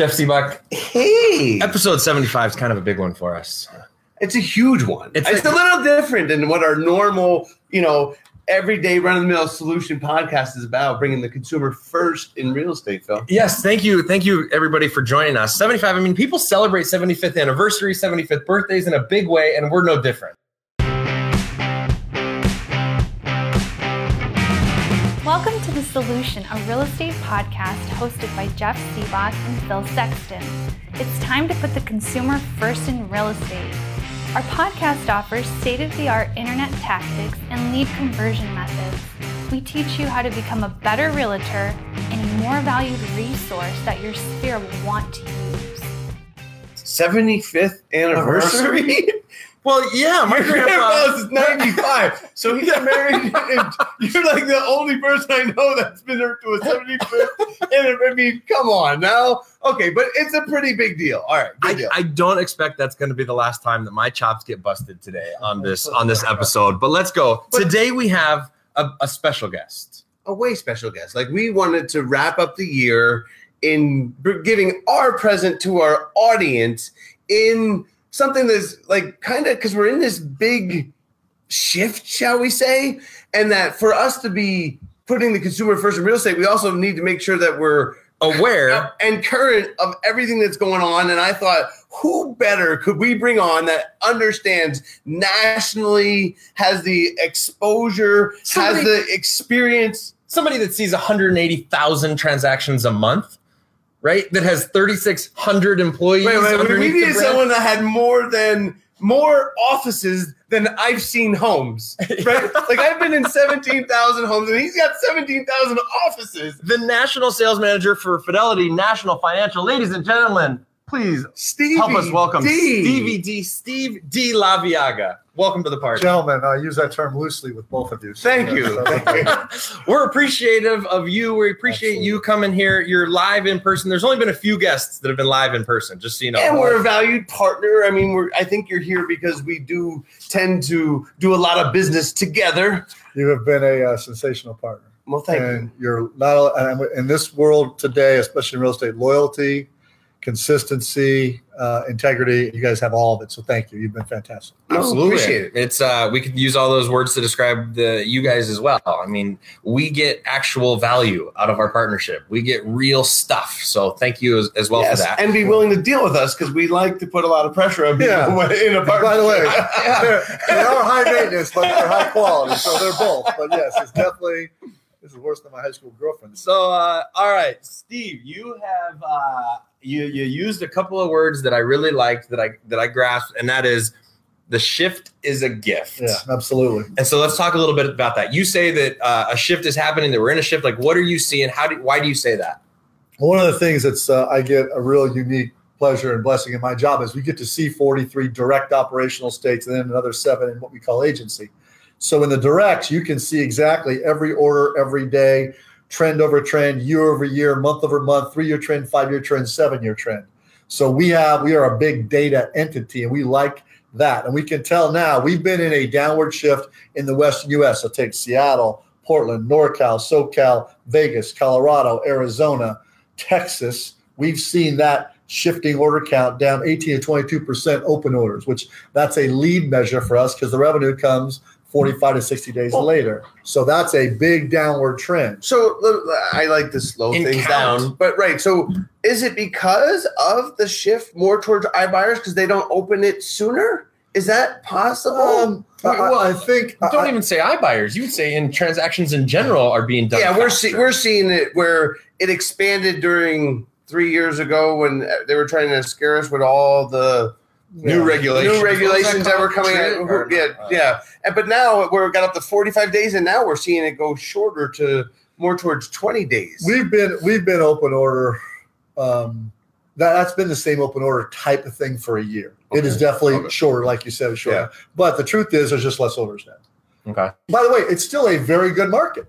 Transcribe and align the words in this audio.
Jeff 0.00 0.12
Sibbach. 0.12 0.58
Hey, 0.72 1.60
Episode 1.60 1.98
75 2.00 2.52
is 2.52 2.56
kind 2.56 2.72
of 2.72 2.78
a 2.78 2.80
big 2.80 2.98
one 2.98 3.12
for 3.12 3.36
us. 3.36 3.68
it's 4.22 4.34
a 4.34 4.40
huge 4.40 4.82
one. 4.82 5.10
It's 5.14 5.28
It's, 5.28 5.44
a- 5.44 5.50
a 5.50 5.52
little 5.52 5.84
different 5.84 6.28
than 6.28 6.48
what 6.48 6.64
our 6.64 6.74
normal, 6.74 7.46
you 7.68 7.82
know, 7.82 8.16
everyday 8.48 8.98
run 8.98 9.16
of 9.18 9.22
the 9.24 9.28
mill 9.28 9.46
solution 9.46 10.00
podcast 10.00 10.56
is 10.56 10.64
about, 10.64 11.00
bringing 11.00 11.20
the 11.20 11.28
consumer 11.28 11.72
first 11.72 12.34
in 12.38 12.54
real 12.54 12.72
estate, 12.72 13.04
Phil. 13.04 13.26
Yes, 13.28 13.62
thank 13.62 13.84
you. 13.84 14.02
Thank 14.02 14.24
you, 14.24 14.48
everybody, 14.54 14.88
for 14.88 15.02
joining 15.02 15.36
us. 15.36 15.54
75, 15.58 15.94
I 15.94 16.00
mean, 16.00 16.14
people 16.14 16.38
celebrate 16.38 16.84
75th 16.84 17.38
anniversary, 17.38 17.92
75th 17.92 18.46
birthdays 18.46 18.86
in 18.86 18.94
a 18.94 19.02
big 19.02 19.28
way, 19.28 19.54
and 19.54 19.70
we're 19.70 19.84
no 19.84 20.00
different. 20.00 20.34
To 25.80 25.86
The 25.86 26.02
Solution, 26.02 26.44
a 26.50 26.58
real 26.68 26.82
estate 26.82 27.14
podcast 27.22 27.82
hosted 27.96 28.34
by 28.36 28.48
Jeff 28.48 28.76
Sibbach 28.94 29.32
and 29.32 29.62
Phil 29.62 29.86
Sexton. 29.94 30.42
It's 30.94 31.18
time 31.20 31.48
to 31.48 31.54
put 31.54 31.72
the 31.72 31.80
consumer 31.80 32.38
first 32.58 32.86
in 32.86 33.08
real 33.08 33.28
estate. 33.28 33.74
Our 34.34 34.42
podcast 34.42 35.08
offers 35.08 35.46
state 35.46 35.80
of 35.80 35.96
the 35.96 36.06
art 36.06 36.28
internet 36.36 36.70
tactics 36.82 37.38
and 37.48 37.72
lead 37.72 37.86
conversion 37.96 38.52
methods. 38.54 39.02
We 39.50 39.62
teach 39.62 39.98
you 39.98 40.06
how 40.06 40.20
to 40.20 40.28
become 40.28 40.64
a 40.64 40.68
better 40.68 41.12
realtor 41.12 41.74
and 42.10 42.20
a 42.20 42.42
more 42.42 42.60
valued 42.60 43.00
resource 43.16 43.80
that 43.86 44.02
your 44.02 44.12
sphere 44.12 44.58
will 44.58 44.86
want 44.86 45.14
to 45.14 45.22
use. 45.22 45.80
75th 46.76 47.80
anniversary? 47.94 49.08
Well, 49.62 49.94
yeah, 49.94 50.24
my 50.28 50.38
Your 50.38 50.46
grandpa. 50.52 51.04
grandpa's 51.04 51.30
95. 51.30 52.30
So 52.34 52.56
he 52.56 52.66
got 52.66 52.82
married. 52.84 53.32
And 53.50 54.14
you're 54.14 54.24
like 54.24 54.46
the 54.46 54.56
only 54.66 54.98
person 54.98 55.26
I 55.30 55.44
know 55.44 55.76
that's 55.76 56.00
been 56.02 56.18
there 56.18 56.36
to 56.36 56.48
a 56.54 56.60
75th. 56.60 57.28
And 57.72 57.98
I 58.08 58.14
mean, 58.14 58.40
come 58.48 58.68
on 58.68 59.00
now. 59.00 59.42
Okay, 59.64 59.90
but 59.90 60.06
it's 60.16 60.32
a 60.34 60.42
pretty 60.42 60.74
big 60.74 60.96
deal. 60.96 61.22
All 61.28 61.36
right, 61.36 61.50
good 61.60 61.70
I, 61.70 61.74
deal. 61.74 61.88
I 61.92 62.02
don't 62.02 62.38
expect 62.38 62.78
that's 62.78 62.94
going 62.94 63.10
to 63.10 63.14
be 63.14 63.24
the 63.24 63.34
last 63.34 63.62
time 63.62 63.84
that 63.84 63.90
my 63.90 64.08
chops 64.08 64.44
get 64.44 64.62
busted 64.62 65.02
today 65.02 65.32
on 65.42 65.60
oh, 65.60 65.62
this 65.68 65.86
on 65.86 66.06
this 66.06 66.24
episode. 66.24 66.80
But 66.80 66.88
let's 66.90 67.10
go. 67.12 67.44
But- 67.52 67.58
Today 67.62 67.90
we 67.92 68.08
have 68.08 68.50
a, 68.76 68.90
a 69.02 69.08
special 69.08 69.48
guest. 69.50 70.04
a 70.26 70.32
way 70.32 70.54
special 70.54 70.90
guest. 70.90 71.14
Like 71.14 71.28
we 71.28 71.50
wanted 71.50 71.88
to 71.90 72.02
wrap 72.04 72.38
up 72.38 72.56
the 72.56 72.66
year 72.66 73.26
in 73.62 74.14
giving 74.44 74.80
our 74.88 75.18
present 75.18 75.60
to 75.62 75.80
our 75.80 76.10
audience 76.14 76.92
in 77.28 77.84
something 78.10 78.46
that's 78.46 78.76
like 78.88 79.20
kind 79.20 79.46
of 79.46 79.56
because 79.56 79.74
we're 79.74 79.88
in 79.88 80.00
this 80.00 80.18
big 80.18 80.92
shift, 81.48 82.06
shall 82.06 82.38
we 82.38 82.50
say, 82.50 83.00
and 83.34 83.50
that 83.50 83.74
for 83.74 83.92
us 83.92 84.18
to 84.22 84.30
be 84.30 84.78
putting 85.06 85.32
the 85.32 85.40
consumer 85.40 85.76
first 85.76 85.98
in 85.98 86.04
real 86.04 86.16
estate, 86.16 86.38
we 86.38 86.46
also 86.46 86.72
need 86.74 86.96
to 86.96 87.02
make 87.02 87.20
sure 87.20 87.38
that 87.38 87.58
we're 87.58 87.94
Aware. 88.22 88.92
and 89.00 89.24
current 89.24 89.68
of 89.78 89.94
everything 90.04 90.40
that's 90.40 90.56
going 90.58 90.82
on. 90.82 91.10
And 91.10 91.18
I 91.18 91.32
thought, 91.32 91.70
who 91.90 92.34
better 92.36 92.76
could 92.76 92.98
we 92.98 93.14
bring 93.14 93.38
on 93.38 93.64
that 93.66 93.96
understands 94.02 94.82
nationally, 95.06 96.36
has 96.54 96.82
the 96.82 97.12
exposure, 97.18 98.34
Somebody- 98.42 98.76
has 98.76 98.84
the 98.84 99.14
experience? 99.14 100.14
somebody 100.26 100.58
that 100.58 100.72
sees 100.72 100.92
180,000 100.92 102.16
transactions 102.16 102.84
a 102.84 102.92
month, 102.92 103.36
right? 104.02 104.30
That 104.32 104.42
has 104.42 104.66
3,600 104.68 105.80
employees. 105.80 106.26
Wait, 106.26 106.36
wait, 106.38 106.42
wait. 106.44 106.54
We 106.54 106.60
underneath 106.60 106.92
the 106.92 106.98
needed 107.00 107.16
someone 107.16 107.48
that 107.48 107.62
had 107.62 107.84
more 107.84 108.30
than 108.30 108.80
more 109.00 109.52
offices 109.58 110.34
than 110.50 110.68
I've 110.78 111.02
seen 111.02 111.34
homes. 111.34 111.96
Right? 112.24 112.50
like 112.68 112.78
I've 112.78 113.00
been 113.00 113.14
in 113.14 113.24
17,000 113.24 114.24
homes 114.26 114.50
and 114.50 114.60
he's 114.60 114.76
got 114.76 114.94
17,000 115.06 115.78
offices. 116.06 116.58
the 116.58 116.76
national 116.78 117.30
sales 117.30 117.58
manager 117.58 117.96
for 117.96 118.20
Fidelity 118.20 118.70
National 118.70 119.18
Financial. 119.18 119.64
Ladies 119.64 119.90
and 119.90 120.04
gentlemen, 120.04 120.64
please 120.90 121.24
Stevie 121.34 121.76
help 121.76 121.92
us 121.92 122.10
welcome 122.10 122.42
D. 122.42 122.82
Stevie 122.82 123.18
D. 123.18 123.42
Steve 123.44 124.02
De 124.10 124.32
Laveaga. 124.32 125.18
Welcome 125.36 125.62
to 125.62 125.70
the 125.70 125.78
party. 125.78 126.02
Gentlemen, 126.02 126.40
I 126.44 126.56
use 126.56 126.74
that 126.76 126.90
term 126.90 127.16
loosely 127.16 127.52
with 127.52 127.70
both 127.70 127.92
of 127.92 128.02
you. 128.02 128.12
So, 128.12 128.28
Thank 128.28 128.50
you. 128.50 128.66
so- 129.56 129.78
We're 129.86 130.04
appreciative 130.04 130.84
of 130.86 131.08
you. 131.08 131.32
We 131.34 131.52
appreciate 131.52 131.90
Absolutely. 131.90 132.06
you 132.08 132.20
coming 132.20 132.52
here. 132.52 132.80
You're 132.80 133.08
live 133.08 133.46
in 133.46 133.60
person. 133.60 133.88
There's 133.88 134.02
only 134.02 134.18
been 134.18 134.30
a 134.30 134.34
few 134.34 134.58
guests 134.58 134.98
that 134.98 135.08
have 135.08 135.16
been 135.16 135.26
live 135.26 135.54
in 135.54 135.64
person, 135.64 136.00
just 136.00 136.18
so 136.18 136.24
you 136.24 136.32
know. 136.32 136.40
And 136.40 136.58
we're 136.58 136.76
a 136.78 136.82
valued 136.82 137.28
partner. 137.28 137.84
I 137.86 137.90
mean, 137.92 138.12
we're 138.12 138.30
I 138.36 138.42
think 138.42 138.68
you're 138.68 138.80
here 138.80 139.06
because 139.06 139.44
we 139.44 139.60
do 139.60 140.04
tend 140.28 140.64
to 140.64 141.06
do 141.20 141.34
a 141.34 141.36
lot 141.36 141.64
of 141.64 141.72
business 141.72 142.12
together. 142.12 142.86
You 143.14 143.28
have 143.28 143.44
been 143.44 143.62
a 143.62 143.84
uh, 143.92 143.96
sensational 143.96 144.54
partner. 144.54 144.88
Well, 145.06 145.20
thank 145.22 145.40
you. 145.40 145.46
and 145.46 145.70
you're 145.78 146.10
not 146.16 146.52
and 146.58 146.82
in 146.96 147.06
this 147.06 147.32
world 147.32 147.78
today, 147.78 148.18
especially 148.18 148.56
in 148.56 148.62
real 148.62 148.72
estate, 148.72 148.96
loyalty, 148.96 149.68
consistency, 150.20 151.40
uh, 151.58 151.82
integrity. 151.88 152.50
You 152.54 152.62
guys 152.62 152.80
have 152.80 152.94
all 152.94 153.16
of 153.16 153.22
it. 153.22 153.30
So 153.32 153.42
thank 153.42 153.70
you. 153.72 153.78
You've 153.78 153.92
been 153.92 154.04
fantastic. 154.04 154.56
you. 154.70 154.76
Absolutely. 154.76 155.08
Appreciate 155.16 155.44
it. 155.46 155.52
It's 155.54 155.80
uh 155.80 156.08
we 156.12 156.20
could 156.20 156.38
use 156.38 156.56
all 156.56 156.70
those 156.70 156.88
words 156.88 157.14
to 157.14 157.20
describe 157.20 157.74
the 157.74 158.04
you 158.06 158.22
guys 158.22 158.48
as 158.48 158.60
well. 158.60 158.80
I 158.86 159.06
mean, 159.06 159.38
we 159.62 159.90
get 159.90 160.22
actual 160.24 160.76
value 160.76 161.30
out 161.38 161.50
of 161.50 161.58
our 161.58 161.68
partnership. 161.70 162.24
We 162.28 162.42
get 162.42 162.64
real 162.66 163.04
stuff. 163.04 163.52
So 163.62 163.92
thank 163.92 164.22
you 164.22 164.38
as, 164.38 164.50
as 164.56 164.70
well 164.70 164.82
Yes, 164.82 165.00
for 165.00 165.04
that. 165.08 165.20
and 165.20 165.32
be 165.32 165.44
willing 165.44 165.70
to 165.70 165.80
deal 165.80 166.02
with 166.02 166.16
us 166.16 166.34
because 166.34 166.52
we 166.54 166.66
like 166.68 166.98
to 167.00 167.06
put 167.06 167.24
a 167.24 167.28
lot 167.28 167.44
of 167.46 167.52
pressure 167.54 167.84
on 167.86 167.94
people 167.98 168.06
Yeah. 168.08 168.26
in 168.66 168.76
a 168.76 168.84
partnership. 168.84 169.02
By 169.02 169.16
the 169.16 169.26
way, 169.26 169.42
Yeah. 169.44 170.00
they're, 170.02 170.40
they 170.48 170.60
are 170.62 170.82
high 170.84 171.04
maintenance, 171.04 171.50
but 171.54 171.62
they're 171.62 171.88
high 171.88 172.08
quality. 172.10 172.56
So 172.56 172.76
they're 172.78 172.98
both. 172.98 173.26
But 173.38 173.50
yes, 173.52 173.72
it's 173.80 173.92
definitely 173.92 174.48
this 175.02 175.12
is 175.12 175.18
worse 175.18 175.40
than 175.40 175.52
my 175.52 175.60
high 175.60 175.70
school 175.70 175.94
girlfriend. 175.98 176.36
So, 176.36 176.70
uh, 176.70 177.04
all 177.14 177.32
right, 177.32 177.64
Steve, 177.64 178.20
you 178.22 178.58
have 178.62 179.02
uh, 179.02 179.56
you 179.80 180.04
you 180.04 180.24
used 180.24 180.62
a 180.62 180.68
couple 180.68 181.00
of 181.00 181.08
words 181.08 181.42
that 181.42 181.54
I 181.54 181.58
really 181.58 181.90
liked 181.90 182.28
that 182.30 182.40
I 182.40 182.50
that 182.68 182.78
I 182.78 182.86
grasped, 182.86 183.36
and 183.38 183.48
that 183.48 183.64
is 183.64 183.94
the 184.48 184.58
shift 184.58 185.12
is 185.22 185.42
a 185.42 185.48
gift. 185.48 186.00
Yeah, 186.00 186.14
absolutely. 186.28 186.92
And 186.98 187.06
so 187.06 187.18
let's 187.18 187.36
talk 187.36 187.54
a 187.54 187.58
little 187.58 187.76
bit 187.76 187.86
about 187.86 188.16
that. 188.16 188.34
You 188.34 188.44
say 188.44 188.70
that 188.72 189.00
uh, 189.00 189.28
a 189.30 189.36
shift 189.36 189.64
is 189.64 189.76
happening, 189.76 190.10
that 190.10 190.20
we're 190.20 190.32
in 190.32 190.38
a 190.38 190.42
shift. 190.42 190.64
Like, 190.64 190.78
what 190.78 190.96
are 190.96 191.02
you 191.02 191.18
seeing? 191.18 191.48
How 191.48 191.66
do 191.66 191.82
why 191.82 192.00
do 192.00 192.08
you 192.08 192.14
say 192.14 192.36
that? 192.36 192.60
One 193.18 193.38
of 193.38 193.52
the 193.52 193.58
things 193.58 193.82
that's 193.82 194.10
uh, 194.10 194.26
I 194.28 194.42
get 194.42 194.66
a 194.74 194.80
real 194.80 195.14
unique 195.14 195.52
pleasure 195.78 196.14
and 196.14 196.22
blessing 196.22 196.52
in 196.52 196.60
my 196.60 196.74
job 196.74 197.00
is 197.00 197.14
we 197.14 197.22
get 197.22 197.38
to 197.38 197.46
see 197.46 197.70
43 197.70 198.28
direct 198.28 198.70
operational 198.74 199.30
states 199.30 199.66
and 199.66 199.74
then 199.74 199.86
another 199.86 200.12
seven 200.12 200.50
in 200.50 200.60
what 200.60 200.72
we 200.72 200.78
call 200.78 201.02
agency. 201.02 201.48
So 202.00 202.22
in 202.22 202.30
the 202.30 202.38
directs, 202.38 202.90
you 202.90 203.02
can 203.02 203.18
see 203.18 203.40
exactly 203.40 204.02
every 204.04 204.32
order 204.32 204.76
every 204.78 205.06
day, 205.06 205.52
trend 205.90 206.22
over 206.22 206.40
trend, 206.40 206.80
year 206.80 207.02
over 207.02 207.26
year, 207.26 207.56
month 207.56 207.84
over 207.84 208.00
month, 208.00 208.32
three 208.32 208.46
year 208.46 208.56
trend, 208.56 208.88
five 208.88 209.10
year 209.10 209.20
trend, 209.20 209.46
seven 209.46 209.82
year 209.82 209.94
trend. 209.94 210.24
So 210.68 210.90
we 210.90 211.10
have 211.10 211.42
we 211.42 211.54
are 211.54 211.74
a 211.74 211.78
big 211.78 212.08
data 212.08 212.50
entity 212.54 213.02
and 213.02 213.12
we 213.12 213.22
like 213.22 213.62
that. 213.92 214.24
And 214.24 214.32
we 214.32 214.42
can 214.42 214.62
tell 214.62 214.90
now 214.90 215.20
we've 215.20 215.42
been 215.42 215.60
in 215.60 215.74
a 215.74 215.86
downward 215.86 216.32
shift 216.32 216.68
in 216.94 217.04
the 217.04 217.14
Western 217.14 217.50
US. 217.62 217.82
So 217.82 217.90
take 217.90 218.14
Seattle, 218.14 218.82
Portland, 219.04 219.50
NorCal, 219.50 220.00
SoCal, 220.00 220.70
Vegas, 220.86 221.32
Colorado, 221.32 222.00
Arizona, 222.06 222.80
Texas. 223.18 223.96
We've 224.16 224.40
seen 224.40 224.78
that 224.78 225.16
shifting 225.26 225.76
order 225.76 226.04
count 226.04 226.38
down 226.38 226.66
18 226.66 227.00
to 227.00 227.06
22% 227.06 227.82
open 227.84 228.14
orders, 228.14 228.46
which 228.46 228.68
that's 228.94 229.18
a 229.18 229.28
lead 229.28 229.68
measure 229.68 230.00
for 230.00 230.16
us 230.16 230.34
because 230.34 230.50
the 230.50 230.58
revenue 230.58 230.96
comes 230.96 231.40
45 231.70 232.16
to 232.16 232.22
60 232.22 232.52
days 232.52 232.72
Well- 232.72 232.84
later. 232.84 233.22
So 233.42 233.64
that's 233.64 233.94
a 233.94 234.10
big 234.10 234.50
downward 234.50 234.98
trend. 234.98 235.38
So 235.44 235.76
I 236.32 236.46
like 236.46 236.70
to 236.72 236.80
slow 236.80 237.12
In 237.12 237.24
things 237.24 237.46
count. 237.46 237.80
down, 237.82 237.94
but 237.98 238.16
right. 238.18 238.40
So 238.40 238.68
is 239.04 239.22
it 239.22 239.34
because 239.36 240.06
of 240.18 240.56
the 240.56 240.68
shift 240.68 241.16
more 241.16 241.40
towards 241.40 241.66
iBuyers 241.66 242.16
because 242.16 242.34
they 242.34 242.46
don't 242.46 242.66
open 242.70 243.04
it 243.04 243.22
sooner? 243.22 243.86
Is 244.14 244.26
that 244.26 244.64
possible? 244.64 245.16
Um, 245.20 245.64
I, 245.84 245.88
Well, 246.00 246.18
I 246.18 246.32
think 246.32 246.76
Don't 246.90 247.06
I- 247.06 247.08
even 247.08 247.22
say 247.22 247.38
iBuyers. 247.38 247.94
You 247.94 248.02
would 248.02 248.12
say 248.12 248.34
in 248.34 248.50
transactions 248.50 249.12
in 249.12 249.28
general 249.28 249.70
are 249.70 249.86
being 249.86 250.08
done. 250.08 250.20
yeah, 250.20 250.36
we're 250.36 250.50
see, 250.50 250.74
we're 250.74 250.90
seeing 250.92 251.30
it 251.30 251.54
where 251.54 251.96
it 252.18 252.28
expanded 252.28 253.00
during 253.00 253.66
three 253.86 254.10
years 254.10 254.38
ago 254.40 254.76
when 254.76 255.08
they 255.28 255.34
were 255.36 255.46
trying 255.46 255.68
to 255.68 255.82
scare 255.82 256.16
us 256.18 256.30
with 256.30 256.42
all 256.42 256.88
the 256.88 257.34
new 257.72 258.02
regulations. 258.02 258.58
new 258.58 258.64
regulations 258.64 259.24
that 259.24 259.38
were 259.38 259.48
coming 259.48 259.76
out. 259.76 260.30
Yeah, 260.30 260.48
not? 260.58 260.72
yeah. 260.72 261.00
And, 261.24 261.34
but 261.34 261.48
now 261.48 261.88
we're 261.90 262.10
got 262.10 262.24
up 262.24 262.34
to 262.34 262.40
45 262.40 262.92
days, 262.92 263.14
and 263.14 263.24
now 263.24 263.44
we're 263.44 263.56
seeing 263.56 263.84
it 263.84 263.92
go 263.92 264.14
shorter 264.14 264.68
to 264.70 265.04
more 265.38 265.56
towards 265.56 265.88
20 265.88 266.24
days. 266.26 266.62
We've 266.66 266.90
been 266.90 267.18
we've 267.22 267.44
been 267.44 267.60
open 267.60 267.92
order. 267.92 268.38
Um, 268.98 269.52
that 269.96 270.12
that's 270.14 270.32
been 270.34 270.48
the 270.48 270.56
same 270.56 270.80
open 270.80 271.02
order 271.02 271.28
type 271.32 271.64
of 271.66 271.74
thing 271.74 271.98
for 271.98 272.18
a 272.18 272.24
year. 272.24 272.54
It 272.72 272.84
is 272.84 272.96
definitely 272.96 273.34
Okay. 273.34 273.48
shorter, 273.48 273.84
like 273.84 274.04
you 274.04 274.10
said, 274.10 274.36
shorter. 274.38 274.70
But 274.96 275.16
the 275.16 275.24
truth 275.24 275.52
is, 275.52 275.70
there's 275.70 275.82
just 275.82 275.98
less 276.00 276.16
orders 276.16 276.46
now. 276.46 277.10
Okay. 277.10 277.34
By 277.48 277.62
the 277.62 277.70
way, 277.70 277.80
it's 277.80 278.04
still 278.04 278.28
a 278.28 278.36
very 278.36 278.70
good 278.72 278.90
market. 278.90 279.26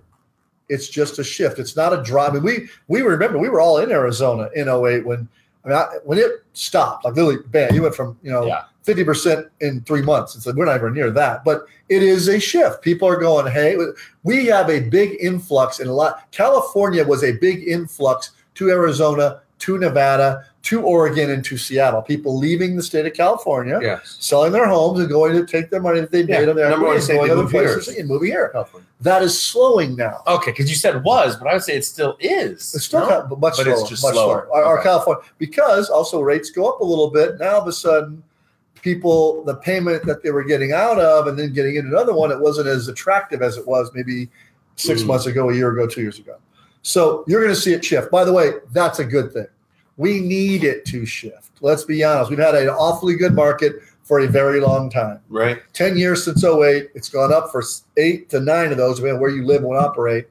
It's 0.69 0.87
just 0.87 1.19
a 1.19 1.23
shift. 1.23 1.59
It's 1.59 1.75
not 1.75 1.91
a 1.93 2.01
drop. 2.03 2.31
I 2.31 2.33
mean, 2.35 2.43
we 2.43 2.69
we 2.87 3.01
remember 3.01 3.37
we 3.37 3.49
were 3.49 3.59
all 3.59 3.79
in 3.79 3.91
Arizona 3.91 4.49
in 4.55 4.69
08 4.69 5.05
when 5.05 5.27
I 5.65 5.67
mean 5.67 5.77
I, 5.77 5.85
when 6.03 6.17
it 6.17 6.43
stopped. 6.53 7.05
Like 7.05 7.15
literally, 7.15 7.37
bam, 7.47 7.73
you 7.73 7.81
went 7.83 7.95
from 7.95 8.17
you 8.23 8.31
know 8.31 8.45
Yeah. 8.45 8.63
fifty 8.83 9.03
percent 9.03 9.47
in 9.61 9.81
three 9.81 10.01
months. 10.01 10.33
And 10.33 10.43
so 10.43 10.53
we're 10.55 10.65
not 10.65 10.75
even 10.77 10.93
near 10.93 11.11
that. 11.11 11.43
But 11.43 11.65
it 11.89 12.01
is 12.03 12.27
a 12.29 12.39
shift. 12.39 12.81
People 12.81 13.07
are 13.07 13.17
going, 13.17 13.51
hey, 13.51 13.77
we 14.23 14.45
have 14.45 14.69
a 14.69 14.81
big 14.81 15.17
influx 15.19 15.79
in 15.79 15.87
a 15.87 15.93
lot. 15.93 16.31
California 16.31 17.03
was 17.05 17.23
a 17.23 17.33
big 17.33 17.67
influx 17.67 18.31
to 18.55 18.69
Arizona 18.69 19.41
to 19.61 19.77
Nevada, 19.77 20.43
to 20.63 20.81
Oregon, 20.81 21.29
and 21.29 21.45
to 21.45 21.55
Seattle. 21.57 22.01
People 22.01 22.37
leaving 22.37 22.75
the 22.75 22.81
state 22.83 23.05
of 23.05 23.13
California, 23.13 23.79
Yes. 23.81 24.17
selling 24.19 24.51
their 24.51 24.65
homes 24.67 24.99
and 24.99 25.07
going 25.09 25.33
to 25.33 25.45
take 25.45 25.69
their 25.69 25.79
money 25.81 25.99
that 25.99 26.11
they 26.11 26.23
made 26.23 26.43
Yeah, 26.43 26.49
on 26.49 26.55
their 26.55 26.69
number 26.71 26.87
one 26.87 26.97
and 26.97 27.07
going 27.07 27.27
to 27.27 27.33
other 27.33 27.43
move 27.43 27.51
here. 27.51 27.73
places 27.73 27.95
and 27.95 28.07
moving 28.09 28.29
here. 28.31 28.51
That 29.01 29.21
is 29.21 29.39
slowing 29.39 29.95
now. 29.95 30.21
Okay, 30.27 30.51
because 30.51 30.69
you 30.69 30.75
said 30.75 31.03
was, 31.03 31.35
but 31.35 31.47
I 31.47 31.53
would 31.53 31.63
say 31.63 31.75
it 31.75 31.85
still 31.85 32.17
is. 32.19 32.73
It's 32.75 32.85
still 32.85 33.01
No? 33.07 33.27
much 33.37 33.57
But 33.57 33.63
slower. 33.65 33.69
it's 33.71 33.89
just 33.89 34.03
much 34.03 34.13
slower. 34.13 34.47
Our, 34.51 34.63
our 34.63 34.79
Okay. 34.79 34.89
California 34.89 35.23
because 35.37 35.89
also 35.89 36.21
rates 36.21 36.49
go 36.49 36.67
up 36.67 36.81
a 36.81 36.83
little 36.85 37.09
bit. 37.11 37.39
Now 37.39 37.55
all 37.55 37.61
of 37.61 37.67
a 37.67 37.71
sudden, 37.71 38.23
people 38.81 39.43
the 39.43 39.55
payment 39.55 40.03
that 40.05 40.23
they 40.23 40.31
were 40.31 40.43
getting 40.43 40.71
out 40.73 40.99
of 40.99 41.27
and 41.27 41.37
then 41.37 41.53
getting 41.53 41.75
in 41.75 41.85
another 41.85 42.13
one, 42.13 42.31
it 42.31 42.39
wasn't 42.39 42.67
as 42.67 42.87
attractive 42.87 43.41
as 43.43 43.57
it 43.57 43.67
was 43.67 43.91
maybe 43.93 44.27
six 44.75 45.03
Mm. 45.03 45.07
months 45.07 45.25
ago, 45.27 45.49
a 45.49 45.53
year 45.53 45.69
ago, 45.71 45.85
two 45.85 46.01
years 46.01 46.17
ago. 46.17 46.35
So 46.81 47.23
you're 47.27 47.41
going 47.41 47.53
to 47.53 47.59
see 47.59 47.73
it 47.73 47.85
shift. 47.85 48.11
By 48.11 48.23
the 48.23 48.33
way, 48.33 48.53
that's 48.71 48.99
a 48.99 49.05
good 49.05 49.31
thing. 49.31 49.47
We 49.97 50.19
need 50.19 50.63
it 50.63 50.85
to 50.85 51.05
shift. 51.05 51.51
Let's 51.61 51.83
be 51.83 52.03
honest. 52.03 52.29
We've 52.29 52.39
had 52.39 52.55
an 52.55 52.69
awfully 52.69 53.15
good 53.15 53.33
market 53.33 53.75
for 54.03 54.19
a 54.19 54.27
very 54.27 54.59
long 54.59 54.89
time. 54.89 55.19
Right. 55.29 55.61
10 55.73 55.97
years 55.97 56.25
since 56.25 56.43
08. 56.43 56.89
It's 56.95 57.09
gone 57.09 57.31
up 57.31 57.51
for 57.51 57.63
eight 57.97 58.29
to 58.29 58.39
nine 58.39 58.71
of 58.71 58.77
those, 58.77 58.97
depending 58.97 59.15
on 59.15 59.21
where 59.21 59.29
you 59.29 59.45
live 59.45 59.63
and 59.63 59.77
operate. 59.77 60.27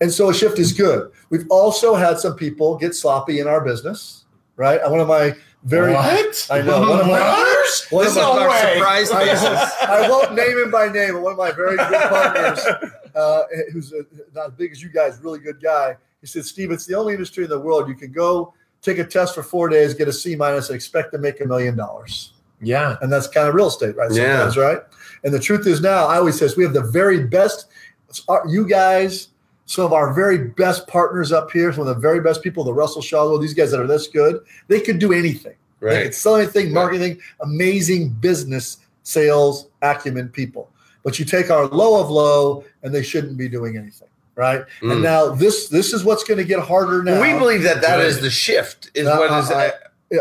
And 0.00 0.12
so 0.12 0.30
a 0.30 0.34
shift 0.34 0.58
is 0.58 0.72
good. 0.72 1.10
We've 1.30 1.46
also 1.50 1.94
had 1.94 2.18
some 2.18 2.36
people 2.36 2.76
get 2.76 2.94
sloppy 2.94 3.40
in 3.40 3.48
our 3.48 3.60
business, 3.60 4.24
right? 4.56 4.80
One 4.88 5.00
of 5.00 5.08
my 5.08 5.34
very, 5.68 5.92
what? 5.92 6.46
I 6.50 6.62
know, 6.62 6.80
one 6.80 7.00
of 7.00 7.06
my- 7.06 7.20
What? 7.20 7.86
one 7.90 8.06
of 8.06 8.12
is 8.12 8.16
our 8.18 8.48
way. 8.48 8.74
surprise 8.74 9.10
I 9.10 9.24
faces. 9.26 9.42
won't, 9.44 9.88
I 9.90 10.08
won't 10.08 10.34
name 10.34 10.58
him 10.58 10.70
by 10.70 10.88
name, 10.88 11.14
but 11.14 11.22
one 11.22 11.32
of 11.32 11.38
my 11.38 11.52
very 11.52 11.76
good 11.76 11.92
partners, 12.08 12.64
uh, 13.14 13.42
who's 13.72 13.92
a, 13.92 14.04
not 14.34 14.48
as 14.48 14.52
big 14.54 14.72
as 14.72 14.82
you 14.82 14.88
guys, 14.88 15.18
really 15.22 15.38
good 15.38 15.60
guy. 15.62 15.96
He 16.20 16.26
said, 16.26 16.44
Steve, 16.44 16.70
it's 16.72 16.86
the 16.86 16.94
only 16.94 17.12
industry 17.12 17.44
in 17.44 17.50
the 17.50 17.60
world 17.60 17.88
you 17.88 17.94
can 17.94 18.10
go 18.12 18.54
take 18.80 18.98
a 18.98 19.04
test 19.04 19.34
for 19.34 19.42
four 19.42 19.68
days, 19.68 19.92
get 19.94 20.06
a 20.08 20.12
C 20.12 20.36
minus, 20.36 20.68
and 20.68 20.76
expect 20.76 21.12
to 21.12 21.18
make 21.18 21.40
a 21.40 21.44
million 21.46 21.76
dollars. 21.76 22.32
Yeah. 22.60 22.96
And 23.02 23.12
that's 23.12 23.26
kind 23.26 23.48
of 23.48 23.54
real 23.54 23.66
estate, 23.68 23.96
right? 23.96 24.10
Yeah. 24.12 24.48
Sometimes, 24.50 24.56
right? 24.56 24.78
And 25.24 25.34
the 25.34 25.38
truth 25.40 25.66
is 25.66 25.80
now, 25.80 26.06
I 26.06 26.16
always 26.16 26.38
says 26.38 26.56
we 26.56 26.62
have 26.64 26.72
the 26.74 26.82
very 26.82 27.24
best, 27.24 27.66
you 28.48 28.66
guys, 28.68 29.28
some 29.68 29.84
of 29.84 29.92
our 29.92 30.14
very 30.14 30.38
best 30.38 30.86
partners 30.88 31.30
up 31.30 31.50
here, 31.50 31.70
some 31.70 31.82
of 31.82 31.86
the 31.86 31.94
very 32.00 32.20
best 32.20 32.42
people, 32.42 32.64
the 32.64 32.72
Russell 32.72 33.02
Shaw, 33.02 33.36
these 33.36 33.52
guys 33.52 33.70
that 33.70 33.78
are 33.78 33.86
this 33.86 34.06
good, 34.08 34.40
they 34.66 34.80
could 34.80 34.98
do 34.98 35.12
anything. 35.12 35.52
Right. 35.80 35.90
They 35.90 35.96
Right. 35.98 36.04
could 36.04 36.14
sell 36.14 36.36
anything, 36.36 36.72
marketing, 36.72 37.20
amazing 37.42 38.08
business, 38.20 38.78
sales, 39.02 39.66
acumen 39.82 40.30
people. 40.30 40.70
But 41.04 41.18
you 41.18 41.26
take 41.26 41.50
our 41.50 41.66
low 41.66 42.00
of 42.00 42.08
low, 42.10 42.64
and 42.82 42.94
they 42.94 43.02
shouldn't 43.02 43.36
be 43.36 43.46
doing 43.46 43.76
anything, 43.76 44.08
right? 44.36 44.64
And 44.80 44.90
Mm. 44.92 45.02
now 45.02 45.28
this 45.34 45.68
this 45.68 45.92
is 45.92 46.02
what's 46.02 46.24
going 46.24 46.38
to 46.38 46.44
get 46.44 46.60
harder 46.60 47.02
now. 47.02 47.20
we 47.20 47.38
believe 47.38 47.62
that 47.64 47.82
that 47.82 48.00
is 48.00 48.20
the 48.20 48.30
shift. 48.30 48.90
Is 48.94 49.06
Uh, 49.06 49.16
what 49.16 49.30
is. 49.44 49.50
I- 49.50 49.74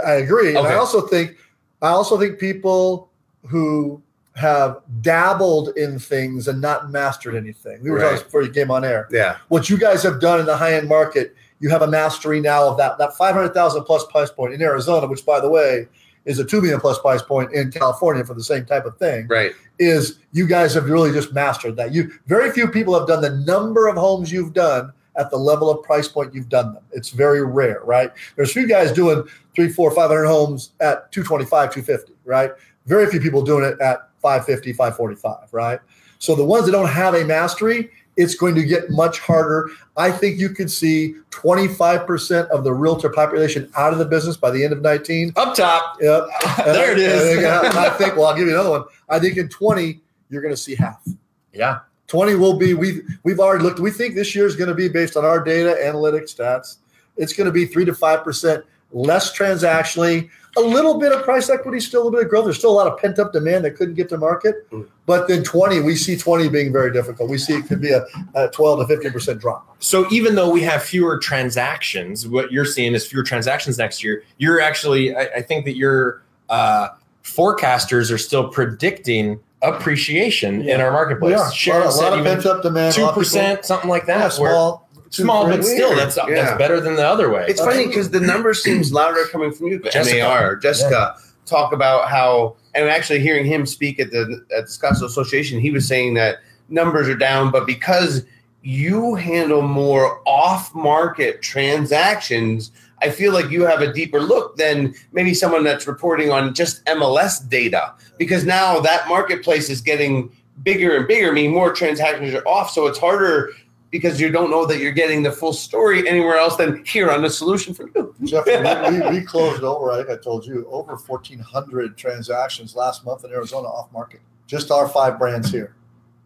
I 0.06 0.16
agree. 0.16 0.56
And 0.58 0.68
I 0.68 0.76
also 0.76 1.00
think 1.02 1.38
I 1.82 1.90
also 1.90 2.18
think 2.20 2.38
people 2.38 3.10
who 3.48 4.02
have 4.38 4.78
dabbled 5.02 5.70
in 5.78 5.98
things 5.98 6.48
and 6.48 6.62
not 6.62 6.92
mastered 6.92 7.36
anything. 7.36 7.82
We 7.82 7.90
were 7.90 8.00
talking 8.00 8.24
before 8.24 8.44
you 8.44 8.52
came 8.52 8.70
on 8.70 8.86
air. 8.86 9.08
yeah. 9.12 9.38
What 9.48 9.68
you 9.68 9.78
guys 9.78 10.04
have 10.04 10.22
done 10.22 10.40
in 10.40 10.46
the 10.46 10.56
high 10.56 10.76
end 10.76 10.88
market, 10.88 11.36
you 11.60 11.70
have 11.70 11.82
a 11.82 11.88
mastery 11.88 12.40
now 12.40 12.68
of 12.70 12.78
that 12.78 13.00
that 13.00 13.18
five 13.18 13.34
hundred 13.34 13.54
thousand 13.56 13.84
plus 13.86 14.06
price 14.06 14.30
point 14.30 14.54
in 14.54 14.62
Arizona, 14.62 15.08
which 15.08 15.26
by 15.26 15.40
the 15.40 15.50
way 15.50 15.88
is 16.26 16.38
a 16.38 16.46
two 16.46 16.62
million 16.62 16.80
plus 16.80 17.00
price 17.00 17.22
point 17.22 17.52
in 17.52 17.72
California 17.72 18.24
for 18.24 18.36
the 18.36 18.44
same 18.44 18.64
type 18.64 18.86
of 18.86 18.96
thing. 18.98 19.28
Right. 19.28 19.54
Is 19.80 20.20
you 20.34 20.46
guys 20.46 20.76
have 20.76 20.86
really 20.86 21.12
just 21.12 21.34
mastered 21.34 21.76
that. 21.78 21.94
You 21.94 22.12
very 22.28 22.52
few 22.52 22.68
people 22.68 22.98
have 22.98 23.08
done 23.08 23.22
the 23.22 23.32
number 23.52 23.88
of 23.88 23.96
homes 23.96 24.32
you've 24.32 24.54
done 24.54 24.94
at 25.18 25.32
the 25.32 25.38
level 25.38 25.68
of 25.72 25.84
price 25.84 26.08
point 26.08 26.36
you've 26.36 26.50
done 26.50 26.76
them. 26.76 26.84
It's 26.92 27.10
very 27.10 27.44
rare, 27.44 27.82
right? 27.84 28.12
There's 28.36 28.54
few 28.54 28.68
guys 28.68 28.92
doing 28.92 29.24
three, 29.56 29.70
four, 29.70 29.90
500 29.90 30.26
homes 30.26 30.74
at 30.80 31.12
225, 31.12 31.74
250, 31.74 32.14
right? 32.24 32.52
Very 32.86 33.08
few 33.10 33.20
people 33.20 33.42
doing 33.42 33.66
it 33.66 33.80
at 33.82 34.07
550, 34.22 34.74
545, 34.74 35.54
right? 35.54 35.80
So 36.20 36.36
the 36.36 36.46
ones 36.46 36.66
that 36.66 36.72
don't 36.72 36.90
have 36.90 37.14
a 37.14 37.24
mastery, 37.24 37.92
it's 38.16 38.34
going 38.34 38.56
to 38.56 38.64
get 38.64 38.90
much 38.90 39.20
harder. 39.20 39.70
I 39.96 40.12
think 40.12 40.40
you 40.40 40.50
could 40.50 40.72
see 40.72 41.16
25% 41.32 42.48
of 42.50 42.64
the 42.64 42.74
realtor 42.74 43.10
population 43.10 43.72
out 43.76 43.94
of 43.94 44.00
the 44.00 44.06
business 44.06 44.36
by 44.36 44.50
the 44.50 44.64
end 44.64 44.74
of 44.74 44.82
19. 44.82 45.34
Up 45.36 45.56
top. 45.56 45.98
Yep. 46.02 46.28
And 46.58 46.66
There 46.76 46.92
it 46.92 47.00
is. 47.00 47.46
I 47.46 47.62
think, 47.62 47.76
I 47.76 47.90
think, 47.92 48.16
well, 48.16 48.28
I'll 48.28 48.36
give 48.36 48.48
you 48.48 48.54
another 48.54 48.72
one. 48.72 48.84
I 49.10 49.20
think 49.20 49.38
in 49.38 49.50
20, 49.50 50.02
you're 50.30 50.42
going 50.42 50.54
to 50.54 50.60
see 50.60 50.76
half. 50.76 51.08
Yeah. 51.54 51.80
20 52.08 52.36
will 52.36 52.58
be 52.58 52.74
we've, 52.74 53.02
we've 53.24 53.40
already 53.40 53.64
looked 53.64 53.80
we 53.80 53.92
think 53.92 54.16
this 54.16 54.34
year 54.34 54.46
is 54.46 54.56
going 54.56 54.70
to 54.70 54.76
be 54.76 54.88
based 54.88 55.18
on 55.18 55.26
our 55.26 55.44
data 55.44 55.78
analytics 55.84 56.34
stats 56.34 56.78
it's 57.18 57.34
going 57.34 57.46
to 57.46 57.52
be 57.52 57.66
3 57.66 57.84
to 57.84 57.92
5% 57.92 58.64
less 58.92 59.38
transactionally 59.38 60.30
a 60.58 60.62
little 60.62 60.98
bit 61.00 61.12
of 61.12 61.24
price 61.24 61.50
equity 61.50 61.80
still 61.80 62.02
a 62.02 62.04
little 62.04 62.18
bit 62.20 62.26
of 62.26 62.30
growth 62.30 62.46
there's 62.46 62.58
still 62.58 62.72
a 62.72 62.80
lot 62.82 62.88
of 62.88 62.98
pent 63.00 63.20
up 63.20 63.32
demand 63.32 63.64
that 63.66 63.72
couldn't 63.76 63.94
get 63.96 64.10
to 64.10 64.18
market 64.18 64.70
Mm. 64.72 64.88
but 65.06 65.28
then 65.28 65.44
20 65.44 65.82
we 65.82 65.96
see 65.96 66.18
20 66.18 66.50
being 66.50 66.72
very 66.74 66.92
difficult 66.92 67.30
we 67.30 67.38
see 67.38 67.54
it 67.54 67.68
could 67.68 67.80
be 67.82 67.92
a, 67.92 68.06
a 68.36 68.48
12 68.50 68.88
to 68.88 68.96
15% 68.98 69.40
drop 69.40 69.76
So 69.80 70.06
even 70.12 70.36
though 70.36 70.50
we 70.50 70.62
have 70.64 70.82
fewer 70.84 71.18
transactions, 71.20 72.28
what 72.28 72.52
you're 72.52 72.66
seeing 72.66 72.94
is 72.96 73.06
fewer 73.06 73.24
transactions 73.24 73.78
next 73.78 74.04
year. 74.04 74.24
You're 74.40 74.60
actually, 74.60 75.16
I, 75.16 75.24
I 75.38 75.42
think 75.44 75.66
that 75.66 75.76
your 75.76 76.24
uh, 76.50 76.90
forecasters 77.24 78.12
are 78.12 78.18
still 78.18 78.50
predicting 78.50 79.40
appreciation 79.62 80.68
in 80.68 80.82
our 80.82 80.92
marketplace. 80.92 81.34
are 81.36 81.44
a 81.44 81.46
lot, 81.46 81.54
Sharon 81.54 81.82
a 81.84 81.86
lot 81.86 81.94
said 81.94 82.14
of 82.14 82.24
pent 82.26 82.46
up 82.46 82.64
demand 82.64 82.96
two 82.96 83.02
lot 83.02 83.10
of 83.10 83.14
people- 83.14 83.24
percent, 83.24 83.66
something 83.66 83.90
like 83.90 84.06
that. 84.08 84.18
yeah, 84.20 84.30
small 84.30 84.87
small, 85.10 85.46
three. 85.46 85.58
but 85.58 85.66
still, 85.66 85.96
that's 85.96 86.18
Yeah. 86.18 86.26
that's 86.30 86.58
better 86.58 86.80
than 86.80 86.96
the 86.96 87.08
other 87.08 87.30
way. 87.30 87.46
It's 87.48 87.62
funny 87.62 87.88
because 87.88 88.10
the 88.10 88.20
number 88.20 88.54
seems 88.54 88.92
louder 88.92 89.26
coming 89.32 89.52
from 89.52 89.68
you, 89.68 89.80
but 89.80 89.92
Jessica. 89.92 90.24
MAR. 90.24 90.56
Jessica 90.56 91.16
talk 91.46 91.72
about 91.74 92.10
how, 92.10 92.56
and 92.76 92.90
actually 92.90 93.20
hearing 93.20 93.46
him 93.46 93.66
speak 93.66 94.00
at 94.00 94.12
the 94.12 94.44
at 94.56 94.66
the 94.66 94.72
Scottsdale 94.72 95.04
Association, 95.06 95.60
he 95.60 95.72
was 95.72 95.88
saying 95.88 96.14
that 96.16 96.38
numbers 96.70 97.08
are 97.08 97.16
down, 97.16 97.52
but 97.52 97.66
because 97.66 98.26
you 98.64 99.16
handle 99.16 99.62
more 99.62 100.20
off 100.26 100.74
market 100.76 101.42
transactions, 101.42 102.72
I 103.02 103.10
feel 103.12 103.32
like 103.32 103.50
you 103.50 103.66
have 103.66 103.82
a 103.82 103.94
deeper 103.94 104.20
look 104.20 104.58
than 104.58 104.94
maybe 105.14 105.34
someone 105.34 105.64
that's 105.64 105.88
reporting 105.88 106.32
on 106.32 106.54
just 106.54 106.84
MLS 106.86 107.48
data 107.48 107.94
because 108.18 108.44
now 108.44 108.80
that 108.82 109.08
marketplace 109.08 109.70
is 109.70 109.80
getting 109.82 110.30
bigger 110.64 110.98
and 110.98 111.08
bigger, 111.08 111.32
meaning 111.32 111.54
more 111.54 111.72
transactions 111.72 112.34
are 112.34 112.46
off. 112.48 112.72
So 112.72 112.88
it's 112.88 112.98
harder 113.00 113.52
because 113.92 114.20
you 114.20 114.30
don't 114.32 114.52
know 114.52 114.66
that 114.66 114.80
you're 114.80 114.92
getting 114.92 115.24
the 115.24 115.32
full 115.32 115.54
story 115.54 116.08
anywhere 116.08 116.38
else 116.38 116.56
than 116.58 116.84
here 116.86 117.10
on 117.10 117.22
the 117.22 117.30
solution 117.30 117.74
for 117.74 117.90
you. 117.96 118.14
Jeff, 118.24 118.46
we, 118.46 119.00
we, 119.00 119.20
we 119.20 119.26
closed 119.26 119.64
over, 119.64 119.92
I 119.92 119.98
think 119.98 120.10
I 120.10 120.18
told 120.22 120.46
you, 120.46 120.68
over 120.70 120.96
1,400 120.96 121.98
transactions 121.98 122.76
last 122.76 123.06
month 123.06 123.24
in 123.24 123.32
Arizona 123.32 123.68
off 123.68 123.92
market. 123.94 124.20
Just 124.46 124.72
our 124.72 124.88
five 124.90 125.18
brands 125.20 125.52
here, 125.52 125.76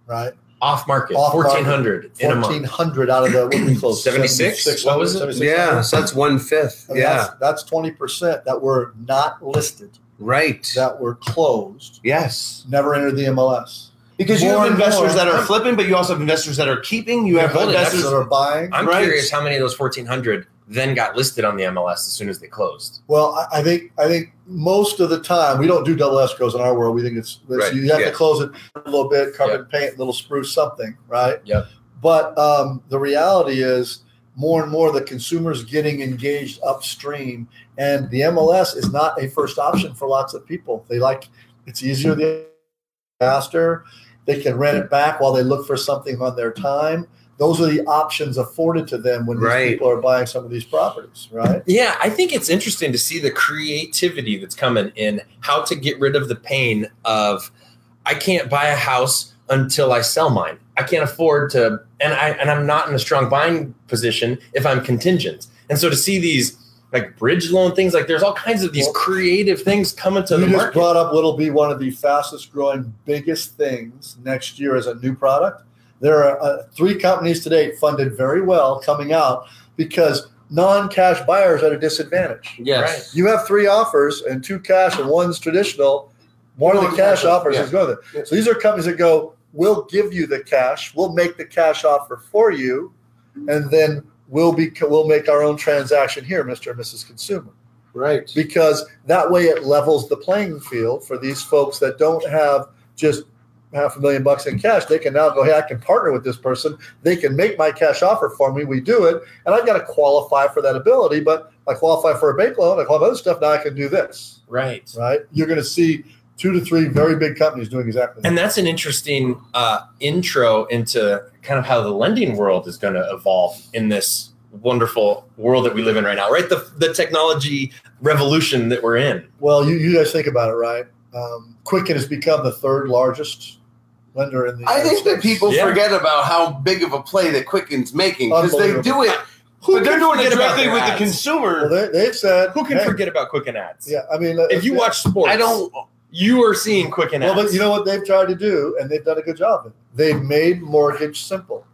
right? 0.08 0.34
Off 0.62 0.88
market, 0.88 1.16
Off 1.16 1.34
market. 1.34 1.50
fourteen 1.50 1.66
hundred 1.66 2.12
in 2.20 2.32
a 2.32 2.36
month. 2.36 2.54
1,400 2.54 3.10
out 3.10 3.26
of 3.26 3.32
the, 3.34 3.46
what 3.48 3.66
we 3.66 3.76
close? 3.76 4.04
76? 4.04 4.86
What 4.86 5.00
was 5.00 5.16
it? 5.16 5.20
76? 5.20 5.44
Yeah, 5.44 5.82
so 5.82 6.00
that's 6.00 6.14
one 6.14 6.38
fifth. 6.38 6.86
I 6.90 6.94
mean, 6.94 7.02
Yeah, 7.02 7.30
That's, 7.40 7.64
that's 7.64 7.64
20% 7.64 8.44
that 8.44 8.62
were 8.62 8.94
not 9.08 9.44
listed, 9.44 9.98
right. 10.20 10.72
that 10.76 11.00
were 11.00 11.16
closed, 11.16 12.00
Yes, 12.04 12.64
never 12.70 12.94
entered 12.94 13.16
the 13.16 13.24
MLS. 13.26 13.88
Because 14.26 14.42
you 14.42 14.50
More 14.50 14.60
have 14.60 14.68
and 14.72 14.76
investors 14.76 15.16
more. 15.16 15.26
that 15.26 15.28
are 15.28 15.42
flipping, 15.46 15.76
but 15.76 15.88
you 15.88 15.96
also 15.96 16.14
have 16.14 16.22
investors 16.22 16.58
that 16.58 16.68
are 16.68 16.80
keeping. 16.82 17.26
You 17.26 17.38
have 17.40 17.52
Hold 17.52 17.68
investors 17.70 18.04
that 18.04 18.14
are 18.14 18.24
buying. 18.26 18.70
I'm 18.74 18.88
Right. 18.88 19.04
curious 19.04 19.32
how 19.32 19.42
many 19.44 19.56
of 19.56 19.62
those 19.62 19.74
fourteen 19.74 20.06
hundred 20.06 20.48
then 20.68 20.94
got 20.94 21.18
listed 21.18 21.44
on 21.44 21.58
the 21.58 21.64
MLS 21.64 21.96
as 22.08 22.14
soon 22.14 22.30
as 22.30 22.40
they 22.40 22.48
closed. 22.48 23.02
Well, 23.08 23.34
I, 23.52 23.60
I 23.60 23.64
think 23.64 23.92
I 23.98 24.08
think 24.08 24.34
most 24.48 25.00
of 25.00 25.10
the 25.10 25.20
time 25.22 25.58
we 25.60 25.68
don't 25.68 25.84
do 25.84 25.96
double 25.96 26.18
escrows 26.18 26.56
in 26.56 26.62
our 26.62 26.74
world. 26.78 26.96
We 26.96 27.02
think 27.02 27.18
it's, 27.18 27.40
it's- 27.50 27.60
Right, 27.60 27.74
you 27.74 27.90
have 27.92 28.00
yeah. 28.00 28.08
to 28.08 28.12
close 28.12 28.42
it 28.42 28.52
a 28.76 28.90
little 28.90 29.10
bit, 29.10 29.36
carbon 29.36 29.66
paint, 29.66 29.98
little 29.98 30.14
spruce 30.14 30.54
something, 30.54 30.98
right? 31.08 31.40
Yep. 31.46 31.66
But 32.02 32.38
um, 32.38 32.82
the 32.90 32.98
reality 33.00 33.62
is 33.64 34.04
more 34.36 34.64
and 34.64 34.72
more 34.72 34.92
the 34.92 35.02
consumers 35.02 35.64
getting 35.66 36.02
engaged 36.02 36.60
upstream, 36.64 37.48
and 37.78 38.10
the 38.10 38.22
MLS 38.22 38.78
is 38.78 38.92
not 38.94 39.22
a 39.22 39.30
first 39.30 39.60
option 39.60 39.94
for 39.94 40.08
lots 40.08 40.34
of 40.34 40.46
people. 40.46 40.86
They 40.90 41.00
like 41.00 41.28
it's 41.68 41.84
easier, 41.84 42.16
the 42.16 42.46
faster. 43.20 43.84
They 44.26 44.42
can 44.42 44.58
rent 44.58 44.78
it 44.78 44.90
back 44.90 45.20
while 45.20 45.34
they 45.34 45.44
look 45.44 45.66
for 45.66 45.78
something 45.78 46.22
on 46.22 46.36
their 46.36 46.52
time. 46.52 47.08
Those 47.38 47.60
are 47.60 47.66
the 47.66 47.84
options 47.86 48.38
afforded 48.38 48.88
to 48.90 48.98
them 49.00 49.26
when 49.26 49.38
these 49.38 49.48
Right. 49.48 49.70
people 49.72 49.90
are 49.90 50.00
buying 50.00 50.28
some 50.28 50.46
of 50.46 50.52
these 50.52 50.64
properties, 50.64 51.28
right? 51.32 51.64
Yeah, 51.66 51.96
I 52.02 52.10
think 52.10 52.34
it's 52.34 52.50
interesting 52.50 52.92
to 52.92 53.00
see 53.00 53.20
the 53.20 53.32
creativity 53.32 54.38
that's 54.38 54.54
coming 54.54 54.92
in 54.96 55.22
how 55.40 55.64
to 55.64 55.76
get 55.76 56.00
rid 56.00 56.16
of 56.16 56.28
the 56.28 56.36
pain 56.36 56.88
of 57.04 57.52
I 58.06 58.14
can't 58.14 58.50
buy 58.50 58.68
a 58.68 58.76
house 58.76 59.34
until 59.50 59.92
I 59.92 60.02
sell 60.02 60.30
mine. 60.30 60.60
I 60.78 60.84
can't 60.84 61.04
afford 61.04 61.50
to 61.52 61.82
and 62.00 62.14
I 62.14 62.30
and 62.30 62.50
I'm 62.52 62.66
not 62.68 62.88
in 62.90 62.94
a 62.96 63.00
strong 63.00 63.28
buying 63.28 63.74
position 63.88 64.38
if 64.54 64.66
I'm 64.66 64.84
contingent. 64.84 65.48
And 65.70 65.80
so 65.80 65.90
to 65.90 65.96
see 65.96 66.20
these 66.20 66.58
like 66.92 67.18
bridge 67.18 67.52
loan 67.52 67.74
things, 67.74 67.94
like 67.94 68.08
there's 68.08 68.24
all 68.24 68.34
kinds 68.34 68.64
of 68.64 68.74
these 68.74 68.88
creative 68.94 69.62
things 69.62 69.94
coming 69.94 70.26
to 70.26 70.36
you 70.36 70.42
the 70.42 70.46
just 70.48 70.58
market. 70.58 70.74
brought 70.74 70.98
up 70.98 71.14
what'll 71.14 71.38
be 71.38 71.50
one 71.50 71.72
of 71.72 71.80
the 71.80 71.92
fastest 71.92 72.52
growing, 72.52 72.94
biggest 73.06 73.56
things 73.56 74.18
next 74.24 74.60
year 74.60 74.76
as 74.76 74.88
a 74.88 74.96
new 74.96 75.16
product. 75.16 75.64
There 76.02 76.24
are 76.24 76.42
uh, 76.42 76.64
three 76.74 76.96
companies 76.96 77.44
today 77.44 77.76
funded 77.76 78.18
very 78.18 78.42
well 78.42 78.82
coming 78.82 79.14
out 79.14 79.48
because 79.78 80.28
non-cash 80.50 81.26
buyers 81.26 81.64
at 81.64 81.72
a 81.72 81.80
disadvantage. 81.80 82.56
Yes. 82.60 83.16
You 83.16 83.28
have 83.28 83.48
three 83.48 83.68
offers 83.68 84.22
and 84.24 84.44
two 84.44 84.60
cash 84.60 85.00
and 85.00 85.10
one's 85.10 85.40
traditional. 85.40 86.12
One 86.58 86.76
of 86.76 86.84
the 86.84 86.90
cash 86.90 87.22
cash, 87.22 87.26
offers 87.26 87.56
yeah. 87.56 87.64
is 87.64 87.70
going 87.70 87.88
there. 87.88 88.00
Yeah. 88.14 88.24
So 88.26 88.36
these 88.36 88.48
are 88.48 88.54
companies 88.54 88.86
that 88.86 88.98
go, 88.98 89.34
we'll 89.54 89.84
give 89.86 90.14
you 90.14 90.28
the 90.28 90.44
cash, 90.44 90.94
we'll 90.94 91.14
make 91.14 91.38
the 91.38 91.46
cash 91.46 91.86
offer 91.86 92.18
for 92.18 92.52
you, 92.52 92.94
and 93.48 93.72
then 93.72 94.04
we'll 94.32 94.54
be 94.54 94.72
we'll 94.82 95.08
make 95.08 95.30
our 95.30 95.44
own 95.44 95.56
transaction 95.56 96.26
here, 96.26 96.44
Mr. 96.44 96.72
and 96.72 96.80
Mrs. 96.80 97.06
Consumer. 97.06 97.52
Right. 97.94 98.32
Because 98.34 98.86
that 99.06 99.30
way 99.30 99.44
it 99.44 99.66
levels 99.66 100.10
the 100.10 100.18
playing 100.18 100.62
field 100.62 101.06
for 101.06 101.18
these 101.18 101.44
folks 101.44 101.78
that 101.80 102.00
don't 102.00 102.28
have 102.28 102.70
just 102.96 103.26
half 103.74 103.98
a 103.98 104.00
million 104.00 104.24
bucks 104.24 104.48
in 104.48 104.60
cash. 104.60 104.86
They 104.86 105.00
can 105.00 105.14
now 105.14 105.30
go, 105.30 105.44
hey, 105.44 105.54
I 105.54 105.62
can 105.62 105.80
partner 105.80 106.12
with 106.12 106.24
this 106.24 106.38
person. 106.38 106.78
They 107.04 107.16
can 107.16 107.36
make 107.36 107.58
my 107.58 107.72
cash 107.72 108.02
offer 108.02 108.30
for 108.30 108.54
me. 108.54 108.64
We 108.64 108.80
do 108.80 109.06
it. 109.06 109.22
And 109.46 109.54
I've 109.54 109.66
got 109.66 109.78
to 109.78 109.84
qualify 109.84 110.48
for 110.48 110.62
that 110.62 110.76
ability, 110.76 111.22
but 111.22 111.52
I 111.68 111.74
qualify 111.74 112.20
for 112.20 112.32
a 112.32 112.36
bank 112.36 112.58
loan, 112.58 112.80
I 112.80 112.86
qualify 112.86 113.06
for 113.06 113.12
other 113.12 113.18
stuff, 113.18 113.42
now 113.42 113.50
I 113.50 113.58
can 113.58 113.76
do 113.76 113.88
this. 113.88 114.40
Right. 114.48 114.92
Right? 114.98 115.22
You're 115.32 115.48
gonna 115.48 115.64
see 115.64 116.04
two 116.42 116.52
to 116.52 116.60
three 116.60 116.88
very 116.88 117.16
big 117.16 117.36
companies 117.36 117.70
doing 117.70 117.86
exactly 117.86 118.20
that. 118.22 118.28
And 118.28 118.36
that's 118.36 118.58
an 118.58 118.66
interesting 118.66 119.40
uh, 119.54 119.82
intro 120.00 120.66
into 120.66 121.24
kind 121.44 121.60
of 121.60 121.66
how 121.66 121.82
the 121.82 121.92
lending 121.92 122.36
world 122.36 122.68
is 122.68 122.78
going 122.78 122.96
to 122.96 123.08
evolve 123.12 123.62
in 123.74 123.90
this 123.90 124.32
wonderful 124.62 125.30
world 125.38 125.66
that 125.66 125.76
we 125.76 125.84
live 125.84 125.98
in 125.98 126.04
right 126.04 126.18
now, 126.18 126.32
right? 126.32 126.50
The, 126.50 126.68
the 126.78 126.94
technology 126.94 127.72
revolution 128.02 128.70
that 128.70 128.82
we're 128.82 128.98
in. 128.98 129.28
Well, 129.40 129.70
you, 129.70 129.76
you 129.76 129.96
guys 129.96 130.12
think 130.12 130.26
about 130.26 130.50
it, 130.50 130.54
right? 130.54 130.86
Um, 131.14 131.56
Quicken 131.64 131.96
has 131.96 132.08
become 132.08 132.44
the 132.44 132.52
third 132.52 132.90
largest 132.90 133.60
lender 134.16 134.48
in 134.48 134.60
the. 134.60 134.68
I 134.68 134.78
United 134.80 134.90
think 134.90 135.06
that 135.06 135.22
people 135.22 135.54
Yeah. 135.54 135.68
forget 135.68 135.94
about 135.94 136.26
how 136.26 136.54
big 136.54 136.82
of 136.82 136.92
a 136.94 137.04
play 137.04 137.30
that 137.30 137.46
Quicken's 137.46 137.94
making 137.94 138.30
because 138.30 138.58
they 138.58 138.82
do 138.82 139.04
it, 139.04 139.16
Who 139.62 139.76
but 139.76 139.84
they're 139.84 140.00
doing 140.00 140.20
it 140.22 140.32
directly 140.34 140.64
their 140.64 140.74
with 140.74 140.88
the 140.88 140.96
consumer. 140.96 141.70
Well, 141.70 141.70
they, 141.70 141.88
they've 141.90 142.16
said 142.16 142.50
Who 142.50 142.66
can 142.66 142.78
hey, 142.80 142.86
forget 142.86 143.08
about 143.08 143.30
Quicken 143.30 143.56
ads? 143.56 143.90
Yeah, 143.90 144.00
I 144.12 144.18
mean, 144.18 144.38
If 144.50 144.64
you 144.64 144.74
uh, 144.74 144.80
watch 144.80 144.98
sports, 145.04 145.32
I 145.32 145.38
don't. 145.38 145.72
You 146.12 146.44
are 146.46 146.54
seeing 146.54 146.92
Quicken 146.92 147.24
ads. 147.24 147.36
Well, 147.36 147.46
but 147.46 147.54
you 147.54 147.60
know 147.60 147.70
what 147.72 147.86
they've 147.86 148.06
tried 148.06 148.28
to 148.28 148.36
do, 148.36 148.78
and 148.80 148.90
they've 148.90 149.04
done 149.04 149.18
a 149.18 149.22
good 149.22 149.38
job. 149.38 149.62
of 149.62 149.66
it. 149.68 149.74
They've 149.96 150.22
made 150.22 150.62
mortgage 150.62 151.24
simple. 151.24 151.66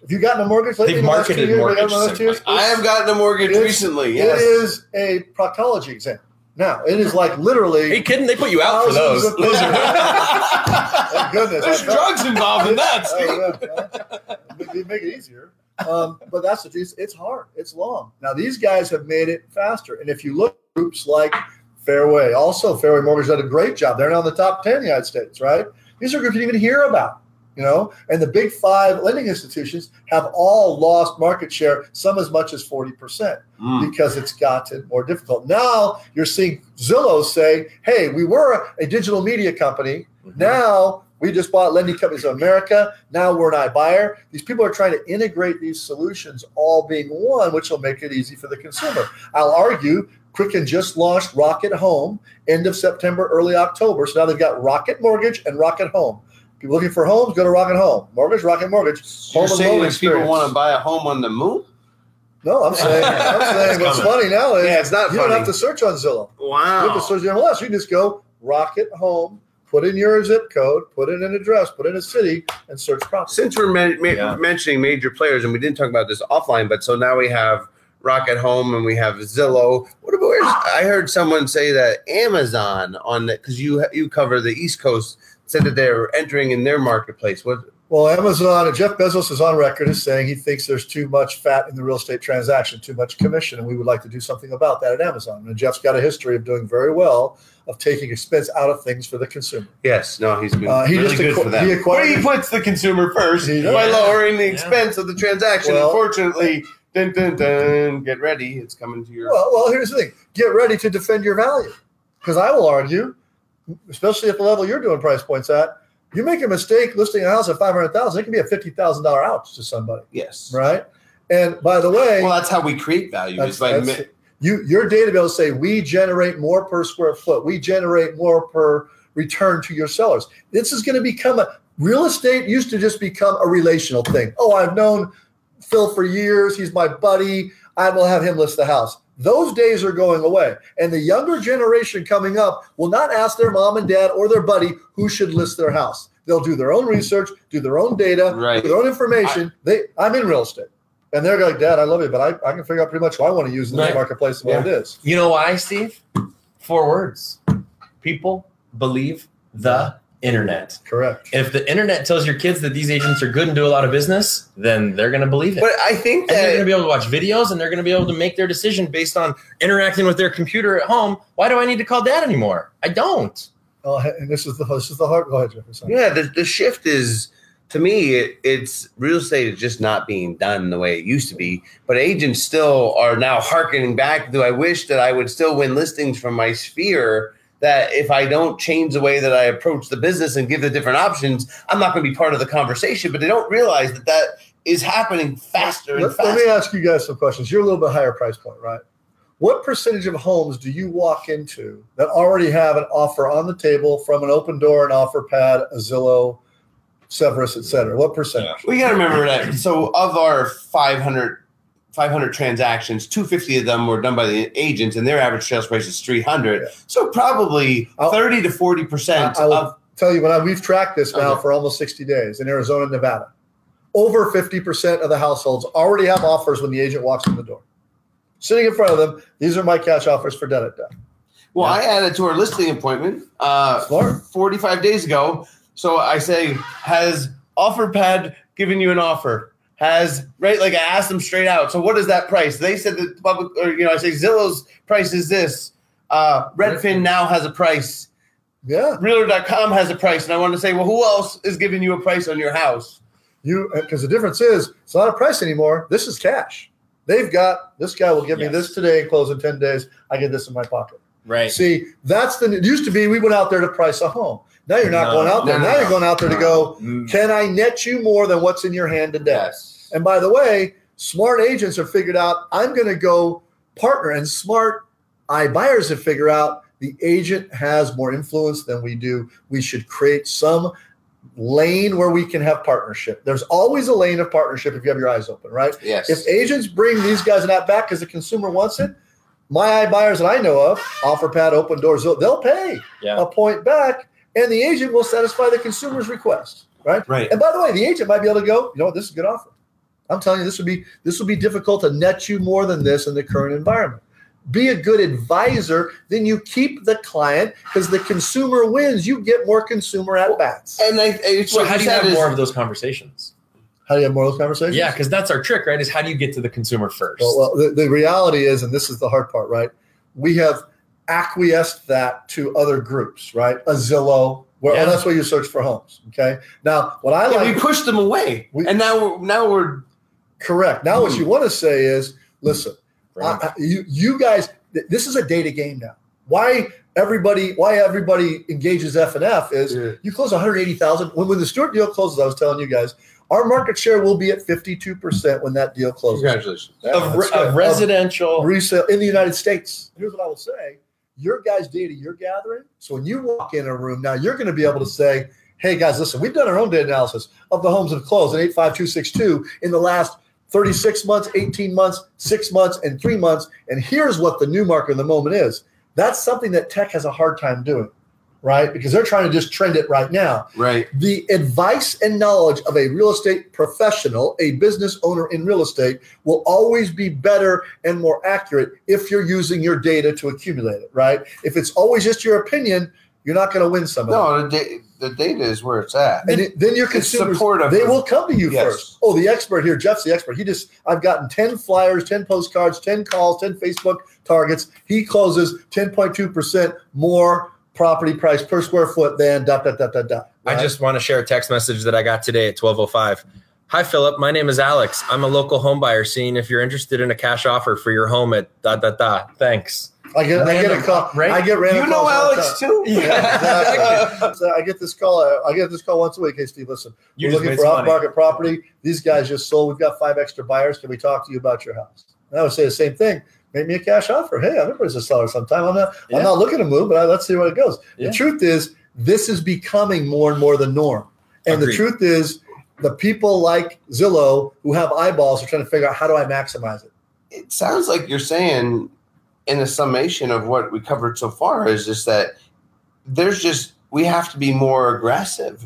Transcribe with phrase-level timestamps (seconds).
[0.00, 0.94] Have you gotten a mortgage lately?
[0.94, 1.58] They've in the last two marketed years?
[1.58, 2.42] Mortgage gotten one of those two years?
[2.46, 4.10] I have gotten a mortgage It's- recently.
[4.18, 4.40] It Yes.
[4.40, 6.18] is a proctology exam.
[6.56, 7.90] Now it is like literally.
[7.90, 8.26] Are you kidding?
[8.26, 9.32] They put you out for Thousands those.
[9.32, 9.72] of Those are-
[11.10, 11.64] Thank goodness.
[11.64, 13.06] There's drugs involved in that.
[13.06, 13.26] Steve.
[13.28, 14.36] Oh, yeah.
[14.72, 15.52] It'd make it easier.
[15.88, 16.94] Um, but that's the truth.
[16.98, 17.46] It's hard.
[17.56, 18.12] It's long.
[18.22, 19.94] Now these guys have made it faster.
[19.96, 21.34] And if you look groups like
[21.84, 23.98] Fairway, also Fairway Mortgage did a great job.
[23.98, 25.66] They're now in the top ten in the United States, right?
[26.00, 27.20] These are groups you didn't even hear about.
[27.56, 32.28] You know, and the big five lending institutions have all lost market share, some as
[32.32, 33.88] much as 40% Mm.
[33.88, 35.46] because it's gotten more difficult.
[35.46, 40.08] Now you're seeing Zillow say, hey, we were a digital media company.
[40.34, 42.92] Now we just bought Lending Companies of America.
[43.12, 44.16] Now we're an iBuyer.
[44.32, 48.12] These people are trying to integrate these solutions all being one, which will make it
[48.12, 49.06] easy for the consumer.
[49.32, 54.06] I'll argue Quicken just launched Rocket Home end of September, early October.
[54.06, 56.20] So now they've got Rocket Mortgage and Rocket Home.
[56.56, 58.08] If you're looking for homes, go to Rocket Home.
[58.14, 59.00] Mortgage, Rocket Mortgage.
[59.34, 61.64] You're saying loan if people want to buy a home on the moon?
[62.44, 64.12] No, I'm saying, I'm saying what's coming.
[64.12, 66.28] funny now is Yeah, it's not you don't have to search on Zillow.
[66.40, 66.94] You have Wow.
[66.94, 67.60] to search the MLS.
[67.60, 71.70] You can just go Rocket Home, put in your zip code, put in an address,
[71.70, 73.32] put in a city, and search property.
[73.34, 74.36] Since we're men- ma- Yeah.
[74.36, 77.66] mentioning major players, and we didn't talk about this offline, but so now we have
[78.04, 79.88] Rocket Home and we have Zillow.
[80.02, 80.24] What about?
[80.66, 85.18] I heard someone say that Amazon on that because you you cover the East Coast
[85.46, 87.44] said that they're entering in their marketplace.
[87.44, 87.60] What?
[87.90, 91.68] Well, Amazon, Jeff Bezos is on record as saying he thinks there's too much fat
[91.68, 94.52] in the real estate transaction, too much commission, and we would like to do something
[94.52, 95.44] about that at Amazon.
[95.46, 99.06] And Jeff's got a history of doing very well of taking expense out of things
[99.06, 99.68] for the consumer.
[99.84, 101.64] Yes, no, he's been Uh, he really just good acqu- for that.
[101.66, 104.50] he acquired- But he puts the consumer first He by lowering the Yeah.
[104.52, 105.74] expense of the transaction.
[105.74, 109.30] Well- Unfortunately, dun, dun, dun, get ready, it's coming to your.
[109.30, 111.72] Well, well, here's the thing: get ready to defend your value,
[112.20, 113.14] because I will argue,
[113.88, 115.78] especially at the level you're doing price points at,
[116.14, 118.44] you make a mistake listing a house at five hundred thousand, it can be a
[118.44, 120.52] fifty thousand dollar out to somebody, yes.
[120.54, 120.84] right?
[121.30, 123.36] And by the way, Well, that's how we create value.
[123.36, 124.06] That's- is by that's- mi-
[124.40, 128.88] you your data will say we generate more per square foot, we generate more per
[129.14, 130.26] return to your sellers.
[130.50, 134.34] This is going to become a real estate used to just become a relational thing.
[134.38, 135.12] Oh, I've known
[135.74, 137.50] Phil for years, he's my buddy.
[137.76, 138.98] I will have him list the house.
[139.18, 140.54] Those days are going away.
[140.78, 144.42] And the younger generation coming up will not ask their mom and dad or their
[144.42, 146.10] buddy who should list their house.
[146.26, 148.62] They'll do their own research, do their own data, Right.
[148.62, 149.52] their own information.
[149.64, 150.66] they I'm in real estate.
[151.12, 153.16] And they're like, Dad, I love you, but I, I can figure out pretty much
[153.16, 153.94] who I want to use in this Right.
[153.94, 154.98] marketplace and what it is.
[155.02, 156.00] You know why, Steve?
[156.60, 157.38] Four words.
[158.00, 158.46] People
[158.78, 160.78] believe the internet.
[160.84, 161.28] Correct.
[161.32, 163.84] If the internet tells your kids that these agents are good and do a lot
[163.84, 165.60] of business, then they're going to believe it.
[165.60, 167.78] But I think and they're going to be able to watch videos and they're going
[167.78, 171.18] to be able to make their decision based on interacting with their computer at home.
[171.34, 172.72] Why do I need to call dad anymore?
[172.82, 173.50] I don't.
[173.84, 175.26] Oh, and this is the this is the hard.
[175.26, 177.28] Go ahead, yeah, the, the shift is
[177.68, 178.14] to me.
[178.14, 181.62] It, it's real estate is just not being done the way it used to be.
[181.86, 184.32] But agents still are now harkening back.
[184.32, 187.34] Do I wish that I would still win listings from my sphere?
[187.64, 190.68] That if I don't change the way that I approach the business and give the
[190.68, 193.10] different options, I'm not going to be part of the conversation.
[193.10, 194.24] But they don't realize that that
[194.66, 197.50] is happening faster and Let, let me ask you guys some questions.
[197.50, 198.80] You're a little bit higher price point, right?
[199.38, 203.56] What percentage of homes do you walk into that already have an offer on the
[203.56, 206.38] table from an Opendoor, an OfferPad, a Zillow,
[207.08, 207.96] Severus, et cetera?
[207.96, 208.64] What percentage?
[208.66, 209.54] We got to remember that.
[209.54, 211.43] So, of our 500,
[211.94, 215.86] 500 transactions, 250 of them were done by the agents, and their average sales price
[215.86, 216.62] is 300.
[216.62, 216.68] Yeah.
[216.86, 219.74] So, probably I'll- 30 to 40% I- I will- of.
[219.96, 221.42] Tell you when I, we've tracked this now Okay.
[221.42, 223.28] for almost 60 days in Arizona and Nevada.
[223.94, 227.60] Over 50% of the households already have offers when the agent walks in the door.
[228.40, 229.22] sitting in front of them.
[229.38, 230.82] These are my cash offers for da da da.
[231.54, 231.80] Well, Yeah.
[231.80, 235.46] I added to our listing appointment uh, 45 days ago.
[235.76, 239.53] So I say, has OfferPad given you an offer?
[239.76, 240.60] Has right?
[240.60, 241.72] Like I asked them straight out.
[241.72, 242.58] So what is that price?
[242.58, 245.72] They said that the public, or you know, I say Zillow's price is this.
[246.10, 248.08] Uh, Redfin now has a price.
[248.66, 251.82] Yeah, Realtor.com has a price, and I want to say, well, who else is giving
[251.82, 253.02] you a price on your house?
[253.44, 255.86] you because the difference is it's not a price anymore.
[255.90, 256.70] This is cash.
[257.06, 259.86] They've got this guy will give me this today and close in ten days.
[260.10, 261.00] I get this in my pocket.
[261.26, 261.52] Right.
[261.52, 262.50] See, that's the.
[262.52, 264.40] It used to be we went out there to price a home.
[264.66, 265.12] Now you're not No.
[265.14, 265.58] going out there.
[265.58, 265.80] No, no, now no.
[265.80, 266.74] you're going out there to go.
[267.08, 269.32] Can I net you more than what's in your hand today?
[269.32, 269.90] Yes.
[269.92, 273.42] And by the way, smart agents have figured out I'm going to go
[273.76, 274.86] partner, and smart
[275.28, 279.28] iBuyers have figured out the agent has more influence than we do.
[279.48, 280.72] We should create some
[281.36, 283.24] lane where we can have partnership.
[283.24, 285.74] There's always a lane of partnership if you have your eyes open, right?
[285.82, 286.10] Yes.
[286.10, 288.94] If agents bring these guys in that back because the consumer wants it,
[289.48, 293.20] my buyers that I know of, OfferPad, Open Doors, they'll- they'll pay Yeah.
[293.20, 297.06] a point back, and the agent will satisfy the consumer's request, right?
[297.08, 297.30] right.
[297.30, 299.10] And by the way, the agent might be able to go, you know this is
[299.12, 299.50] a good offer.
[300.10, 302.84] I'm telling you, this would be this would be difficult to net you more than
[302.84, 304.02] this in the current environment.
[304.50, 309.06] Be a good advisor, then you keep the client because the consumer wins.
[309.06, 310.78] You get more consumer at bats.
[310.80, 313.32] And I, it's So how do you have is- more of those conversations?
[313.88, 314.76] How do you have more of those conversations?
[314.76, 315.78] Yeah, because that's our trick, right?
[315.78, 317.20] Is how do you get to the consumer first?
[317.20, 319.68] Well, well the, the reality is, and this is the hard part, right?
[320.14, 320.62] We have
[321.08, 323.56] acquiesced that to other groups, right?
[323.66, 324.84] A Zillow, where Yeah.
[324.84, 326.00] oh, that's where you search for homes.
[326.08, 326.38] Okay.
[326.64, 329.82] Now, what I Yeah, like we pushed them away, We- and now we're now we're
[330.40, 330.84] correct.
[330.84, 331.20] Now, what Hmm.
[331.20, 332.74] you want to say is, listen,
[333.14, 333.38] Right.
[333.42, 335.96] I, I- you you guys, th- this is a data game now.
[336.26, 339.92] Why everybody why everybody engages FNF is Yeah.
[340.02, 342.18] you close 180,000 when when the Stewart deal closes.
[342.18, 342.94] I was telling you guys,
[343.30, 346.22] our market share will be at 52 percent when that deal closes.
[346.22, 346.70] congratulations.
[346.82, 348.42] Yeah, of, re- of residential.
[348.42, 349.90] resale in the United States.
[349.98, 350.78] Here's what I will say:
[351.16, 352.64] your guys' data you're gathering.
[352.78, 355.30] So when you walk in a room now, you're going to be able to say,
[355.58, 358.34] "Hey guys, listen, we've done our own data analysis of the homes that have closed
[358.34, 360.18] in eight five two six two in the last."
[360.50, 363.48] 36 months, 18 months, six months, and three months.
[363.68, 365.64] And here's what the new market of the moment is.
[365.96, 367.90] That's something that tech has a hard time doing,
[368.44, 368.72] right?
[368.74, 370.86] Because they're trying to just trend it right now Right.
[371.00, 376.00] the advice and knowledge of a real estate professional, a business owner in real estate,
[376.24, 380.90] will always be better and more accurate if you're using your data to accumulate it,
[380.92, 381.22] right?
[381.42, 382.92] If it's always just your opinion,
[383.24, 384.10] you're not going to win some of.
[384.10, 386.28] No, the, da- the data is where it's at.
[386.28, 387.38] And it, then your consumers,
[387.70, 388.64] they will come to you Yes.
[388.64, 388.98] first.
[389.02, 390.36] Oh, the expert here, Jeff's the expert.
[390.36, 394.66] He just, I've gotten 10 flyers, 10 postcards, 10 calls, 10 Facebook targets.
[394.84, 400.30] He closes 10.2% more property price per square foot than dot, dot, dot, dot, dot.
[400.46, 403.24] I just want to share a text message that I got today at 1205.
[403.68, 404.18] Hi, Philip.
[404.20, 405.02] My name is Alex.
[405.10, 408.06] I'm a local home buyer seeing if you're interested in a cash offer for your
[408.06, 409.26] home at da da da.
[409.36, 409.90] Thanks.
[410.16, 411.10] I get, I get a call.
[411.14, 411.30] right?
[411.30, 412.84] I get random you know calls Alex too.
[412.86, 414.34] Yeah, exactly.
[414.34, 415.42] so I get this call.
[415.44, 416.36] I get this call once a week.
[416.36, 418.62] Hey, Steve, listen, You we're looking for off market property.
[418.82, 419.70] These guys just sold.
[419.70, 420.78] We've got five extra buyers.
[420.78, 422.04] Can we talk to you about your house?
[422.30, 423.22] And I would say the same thing.
[423.54, 424.40] Make me a cash offer.
[424.40, 425.64] Hey, everybody's a seller sometime.
[425.64, 425.94] I'm not.
[426.10, 426.18] Yeah.
[426.18, 427.78] I'm not looking to move, but I, let's see where it goes.
[427.96, 428.08] Yeah.
[428.08, 431.06] The truth is, this is becoming more and more the norm.
[431.46, 431.72] And Agreed.
[431.72, 432.40] the truth is,
[432.80, 436.24] the people like Zillow who have eyeballs are trying to figure out how do I
[436.24, 436.92] maximize it.
[437.30, 438.90] it sounds like you're saying
[439.46, 442.36] in the summation of what we covered so far is just that
[443.06, 445.64] there's just we have to be more aggressive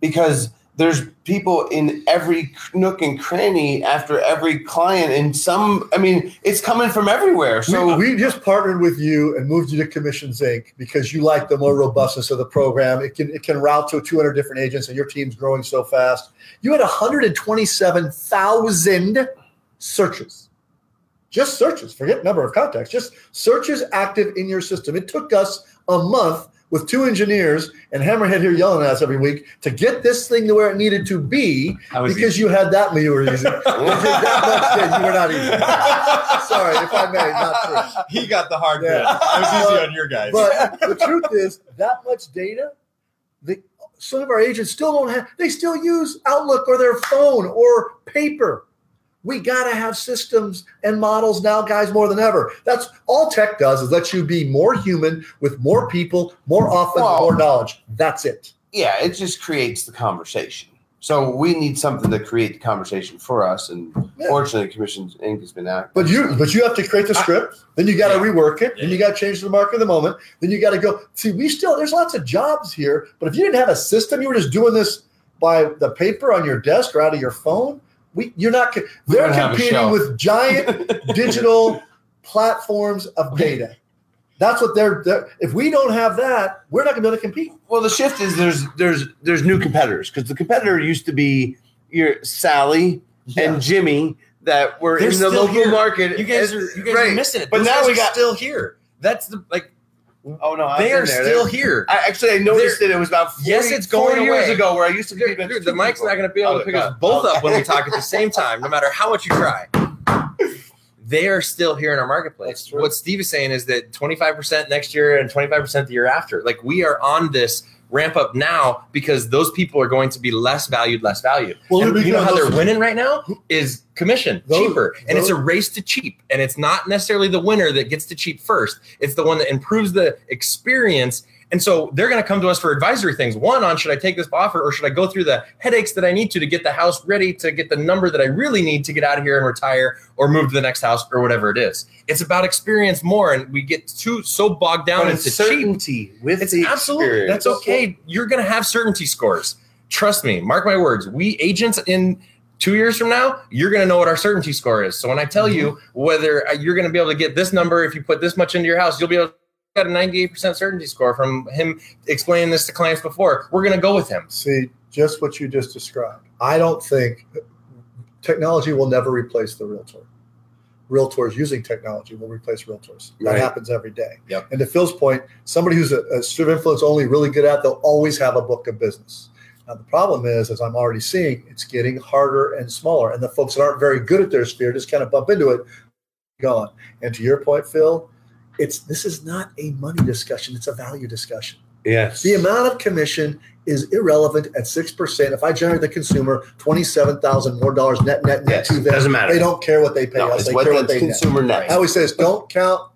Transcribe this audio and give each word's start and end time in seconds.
because 0.00 0.50
there's 0.80 1.02
people 1.24 1.66
in 1.68 2.02
every 2.08 2.52
nook 2.74 3.02
and 3.02 3.20
cranny 3.20 3.84
after 3.84 4.18
every 4.20 4.58
client 4.60 5.12
and 5.12 5.36
some 5.36 5.88
i 5.92 5.98
mean 5.98 6.32
it's 6.42 6.60
coming 6.60 6.90
from 6.90 7.08
everywhere 7.08 7.62
so 7.62 7.96
we, 7.96 8.12
we 8.12 8.16
just 8.16 8.42
partnered 8.42 8.80
with 8.80 8.98
you 8.98 9.36
and 9.36 9.48
moved 9.48 9.70
you 9.70 9.78
to 9.82 9.86
Commissions 9.86 10.40
Inc. 10.40 10.72
because 10.76 11.12
you 11.12 11.22
like 11.22 11.48
the 11.48 11.58
more 11.58 11.76
robustness 11.76 12.30
of 12.30 12.38
the 12.38 12.46
program. 12.46 13.02
It 13.02 13.14
can 13.14 13.30
it 13.30 13.42
can 13.42 13.58
route 13.58 13.88
to 13.88 14.00
200 14.00 14.32
different 14.32 14.60
agents, 14.60 14.88
and 14.88 14.96
your 14.96 15.04
team's 15.06 15.34
growing 15.34 15.62
so 15.62 15.84
fast. 15.84 16.30
You 16.62 16.72
had 16.72 16.80
127,000 16.80 19.28
searches, 19.78 20.48
just 21.30 21.58
searches. 21.58 21.94
Forget 21.94 22.24
number 22.24 22.44
of 22.44 22.52
contacts, 22.52 22.90
just 22.90 23.12
searches 23.32 23.84
active 23.92 24.36
in 24.36 24.48
your 24.48 24.60
system. 24.60 24.96
It 24.96 25.08
took 25.08 25.32
us 25.32 25.78
a 25.88 25.98
month 25.98 26.48
with 26.70 26.88
two 26.88 27.04
engineers 27.04 27.70
and 27.92 28.02
Hammerhead 28.02 28.40
here 28.40 28.52
yelling 28.52 28.84
at 28.86 28.92
us 28.92 29.02
every 29.02 29.16
week 29.18 29.46
to 29.62 29.70
get 29.70 30.02
this 30.02 30.28
thing 30.28 30.46
to 30.46 30.54
where 30.54 30.70
it 30.70 30.76
needed 30.76 31.06
to 31.08 31.20
be 31.20 31.76
That 31.92 32.02
was 32.02 32.14
because 32.14 32.38
you 32.38 32.48
had 32.48 32.70
that 32.72 32.94
many. 32.94 33.04
You 33.04 33.12
were 33.12 33.24
easy. 33.24 33.42
that 33.44 33.64
much 33.66 34.78
did, 34.78 34.98
you 35.00 35.04
were 35.06 35.12
not 35.12 35.30
easy. 35.30 36.46
Sorry, 36.46 36.76
if 36.76 36.92
I 36.94 37.10
may, 37.12 37.30
not 37.30 37.56
true. 37.64 38.02
he 38.20 38.26
got 38.26 38.48
the 38.48 38.58
hard 38.58 38.82
Yeah. 38.82 38.98
bit. 38.98 39.06
I 39.06 39.40
was 39.40 39.48
easy 39.64 39.74
But- 39.74 39.88
on 39.88 39.94
your 39.94 40.06
guys. 40.08 40.32
But 40.32 40.80
the 40.80 40.94
truth 40.94 41.24
is, 41.32 41.60
that 41.76 42.00
much 42.06 42.32
data, 42.32 42.72
the, 43.42 43.60
some 43.98 44.20
of 44.22 44.30
our 44.30 44.40
agents 44.40 44.70
still 44.70 44.92
don't 44.92 45.08
have. 45.10 45.28
They 45.38 45.48
still 45.48 45.76
use 45.76 46.18
Outlook 46.26 46.68
or 46.68 46.78
their 46.78 46.96
phone 46.96 47.46
or 47.46 47.94
paper. 48.06 48.66
We 49.22 49.38
got 49.38 49.68
to 49.68 49.74
have 49.74 49.96
systems 49.96 50.64
and 50.82 50.98
models 51.00 51.42
now, 51.42 51.60
guys, 51.62 51.92
more 51.92 52.08
than 52.08 52.18
ever. 52.18 52.52
That's 52.64 52.88
all 53.06 53.30
tech 53.30 53.58
does 53.58 53.82
is 53.82 53.90
let 53.90 54.12
you 54.12 54.24
be 54.24 54.44
more 54.48 54.74
human 54.74 55.24
with 55.40 55.58
more 55.60 55.88
people, 55.88 56.32
more 56.46 56.70
often, 56.70 57.02
Well- 57.02 57.20
more 57.20 57.36
knowledge. 57.36 57.82
That's 57.96 58.24
it. 58.24 58.52
yeah 58.72 58.94
it 59.02 59.10
just 59.14 59.42
creates 59.42 59.82
the 59.82 59.90
conversation 59.90 60.68
so 61.00 61.34
we 61.34 61.54
need 61.54 61.76
something 61.76 62.08
to 62.08 62.20
create 62.20 62.52
the 62.52 62.58
conversation 62.60 63.18
for 63.18 63.44
us 63.44 63.68
and 63.68 63.92
Yeah. 64.16 64.28
fortunately 64.28 64.68
Commissions 64.68 65.16
Inc 65.16 65.40
has 65.40 65.50
been 65.50 65.66
active 65.66 65.92
But 65.92 66.08
you, 66.08 66.36
but 66.38 66.54
you 66.54 66.62
have 66.62 66.76
to 66.76 66.86
create 66.86 67.08
the 67.08 67.14
script. 67.14 67.56
Then 67.74 67.88
you 67.88 67.98
got 67.98 68.12
to 68.12 68.18
rework 68.20 68.62
it. 68.62 68.74
Then 68.80 68.90
you 68.90 68.96
got 68.98 69.08
to 69.08 69.14
change 69.14 69.40
the 69.40 69.50
market 69.50 69.74
of 69.74 69.80
the 69.80 69.86
moment. 69.86 70.18
Then 70.38 70.50
you 70.52 70.60
got 70.60 70.70
to 70.70 70.78
go. 70.78 71.00
See, 71.14 71.32
we 71.32 71.48
still 71.48 71.76
there's 71.76 71.92
lots 71.92 72.14
of 72.14 72.24
jobs 72.24 72.72
here. 72.72 73.08
But 73.18 73.28
if 73.28 73.34
you 73.34 73.42
didn't 73.44 73.58
have 73.58 73.70
a 73.70 73.74
system, 73.76 74.22
you 74.22 74.28
were 74.28 74.34
just 74.34 74.52
doing 74.52 74.72
this 74.72 75.02
by 75.40 75.64
the 75.80 75.90
paper 75.90 76.32
on 76.32 76.44
your 76.44 76.60
desk 76.60 76.94
or 76.94 77.00
out 77.02 77.12
of 77.14 77.20
your 77.20 77.32
phone. 77.32 77.80
We, 78.14 78.32
you're 78.36 78.50
not. 78.50 78.74
They're 79.06 79.26
don't 79.26 79.34
have 79.34 79.52
a 79.52 79.56
competing 79.56 79.90
with 79.90 80.18
giant 80.18 80.90
digital 81.14 81.82
platforms 82.22 83.06
of 83.06 83.36
data. 83.38 83.76
That's 84.38 84.62
what 84.62 84.74
they're, 84.74 85.02
they're. 85.04 85.28
If 85.40 85.52
we 85.52 85.70
don't 85.70 85.92
have 85.92 86.16
that, 86.16 86.64
we're 86.70 86.84
not 86.84 86.94
going 86.94 87.02
to 87.02 87.08
be 87.10 87.14
able 87.14 87.16
to 87.18 87.20
compete. 87.20 87.52
Well, 87.68 87.82
the 87.82 87.90
shift 87.90 88.20
is 88.20 88.36
there's 88.36 88.64
there's 88.76 89.04
there's 89.22 89.44
new 89.44 89.58
competitors 89.58 90.10
because 90.10 90.28
the 90.28 90.34
competitor 90.34 90.80
used 90.80 91.04
to 91.06 91.12
be 91.12 91.56
your 91.90 92.22
Sally 92.24 93.02
and 93.36 93.60
Jimmy 93.60 94.16
that 94.42 94.80
were 94.80 94.98
They're 94.98 95.12
in 95.12 95.18
the 95.18 95.28
local 95.30 95.48
here. 95.48 95.70
market. 95.70 96.18
You 96.18 96.24
guys 96.24 96.52
are 96.54 96.70
you 96.74 96.82
guys 96.82 96.94
right. 96.94 97.12
are 97.12 97.14
missing 97.14 97.42
it. 97.42 97.50
But 97.50 97.58
Those 97.58 97.66
now 97.66 97.86
we 97.86 97.94
got. 97.94 98.12
still 98.12 98.34
here. 98.34 98.78
That's 99.00 99.26
the 99.26 99.44
like 99.50 99.72
Oh 100.42 100.54
no, 100.54 100.74
they 100.76 100.92
are 100.92 101.06
there. 101.06 101.24
still 101.24 101.46
here. 101.46 101.86
I, 101.88 102.02
actually, 102.06 102.32
I 102.32 102.38
noticed 102.38 102.78
that 102.80 102.90
it 102.90 102.96
was 102.98 103.08
about 103.08 103.32
40, 103.36 103.48
Yes, 103.50 103.70
it's 103.70 103.86
going 103.86 104.20
years 104.22 104.46
away. 104.48 104.54
ago 104.54 104.74
where 104.74 104.84
I 104.84 104.90
used 104.90 105.08
to 105.08 105.14
against 105.14 105.38
dude, 105.48 105.64
the 105.64 105.74
mic's 105.74 105.98
people. 106.00 106.08
not 106.08 106.16
going 106.16 106.24
oh, 106.24 106.28
to 106.28 106.34
be 106.34 106.42
able 106.42 106.52
Oh, 106.52 106.58
to 106.58 106.64
pick 106.64 106.74
God. 106.74 106.92
us 106.92 106.98
both 107.00 107.24
Oh, 107.24 107.36
up 107.36 107.42
when 107.42 107.54
we 107.56 107.62
talk 107.62 107.86
at 107.86 107.92
the 107.92 108.02
same 108.02 108.30
time, 108.30 108.60
no 108.60 108.68
matter 108.68 108.90
how 108.92 109.08
much 109.10 109.24
you 109.26 109.34
try. 109.34 109.66
They 111.06 111.26
are 111.26 111.40
still 111.40 111.74
here 111.74 111.92
in 111.92 111.98
our 111.98 112.06
marketplace. 112.06 112.68
What 112.70 112.94
Steve 112.94 113.18
is 113.18 113.28
saying 113.28 113.50
is 113.50 113.64
that 113.66 113.90
25% 113.90 114.68
next 114.68 114.94
year 114.94 115.18
and 115.18 115.28
25% 115.28 115.88
the 115.88 115.92
year 115.92 116.06
after. 116.06 116.40
Like 116.44 116.62
we 116.62 116.84
are 116.84 117.00
on 117.00 117.32
this 117.32 117.64
ramp 117.90 118.16
up 118.16 118.34
now 118.34 118.84
because 118.92 119.30
those 119.30 119.50
people 119.52 119.80
are 119.80 119.88
going 119.88 120.08
to 120.10 120.18
be 120.18 120.30
less 120.30 120.66
valued, 120.66 121.02
less 121.02 121.20
valued. 121.20 121.58
Well, 121.70 121.96
and 121.96 122.06
you 122.06 122.12
know 122.12 122.22
how 122.22 122.34
they're 122.34 122.50
winning 122.50 122.78
right 122.78 122.96
now 122.96 123.24
is 123.48 123.82
commission, 123.94 124.42
Those- 124.46 124.68
cheaper. 124.68 124.96
And 125.08 125.18
it's 125.18 125.28
a 125.28 125.34
race 125.34 125.68
to 125.70 125.82
cheap. 125.82 126.22
And 126.30 126.40
it's 126.40 126.56
not 126.56 126.88
necessarily 126.88 127.28
the 127.28 127.40
winner 127.40 127.72
that 127.72 127.88
gets 127.88 128.06
to 128.06 128.14
cheap 128.14 128.40
first. 128.40 128.78
It's 129.00 129.14
the 129.14 129.24
one 129.24 129.38
that 129.38 129.50
improves 129.50 129.92
the 129.92 130.18
experience. 130.28 131.24
And 131.52 131.60
so 131.60 131.90
they're 131.94 132.08
going 132.08 132.22
to 132.22 132.26
come 132.26 132.40
to 132.42 132.48
us 132.48 132.60
for 132.60 132.70
advisory 132.70 133.14
things. 133.16 133.36
One 133.36 133.64
on 133.64 133.76
should 133.76 133.90
I 133.90 133.96
take 133.96 134.16
this 134.16 134.28
offer 134.32 134.60
or 134.62 134.70
should 134.70 134.86
I 134.86 134.90
go 134.90 135.08
through 135.08 135.24
the 135.24 135.44
headaches 135.58 135.92
that 135.94 136.04
I 136.04 136.12
need 136.12 136.30
to 136.30 136.38
to 136.38 136.46
get 136.46 136.62
the 136.62 136.70
house 136.72 137.04
ready 137.06 137.32
to 137.34 137.50
get 137.50 137.68
the 137.70 137.76
number 137.76 138.08
that 138.08 138.20
I 138.20 138.24
really 138.26 138.62
need 138.62 138.84
to 138.84 138.92
get 138.92 139.02
out 139.02 139.18
of 139.18 139.24
here 139.24 139.36
and 139.36 139.44
retire 139.44 139.96
or 140.16 140.28
move 140.28 140.50
to 140.50 140.54
the 140.54 140.60
next 140.60 140.80
house 140.80 141.04
or 141.12 141.20
whatever 141.20 141.50
it 141.50 141.58
is. 141.58 141.86
It's 142.06 142.20
about 142.20 142.44
experience 142.44 143.02
more, 143.02 143.32
and 143.34 143.52
we 143.52 143.62
get 143.62 143.88
too 143.88 144.22
so 144.22 144.48
bogged 144.50 144.86
down 144.86 145.06
But 145.06 145.10
into 145.12 145.26
it's 145.26 145.36
cheap. 145.36 145.46
certainty 145.48 146.12
with 146.22 146.40
It's 146.40 146.52
the 146.52 146.66
absolutely 146.66 147.06
experience. 147.06 147.44
that's 147.44 147.46
okay. 147.58 147.98
You're 148.06 148.26
going 148.26 148.42
to 148.44 148.48
have 148.48 148.64
certainty 148.64 149.06
scores. 149.06 149.56
Trust 149.88 150.24
me. 150.24 150.40
Mark 150.40 150.64
my 150.64 150.76
words. 150.76 151.08
We 151.08 151.36
agents 151.38 151.80
in 151.86 152.20
two 152.60 152.76
years 152.76 152.96
from 152.96 153.08
now, 153.08 153.40
you're 153.50 153.70
going 153.70 153.80
to 153.82 153.86
know 153.88 153.98
what 153.98 154.06
our 154.06 154.16
certainty 154.16 154.52
score 154.52 154.84
is. 154.84 154.96
So 154.96 155.08
when 155.08 155.18
I 155.18 155.24
tell 155.24 155.48
you 155.48 155.78
whether 155.94 156.46
uh, 156.46 156.52
you're 156.52 156.74
going 156.76 156.86
to 156.86 156.92
be 156.92 156.98
able 156.98 157.10
to 157.10 157.16
get 157.16 157.34
this 157.34 157.52
number 157.52 157.82
if 157.84 157.94
you 157.94 158.02
put 158.04 158.20
this 158.20 158.36
much 158.36 158.54
into 158.54 158.66
your 158.68 158.78
house, 158.78 159.00
you'll 159.00 159.08
be 159.08 159.16
able 159.16 159.32
get 159.76 159.86
a 159.86 159.90
98% 159.90 160.56
certainty 160.56 160.86
score 160.86 161.14
from 161.14 161.46
him 161.52 161.80
explaining 162.08 162.50
this 162.50 162.66
to 162.66 162.72
clients 162.72 163.00
before. 163.02 163.48
We're 163.52 163.62
going 163.62 163.74
to 163.76 163.80
go 163.80 163.94
with 163.94 164.08
him. 164.08 164.24
See, 164.28 164.66
just 164.90 165.22
what 165.22 165.38
you 165.38 165.46
just 165.48 165.72
described. 165.72 166.26
I 166.40 166.58
don't 166.58 166.82
think 166.82 167.26
technology 168.22 168.72
will 168.72 168.88
never 168.88 169.10
replace 169.10 169.54
the 169.54 169.66
realtor. 169.66 170.00
Realtors 170.90 171.36
using 171.36 171.62
technology 171.62 172.16
will 172.16 172.26
replace 172.26 172.64
realtors. 172.64 173.12
That 173.20 173.32
Right. 173.32 173.38
happens 173.38 173.70
every 173.70 173.92
day. 173.92 174.14
Yep. 174.28 174.48
And 174.50 174.58
to 174.58 174.66
Phil's 174.66 174.92
point, 174.92 175.22
somebody 175.44 175.76
who's 175.76 175.92
a, 175.92 176.00
a 176.00 176.50
influence 176.52 176.82
only 176.82 177.06
really 177.06 177.30
good 177.30 177.44
at, 177.44 177.62
they'll 177.62 177.80
always 177.84 178.18
have 178.18 178.34
a 178.34 178.42
book 178.42 178.66
of 178.66 178.80
business. 178.80 179.28
Now 179.68 179.74
the 179.74 179.84
problem 179.84 180.26
is, 180.26 180.50
as 180.50 180.60
I'm 180.60 180.74
already 180.74 180.98
seeing, 180.98 181.44
it's 181.48 181.62
getting 181.62 181.96
harder 181.98 182.54
and 182.54 182.70
smaller, 182.70 183.12
and 183.12 183.22
the 183.22 183.28
folks 183.28 183.54
that 183.54 183.62
aren't 183.62 183.78
very 183.78 184.00
good 184.00 184.20
at 184.20 184.32
their 184.32 184.44
sphere 184.44 184.72
just 184.72 184.90
kind 184.90 185.04
of 185.04 185.12
bump 185.12 185.30
into 185.30 185.50
it, 185.50 185.60
gone. 186.40 186.70
And 187.02 187.14
to 187.14 187.22
your 187.22 187.44
point, 187.44 187.68
Phil, 187.68 188.10
it's 188.60 188.80
this 188.80 189.04
is 189.04 189.24
not 189.24 189.50
a 189.58 189.70
money 189.72 190.04
discussion; 190.04 190.54
it's 190.54 190.66
a 190.68 190.74
value 190.74 191.08
discussion. 191.08 191.58
yes. 191.84 192.22
The 192.22 192.34
amount 192.34 192.72
of 192.72 192.78
commission 192.78 193.40
is 193.66 193.90
irrelevant 193.92 194.48
at 194.56 194.66
six 194.66 194.92
percent. 194.92 195.32
If 195.32 195.42
I 195.42 195.52
generate 195.52 195.80
the 195.80 195.88
consumer 195.88 196.44
twenty-seven 196.58 197.20
thousand 197.20 197.58
more 197.60 197.72
dollars 197.72 198.00
net 198.02 198.22
net 198.24 198.44
net 198.44 198.58
Yes, 198.58 198.68
to 198.68 198.74
them, 198.74 198.92
doesn't 198.92 199.10
matter. 199.10 199.32
They 199.32 199.38
don't 199.38 199.62
care 199.62 199.80
what 199.82 199.94
they 199.94 200.06
pay 200.06 200.18
no, 200.18 200.30
us; 200.30 200.46
they 200.46 200.52
what 200.52 200.64
care 200.64 200.74
what 200.74 200.88
they 200.88 200.98
consumer 200.98 201.42
net. 201.42 201.70
I 201.70 201.74
always 201.74 201.92
say 201.92 202.00
this: 202.00 202.12
don't 202.12 202.48
count 202.48 202.90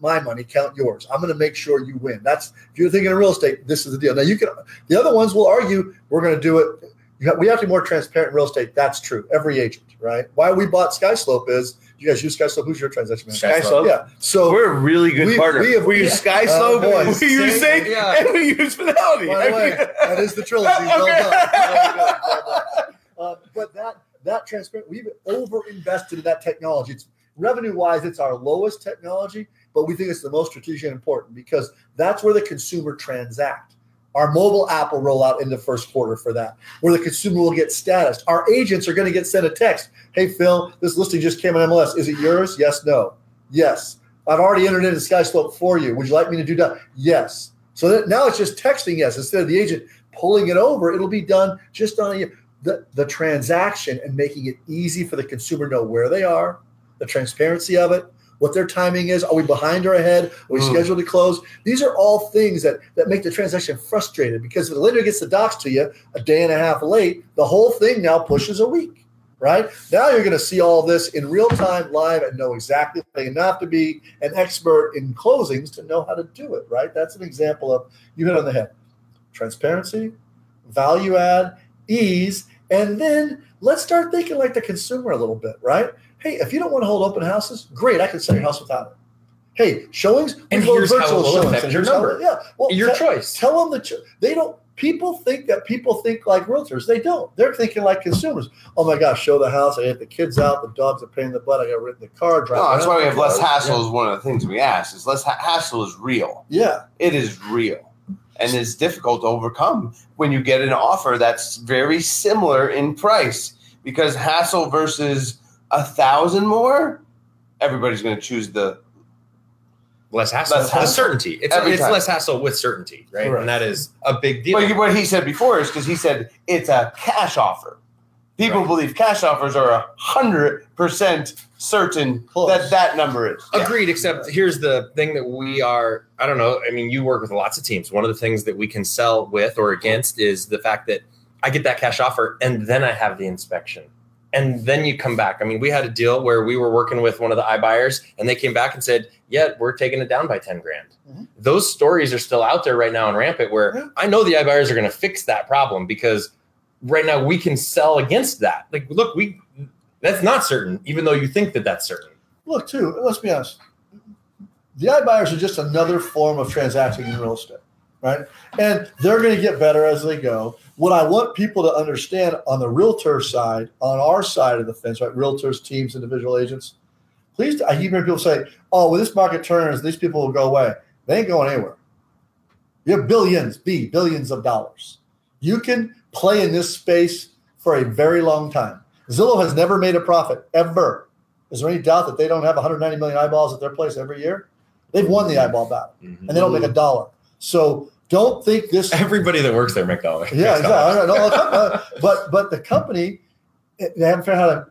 my 0.00 0.18
money, 0.20 0.44
count 0.44 0.76
yours. 0.76 1.06
I'm 1.12 1.20
going 1.20 1.32
to 1.32 1.38
make 1.38 1.54
sure 1.54 1.84
you 1.84 1.96
win. 1.98 2.20
That's 2.22 2.52
if 2.72 2.78
you're 2.78 2.90
thinking 2.90 3.12
of 3.12 3.18
real 3.18 3.30
estate, 3.30 3.66
this 3.66 3.86
is 3.86 3.92
the 3.92 3.98
deal. 3.98 4.14
Now 4.14 4.22
you 4.22 4.36
can. 4.38 4.48
The 4.88 4.98
other 4.98 5.14
ones 5.14 5.34
will 5.34 5.46
argue 5.46 5.94
we're 6.10 6.22
going 6.22 6.34
to 6.34 6.40
do 6.40 6.58
it. 6.58 6.92
Have, 7.24 7.38
we 7.38 7.46
have 7.46 7.60
to 7.60 7.66
be 7.66 7.70
more 7.70 7.82
transparent 7.82 8.30
in 8.30 8.34
real 8.34 8.46
estate. 8.46 8.74
That's 8.74 9.00
true. 9.00 9.28
Every 9.32 9.60
agent, 9.60 9.86
right? 10.00 10.26
Why 10.34 10.50
we 10.50 10.66
bought 10.66 10.90
SkySlope 10.90 11.48
is 11.48 11.76
you 12.02 12.08
guys 12.08 12.22
use 12.22 12.36
SkySlope. 12.36 12.64
Who's 12.66 12.80
your 12.80 12.88
transaction 12.90 13.28
manager? 13.28 13.46
SkySlope. 13.48 13.86
Yeah. 13.86 14.08
So 14.18 14.50
We're 14.50 14.72
a 14.72 14.78
really 14.78 15.12
good 15.12 15.28
We- 15.28 15.36
partner. 15.38 15.60
we 15.60 15.72
have- 15.72 15.84
we 15.86 15.98
use 15.98 16.10
yeah. 16.10 16.16
Sky 16.16 16.46
Oh, 16.48 16.80
Slope, 16.80 16.82
boy. 16.82 17.04
we 17.04 17.26
use 17.32 17.60
Same- 17.60 17.84
Sync, 17.84 17.88
yeah. 17.88 18.14
and 18.18 18.32
we 18.32 18.48
use 18.58 18.74
Fidelity. 18.74 19.26
By 19.28 19.46
the 19.48 19.52
way, 19.54 19.70
that 20.00 20.18
is 20.18 20.34
the 20.34 20.42
trilogy. 20.42 20.70
Okay. 20.72 20.86
Well 20.86 21.06
done. 21.06 21.30
Well 21.30 21.96
done. 21.96 22.20
Well 22.46 22.64
done. 22.76 22.94
Uh, 23.18 23.34
but 23.54 23.72
that 23.74 23.96
that 24.24 24.46
transparent, 24.46 24.88
we've 24.90 25.08
over 25.26 25.60
invested 25.70 26.18
in 26.18 26.24
that 26.24 26.42
technology. 26.42 26.92
It's 26.92 27.06
revenue 27.36 27.74
wise, 27.74 28.04
it's 28.04 28.18
our 28.20 28.34
lowest 28.34 28.82
technology, 28.82 29.46
but 29.74 29.84
we 29.84 29.94
think 29.94 30.10
it's 30.10 30.22
the 30.22 30.30
most 30.30 30.50
strategic 30.50 30.84
and 30.84 30.92
important 30.94 31.34
because 31.34 31.72
that's 31.96 32.22
where 32.22 32.34
the 32.34 32.42
consumer 32.42 32.94
transact. 32.94 33.71
Our 34.14 34.32
mobile 34.32 34.68
app 34.68 34.92
will 34.92 35.00
roll 35.00 35.24
out 35.24 35.40
in 35.40 35.48
the 35.48 35.58
first 35.58 35.92
quarter 35.92 36.16
for 36.16 36.32
that, 36.34 36.56
where 36.80 36.96
the 36.96 37.02
consumer 37.02 37.40
will 37.40 37.52
get 37.52 37.72
status. 37.72 38.22
Our 38.26 38.50
agents 38.52 38.86
are 38.86 38.94
going 38.94 39.06
to 39.06 39.12
get 39.12 39.26
sent 39.26 39.46
a 39.46 39.50
text. 39.50 39.90
Hey, 40.12 40.28
Phil, 40.28 40.72
this 40.80 40.96
listing 40.98 41.20
just 41.20 41.40
came 41.40 41.56
on 41.56 41.68
MLS. 41.68 41.96
Is 41.96 42.08
it 42.08 42.18
yours? 42.18 42.56
Yes, 42.58 42.84
no. 42.84 43.14
Yes. 43.50 43.98
I've 44.28 44.40
already 44.40 44.66
entered 44.66 44.84
into 44.84 45.00
SkySlope 45.00 45.54
for 45.54 45.78
you. 45.78 45.96
Would 45.96 46.08
you 46.08 46.14
like 46.14 46.30
me 46.30 46.36
to 46.36 46.44
do 46.44 46.54
that? 46.56 46.78
Yes. 46.94 47.52
So 47.74 47.88
that 47.88 48.08
now 48.08 48.26
it's 48.26 48.38
just 48.38 48.58
texting 48.58 48.98
yes 48.98 49.16
instead 49.16 49.42
of 49.42 49.48
the 49.48 49.58
agent 49.58 49.84
pulling 50.12 50.48
it 50.48 50.56
over. 50.56 50.92
It'll 50.92 51.08
be 51.08 51.22
done 51.22 51.58
just 51.72 51.98
on 51.98 52.30
the 52.62 52.86
the 52.94 53.06
transaction 53.06 53.98
and 54.04 54.14
making 54.14 54.46
it 54.46 54.56
easy 54.68 55.04
for 55.04 55.16
the 55.16 55.24
consumer 55.24 55.68
to 55.68 55.76
know 55.76 55.82
where 55.82 56.08
they 56.08 56.22
are, 56.22 56.60
the 56.98 57.06
transparency 57.06 57.76
of 57.76 57.90
it, 57.92 58.04
what 58.42 58.52
their 58.52 58.66
timing 58.66 59.10
is. 59.10 59.22
Are 59.22 59.36
we 59.36 59.44
behind 59.44 59.86
or 59.86 59.94
ahead? 59.94 60.24
Are 60.24 60.32
we 60.48 60.58
Mm. 60.58 60.70
scheduled 60.70 60.98
to 60.98 61.04
close? 61.04 61.40
These 61.62 61.80
are 61.80 61.94
all 61.94 62.18
things 62.30 62.64
that 62.64 62.80
that 62.96 63.06
make 63.06 63.22
the 63.22 63.30
transaction 63.30 63.78
frustrated 63.78 64.42
because 64.42 64.68
if 64.68 64.74
the 64.74 64.80
lender 64.80 65.00
gets 65.00 65.20
the 65.20 65.28
docs 65.28 65.54
to 65.62 65.70
you 65.70 65.92
a 66.14 66.20
day 66.20 66.42
and 66.42 66.52
a 66.52 66.58
half 66.58 66.82
late, 66.82 67.24
the 67.36 67.46
whole 67.46 67.70
thing 67.70 68.02
now 68.02 68.18
pushes 68.18 68.58
a 68.58 68.66
week. 68.66 69.06
Right 69.38 69.68
now, 69.92 70.08
you're 70.08 70.24
going 70.24 70.32
to 70.32 70.38
see 70.40 70.60
all 70.60 70.82
this 70.82 71.08
in 71.10 71.28
real 71.28 71.48
time, 71.50 71.92
live, 71.92 72.22
and 72.22 72.36
know 72.36 72.54
exactly. 72.54 73.02
You 73.16 73.32
have 73.34 73.58
to 73.60 73.66
be 73.66 74.00
an 74.22 74.32
expert 74.34 74.92
in 74.96 75.14
closings 75.14 75.72
to 75.74 75.82
know 75.84 76.02
how 76.04 76.14
to 76.14 76.24
do 76.34 76.54
it. 76.56 76.66
Right? 76.68 76.92
That's 76.92 77.14
an 77.14 77.22
example 77.22 77.72
of 77.72 77.86
you 78.16 78.26
hit 78.26 78.36
on 78.36 78.44
the 78.44 78.52
head. 78.52 78.70
Transparency, 79.32 80.12
value 80.68 81.16
add, 81.16 81.56
ease, 81.88 82.46
and 82.70 83.00
then 83.00 83.44
let's 83.60 83.82
start 83.82 84.10
thinking 84.10 84.36
like 84.38 84.54
the 84.54 84.60
consumer 84.60 85.12
a 85.12 85.16
little 85.16 85.36
bit. 85.36 85.56
Right? 85.60 85.90
Hey, 86.22 86.36
if 86.36 86.52
you 86.52 86.58
don't 86.58 86.72
want 86.72 86.82
to 86.82 86.86
hold 86.86 87.02
open 87.10 87.22
houses, 87.22 87.68
great. 87.74 88.00
I 88.00 88.06
can 88.06 88.20
sell 88.20 88.34
your 88.36 88.44
house 88.44 88.60
without 88.60 88.88
it. 88.88 88.92
Hey, 89.54 89.86
showings. 89.90 90.36
we 90.36 90.42
And 90.52 90.64
go 90.64 90.74
here's 90.74 90.90
how 90.92 91.06
it 91.06 91.12
will 91.12 91.24
showings, 91.32 91.46
affect 91.46 91.64
and 91.64 91.72
your 91.72 91.82
here's 91.82 91.88
how- 91.88 92.00
number. 92.00 92.18
Yeah. 92.20 92.38
Well, 92.58 92.72
Your 92.72 92.90
te- 92.92 92.98
choice. 92.98 93.34
Tell 93.38 93.60
them 93.60 93.70
that 93.78 93.90
you- 93.90 93.98
they 94.20 94.34
don't. 94.34 94.56
People 94.76 95.18
think 95.18 95.46
that 95.48 95.66
people 95.66 95.96
think 96.02 96.26
like 96.26 96.44
realtors. 96.46 96.86
They 96.86 96.98
don't. 96.98 97.34
They're 97.36 97.52
thinking 97.54 97.82
like 97.82 98.00
consumers. 98.00 98.48
Oh 98.76 98.84
my 98.84 98.96
gosh, 98.96 99.22
show 99.22 99.38
the 99.38 99.50
house. 99.50 99.78
I 99.78 99.82
get 99.82 99.98
the 99.98 100.06
kids 100.06 100.38
out. 100.38 100.62
The 100.62 100.68
dogs 100.68 101.02
are 101.02 101.06
pain 101.08 101.26
in 101.26 101.32
the 101.32 101.40
butt. 101.40 101.60
I 101.60 101.66
got 101.70 101.82
rid 101.82 101.94
of 101.96 102.00
the 102.00 102.08
car. 102.08 102.42
Drive 102.42 102.58
No, 102.62 102.70
that's 102.72 102.86
why 102.86 102.96
we 102.96 103.04
have 103.04 103.18
less 103.18 103.36
Yeah. 103.38 103.46
hassle. 103.48 103.82
Is 103.84 103.88
one 103.88 104.08
of 104.08 104.14
the 104.14 104.22
things 104.28 104.46
we 104.46 104.58
ask. 104.58 104.96
Is 104.96 105.06
less 105.06 105.22
ha- 105.22 105.36
hassle 105.38 105.84
is 105.84 105.94
real. 106.00 106.46
Yeah. 106.48 106.84
It 106.98 107.14
is 107.14 107.38
real, 107.50 107.92
and 108.36 108.54
it's 108.54 108.74
difficult 108.74 109.20
to 109.20 109.26
overcome 109.26 109.92
when 110.16 110.32
you 110.32 110.40
get 110.40 110.62
an 110.62 110.72
offer 110.72 111.16
that's 111.18 111.56
very 111.56 112.00
similar 112.00 112.68
in 112.68 112.94
price. 112.94 113.52
Because 113.84 114.14
hassle 114.14 114.70
versus 114.70 115.34
a 115.72 115.82
thousand 115.82 116.46
more, 116.46 117.02
everybody's 117.60 118.02
going 118.02 118.14
to 118.16 118.22
choose 118.22 118.50
the 118.52 118.80
Less 120.14 120.30
hassle. 120.30 120.58
Less 120.58 120.70
The 120.70 120.86
certainty. 120.86 121.38
It's, 121.40 121.54
Every 121.56 121.72
it's 121.72 121.80
time. 121.80 121.90
less 121.92 122.06
hassle 122.06 122.38
with 122.42 122.54
certainty, 122.54 123.06
right? 123.12 123.28
Correct. 123.28 123.40
And 123.40 123.48
that 123.48 123.62
is 123.62 123.88
a 124.02 124.20
big 124.20 124.44
deal. 124.44 124.60
But 124.60 124.76
what 124.76 124.94
he 124.94 125.06
said 125.06 125.24
before 125.24 125.58
is 125.58 125.68
because 125.68 125.86
he 125.86 125.96
said 125.96 126.28
it's 126.46 126.68
a 126.68 126.92
cash 126.98 127.38
offer. 127.38 127.78
People 128.36 128.58
Right. 128.60 128.68
believe 128.68 128.94
cash 128.94 129.22
offers 129.22 129.56
are 129.56 129.70
a 129.70 129.86
hundred 129.96 130.66
percent 130.76 131.34
certain 131.56 132.24
Close. 132.24 132.48
that 132.50 132.70
that 132.70 132.94
number 132.98 133.34
is. 133.34 133.42
Yeah. 133.54 133.64
Agreed, 133.64 133.88
except 133.88 134.28
here's 134.28 134.58
the 134.60 134.90
thing 134.96 135.14
that 135.14 135.24
we 135.24 135.62
are, 135.62 136.04
I 136.18 136.26
don't 136.26 136.36
know, 136.38 136.60
I 136.68 136.72
mean, 136.72 136.90
you 136.90 137.04
work 137.04 137.22
with 137.22 137.30
lots 137.30 137.56
of 137.56 137.64
teams. 137.64 137.90
One 137.90 138.04
of 138.04 138.08
the 138.08 138.14
things 138.16 138.44
that 138.44 138.56
we 138.58 138.66
can 138.66 138.84
sell 138.84 139.26
with 139.28 139.56
or 139.56 139.72
against 139.72 140.18
is 140.18 140.44
the 140.46 140.58
fact 140.58 140.88
that 140.88 141.00
I 141.42 141.48
get 141.48 141.62
that 141.64 141.78
cash 141.78 142.00
offer 142.00 142.36
and 142.42 142.66
then 142.66 142.84
I 142.84 142.92
have 142.92 143.16
the 143.16 143.26
inspection. 143.26 143.84
And 144.34 144.64
then 144.64 144.84
you 144.84 144.96
come 144.96 145.16
back. 145.16 145.38
I 145.40 145.44
mean, 145.44 145.60
we 145.60 145.68
had 145.68 145.84
a 145.84 145.90
deal 145.90 146.22
where 146.22 146.42
we 146.44 146.56
were 146.56 146.72
working 146.72 147.02
with 147.02 147.20
one 147.20 147.30
of 147.30 147.36
the 147.36 147.42
iBuyers 147.42 148.02
and 148.18 148.28
they 148.28 148.34
came 148.34 148.54
back 148.54 148.72
and 148.74 148.82
said, 148.82 149.08
Yeah, 149.28 149.50
we're 149.58 149.76
taking 149.76 150.00
it 150.00 150.08
down 150.08 150.26
by 150.26 150.38
10 150.38 150.60
grand. 150.60 150.88
Mhm. 151.10 151.28
Those 151.38 151.70
stories 151.70 152.12
are 152.14 152.18
still 152.18 152.42
out 152.42 152.64
there 152.64 152.76
right 152.76 152.92
now 152.92 153.08
in 153.10 153.14
Rampant 153.16 153.52
where. 153.52 153.90
I 153.96 154.06
know 154.06 154.24
the 154.24 154.32
iBuyers 154.34 154.70
are 154.70 154.74
going 154.74 154.90
to 154.90 154.96
fix 154.96 155.24
that 155.24 155.46
problem 155.46 155.86
because 155.86 156.30
right 156.82 157.04
now 157.04 157.22
we 157.24 157.36
can 157.38 157.56
sell 157.56 157.98
against 157.98 158.40
that. 158.40 158.66
Like, 158.72 158.86
look, 158.88 159.14
we 159.14 159.38
that's 160.00 160.22
not 160.22 160.44
certain, 160.44 160.80
even 160.84 161.04
though 161.04 161.12
you 161.12 161.28
think 161.28 161.52
that 161.52 161.62
that's 161.64 161.86
certain. 161.86 162.10
Look, 162.46 162.66
too. 162.66 162.96
Let's 163.02 163.18
be 163.18 163.30
honest. 163.30 163.58
The 164.76 164.86
iBuyers 164.88 165.32
are 165.32 165.36
just 165.36 165.58
another 165.58 166.00
form 166.00 166.38
of 166.38 166.50
transacting 166.50 167.04
in 167.06 167.20
real 167.20 167.34
estate, 167.34 167.58
right? 168.00 168.20
And 168.58 168.90
they're 169.00 169.20
going 169.22 169.36
to 169.36 169.40
get 169.40 169.58
better 169.60 169.84
as 169.84 170.02
they 170.02 170.16
go. 170.16 170.56
What 170.82 170.92
I 170.92 171.08
want 171.08 171.36
people 171.36 171.62
to 171.62 171.72
understand 171.72 172.34
on 172.44 172.58
the 172.58 172.68
realtor 172.68 173.20
side, 173.20 173.70
on 173.78 174.00
our 174.00 174.20
side 174.20 174.58
of 174.58 174.66
the 174.66 174.74
fence, 174.74 175.00
right? 175.00 175.14
Realtors, 175.14 175.64
teams, 175.64 175.94
individual 175.94 176.36
agents, 176.36 176.74
Please, 177.36 177.62
I 177.62 177.76
hear 177.76 178.02
people 178.02 178.18
say, 178.18 178.46
"Oh, 178.72 178.90
when 178.90 178.98
this 178.98 179.14
market 179.14 179.44
turns, 179.44 179.80
these 179.80 179.96
people 179.96 180.20
will 180.20 180.32
go 180.32 180.48
away." 180.48 180.74
They 181.06 181.20
ain't 181.20 181.28
going 181.28 181.52
anywhere. 181.52 181.76
You 182.84 182.96
have 182.96 183.06
billions, 183.06 183.56
B, 183.56 183.86
billions 183.86 184.32
of 184.32 184.42
dollars. 184.42 184.98
You 185.38 185.60
can 185.60 185.94
play 186.10 186.42
in 186.42 186.52
this 186.52 186.74
space 186.74 187.28
for 187.58 187.76
a 187.76 187.84
very 187.84 188.20
long 188.20 188.50
time. 188.50 188.80
Zillow 189.08 189.40
has 189.40 189.54
never 189.54 189.78
made 189.78 189.94
a 189.94 190.00
profit 190.00 190.48
ever. 190.52 191.08
Is 191.52 191.60
there 191.60 191.70
any 191.70 191.80
doubt 191.80 192.06
that 192.06 192.18
they 192.18 192.26
don't 192.26 192.42
have 192.42 192.56
190 192.56 192.98
million 192.98 193.18
eyeballs 193.18 193.54
at 193.54 193.60
their 193.60 193.70
place 193.70 193.96
every 193.96 194.20
year? 194.20 194.48
They've 194.90 195.08
won 195.08 195.28
the 195.28 195.38
eyeball 195.38 195.68
battle, 195.68 195.94
and 196.02 196.28
they 196.28 196.40
don't 196.40 196.52
make 196.52 196.64
a 196.64 196.66
mm-hmm. 196.66 196.74
dollar. 196.74 197.06
So 197.38 197.90
don't 198.12 198.44
think 198.44 198.68
this. 198.68 198.92
Everybody 199.06 199.40
that 199.40 199.54
works 199.54 199.72
there 199.74 199.86
make 199.86 200.02
dollars. 200.02 200.30
Yeah, 200.32 200.58
exactly. 200.58 201.06
No, 201.06 201.80
but 202.02 202.30
but 202.30 202.50
the 202.50 202.60
company 202.60 203.20
eh, 203.80 203.88
they 203.96 204.04
haven't 204.04 204.24
figured 204.24 204.38
out 204.38 204.50
how 204.50 204.54
to 204.54 204.66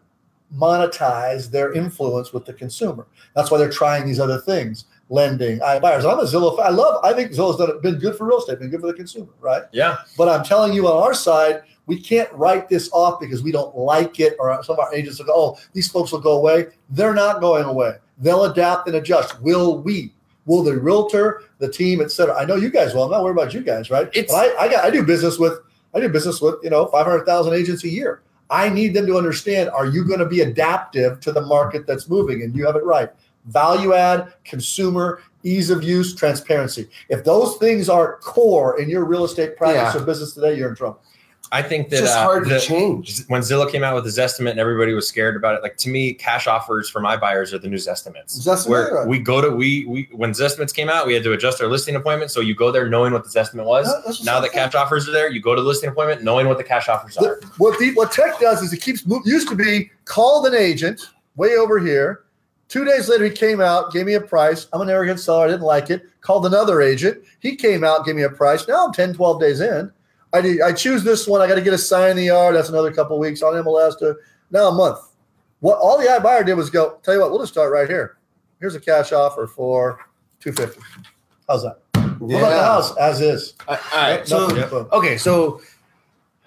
monetize 0.55 1.49
their 1.49 1.73
influence 1.73 2.33
with 2.33 2.45
the 2.45 2.53
consumer. 2.53 3.07
That's 3.35 3.49
why 3.49 3.57
they're 3.57 3.71
trying 3.71 4.05
these 4.05 4.19
other 4.19 4.37
things, 4.39 4.85
lending, 5.09 5.57
iBuyers. 5.59 5.99
I'm 5.99 6.19
a 6.19 6.23
Zillow. 6.23 6.55
fan. 6.55 6.67
I 6.67 6.69
love. 6.69 7.03
I 7.03 7.13
think 7.13 7.31
Zillow's 7.31 7.57
done 7.57 7.81
been 7.81 7.97
good 7.97 8.15
for 8.15 8.27
real 8.27 8.37
estate, 8.37 8.59
been 8.59 8.69
good 8.69 8.81
for 8.81 8.87
the 8.87 8.93
consumer, 8.93 9.31
right? 9.39 9.63
Yeah. 9.71 9.97
But 10.17 10.29
I'm 10.29 10.43
telling 10.43 10.73
you, 10.73 10.87
on 10.87 11.01
our 11.01 11.15
side, 11.15 11.63
we 11.87 11.99
can't 11.99 12.31
write 12.33 12.69
this 12.69 12.91
off 12.93 13.19
because 13.19 13.41
we 13.41 13.51
don't 13.51 13.75
like 13.75 14.19
it, 14.19 14.35
or 14.37 14.63
some 14.63 14.73
of 14.73 14.79
our 14.79 14.93
agents 14.93 15.17
will 15.17 15.25
go, 15.25 15.33
"Oh, 15.35 15.57
these 15.73 15.89
folks 15.89 16.11
will 16.11 16.19
go 16.21 16.37
away." 16.37 16.67
They're 16.91 17.15
not 17.15 17.41
going 17.41 17.63
away. 17.65 17.95
They'll 18.19 18.45
adapt 18.45 18.85
and 18.85 18.97
adjust. 18.97 19.41
Will 19.41 19.81
we? 19.81 20.13
Will 20.51 20.63
the 20.63 20.77
realtor, 20.77 21.43
the 21.59 21.71
team, 21.71 22.01
etc. 22.01 22.35
I 22.37 22.43
know 22.43 22.55
you 22.57 22.69
guys 22.69 22.93
will. 22.93 23.03
I'm 23.05 23.11
not 23.11 23.23
worried 23.23 23.37
about 23.37 23.53
you 23.53 23.61
guys, 23.61 23.89
right? 23.89 24.07
It's- 24.13 24.27
but 24.29 24.53
I, 24.59 24.65
I 24.65 24.67
got 24.69 24.83
I 24.83 24.89
do 24.89 25.01
business 25.01 25.39
with 25.39 25.59
I 25.93 26.01
do 26.01 26.09
business 26.09 26.41
with 26.41 26.55
you 26.61 26.69
know 26.69 26.87
500,000 26.87 27.53
agents 27.53 27.85
a 27.85 27.89
year. 27.89 28.21
I 28.49 28.67
need 28.67 28.93
them 28.93 29.07
to 29.07 29.17
understand: 29.17 29.69
Are 29.69 29.85
you 29.85 30.03
going 30.03 30.19
to 30.19 30.25
be 30.25 30.41
adaptive 30.41 31.21
to 31.21 31.31
the 31.31 31.41
market 31.41 31.87
that's 31.87 32.09
moving? 32.09 32.43
And 32.43 32.53
you 32.53 32.65
have 32.65 32.75
it 32.75 32.83
right. 32.83 33.09
Value 33.45 33.93
add, 33.93 34.33
consumer, 34.43 35.21
ease 35.43 35.69
of 35.69 35.83
use, 35.83 36.13
transparency. 36.13 36.89
If 37.09 37.23
those 37.23 37.55
things 37.57 37.87
are 37.87 38.17
core 38.17 38.79
in 38.79 38.89
your 38.89 39.05
real 39.05 39.23
estate 39.23 39.55
practice 39.55 39.95
Yeah. 39.95 40.01
or 40.01 40.05
business 40.05 40.33
today, 40.33 40.55
you're 40.57 40.69
in 40.69 40.75
trouble. 40.75 41.01
I 41.53 41.61
think 41.61 41.89
that 41.89 41.97
It's 41.97 42.03
just 42.03 42.17
uh, 42.17 42.23
hard 42.23 42.47
to 42.47 42.59
change. 42.61 43.25
when 43.27 43.41
Zillow 43.41 43.69
came 43.69 43.83
out 43.83 43.93
with 43.93 44.05
the 44.05 44.09
Zestimate 44.09 44.51
and 44.51 44.59
everybody 44.59 44.93
was 44.93 45.05
scared 45.05 45.35
about 45.35 45.55
it, 45.55 45.61
like 45.61 45.75
to 45.77 45.89
me, 45.89 46.13
cash 46.13 46.47
offers 46.47 46.89
for 46.89 47.01
my 47.01 47.17
buyers 47.17 47.53
are 47.53 47.59
the 47.59 47.67
new 47.67 47.75
Zestimates. 47.75 48.39
Zestimate, 48.39 48.69
where 48.69 48.93
right. 48.95 49.07
we 49.07 49.19
go 49.19 49.41
to 49.41 49.49
we 49.49 49.85
we 49.85 50.07
when 50.13 50.31
Zestimates 50.31 50.73
came 50.73 50.87
out, 50.87 51.05
we 51.05 51.13
had 51.13 51.23
to 51.23 51.33
adjust 51.33 51.61
our 51.61 51.67
listing 51.67 51.95
appointment. 51.97 52.31
So 52.31 52.39
you 52.39 52.55
go 52.55 52.71
there 52.71 52.87
knowing 52.87 53.11
what 53.11 53.25
the 53.25 53.29
Zestimate 53.29 53.65
was. 53.65 53.93
That's 54.05 54.23
now 54.23 54.39
that 54.39 54.53
cash 54.53 54.75
offers 54.75 55.09
are 55.09 55.11
there, 55.11 55.29
you 55.29 55.41
go 55.41 55.53
to 55.53 55.61
the 55.61 55.67
listing 55.67 55.89
appointment 55.89 56.23
knowing 56.23 56.47
what 56.47 56.57
the 56.57 56.63
cash 56.63 56.87
offers 56.87 57.17
are. 57.17 57.41
What 57.57 57.77
the 57.79 57.93
what 57.95 58.13
tech 58.13 58.39
does 58.39 58.61
is 58.61 58.71
it 58.71 58.81
keeps 58.81 59.05
used 59.25 59.49
to 59.49 59.55
be 59.55 59.91
called 60.05 60.45
an 60.45 60.55
agent 60.55 61.01
way 61.35 61.55
over 61.57 61.79
here. 61.79 62.23
Two 62.69 62.85
days 62.85 63.09
later, 63.09 63.25
he 63.25 63.31
came 63.31 63.59
out, 63.59 63.91
gave 63.91 64.05
me 64.05 64.13
a 64.13 64.21
price. 64.21 64.67
I'm 64.71 64.79
an 64.79 64.89
arrogant 64.89 65.19
seller. 65.19 65.43
I 65.43 65.47
didn't 65.49 65.63
like 65.63 65.89
it. 65.89 66.03
Called 66.21 66.45
another 66.45 66.81
agent. 66.81 67.21
He 67.41 67.57
came 67.57 67.83
out, 67.83 68.05
gave 68.05 68.15
me 68.15 68.21
a 68.21 68.29
price. 68.29 68.65
Now 68.65 68.87
I'm 68.87 68.93
10, 68.93 69.15
12 69.15 69.41
days 69.41 69.59
in. 69.59 69.91
I, 70.33 70.41
do- 70.41 70.61
I 70.63 70.71
choose 70.73 71.03
this 71.03 71.27
one. 71.27 71.41
I 71.41 71.47
got 71.47 71.55
to 71.55 71.61
get 71.61 71.73
a 71.73 71.77
sign 71.77 72.11
in 72.11 72.17
the 72.17 72.25
yard. 72.25 72.55
That's 72.55 72.69
another 72.69 72.91
couple 72.91 73.15
of 73.17 73.21
weeks 73.21 73.41
on 73.41 73.53
MLS. 73.53 73.97
To, 73.99 74.15
now 74.51 74.67
a 74.69 74.71
month. 74.73 74.99
What 75.59 75.77
all 75.77 75.97
the 75.97 76.05
iBuyer 76.05 76.45
did 76.45 76.55
was 76.55 76.69
go, 76.69 76.97
tell 77.03 77.13
you 77.13 77.19
what, 77.21 77.29
we'll 77.31 77.39
just 77.39 77.53
start 77.53 77.71
right 77.71 77.87
here. 77.87 78.17
Here's 78.59 78.75
a 78.75 78.79
cash 78.79 79.11
offer 79.11 79.45
for 79.47 79.99
250. 80.39 80.81
How's 81.47 81.63
that? 81.63 81.79
What 82.19 82.37
about 82.39 82.49
the 82.49 82.63
house? 82.63 82.97
As 82.97 83.21
is. 83.21 83.53
All 83.67 83.77
right. 83.93 84.27
So 84.27 84.47
Nothing. 84.47 84.87
Okay, 84.91 85.17
so 85.17 85.61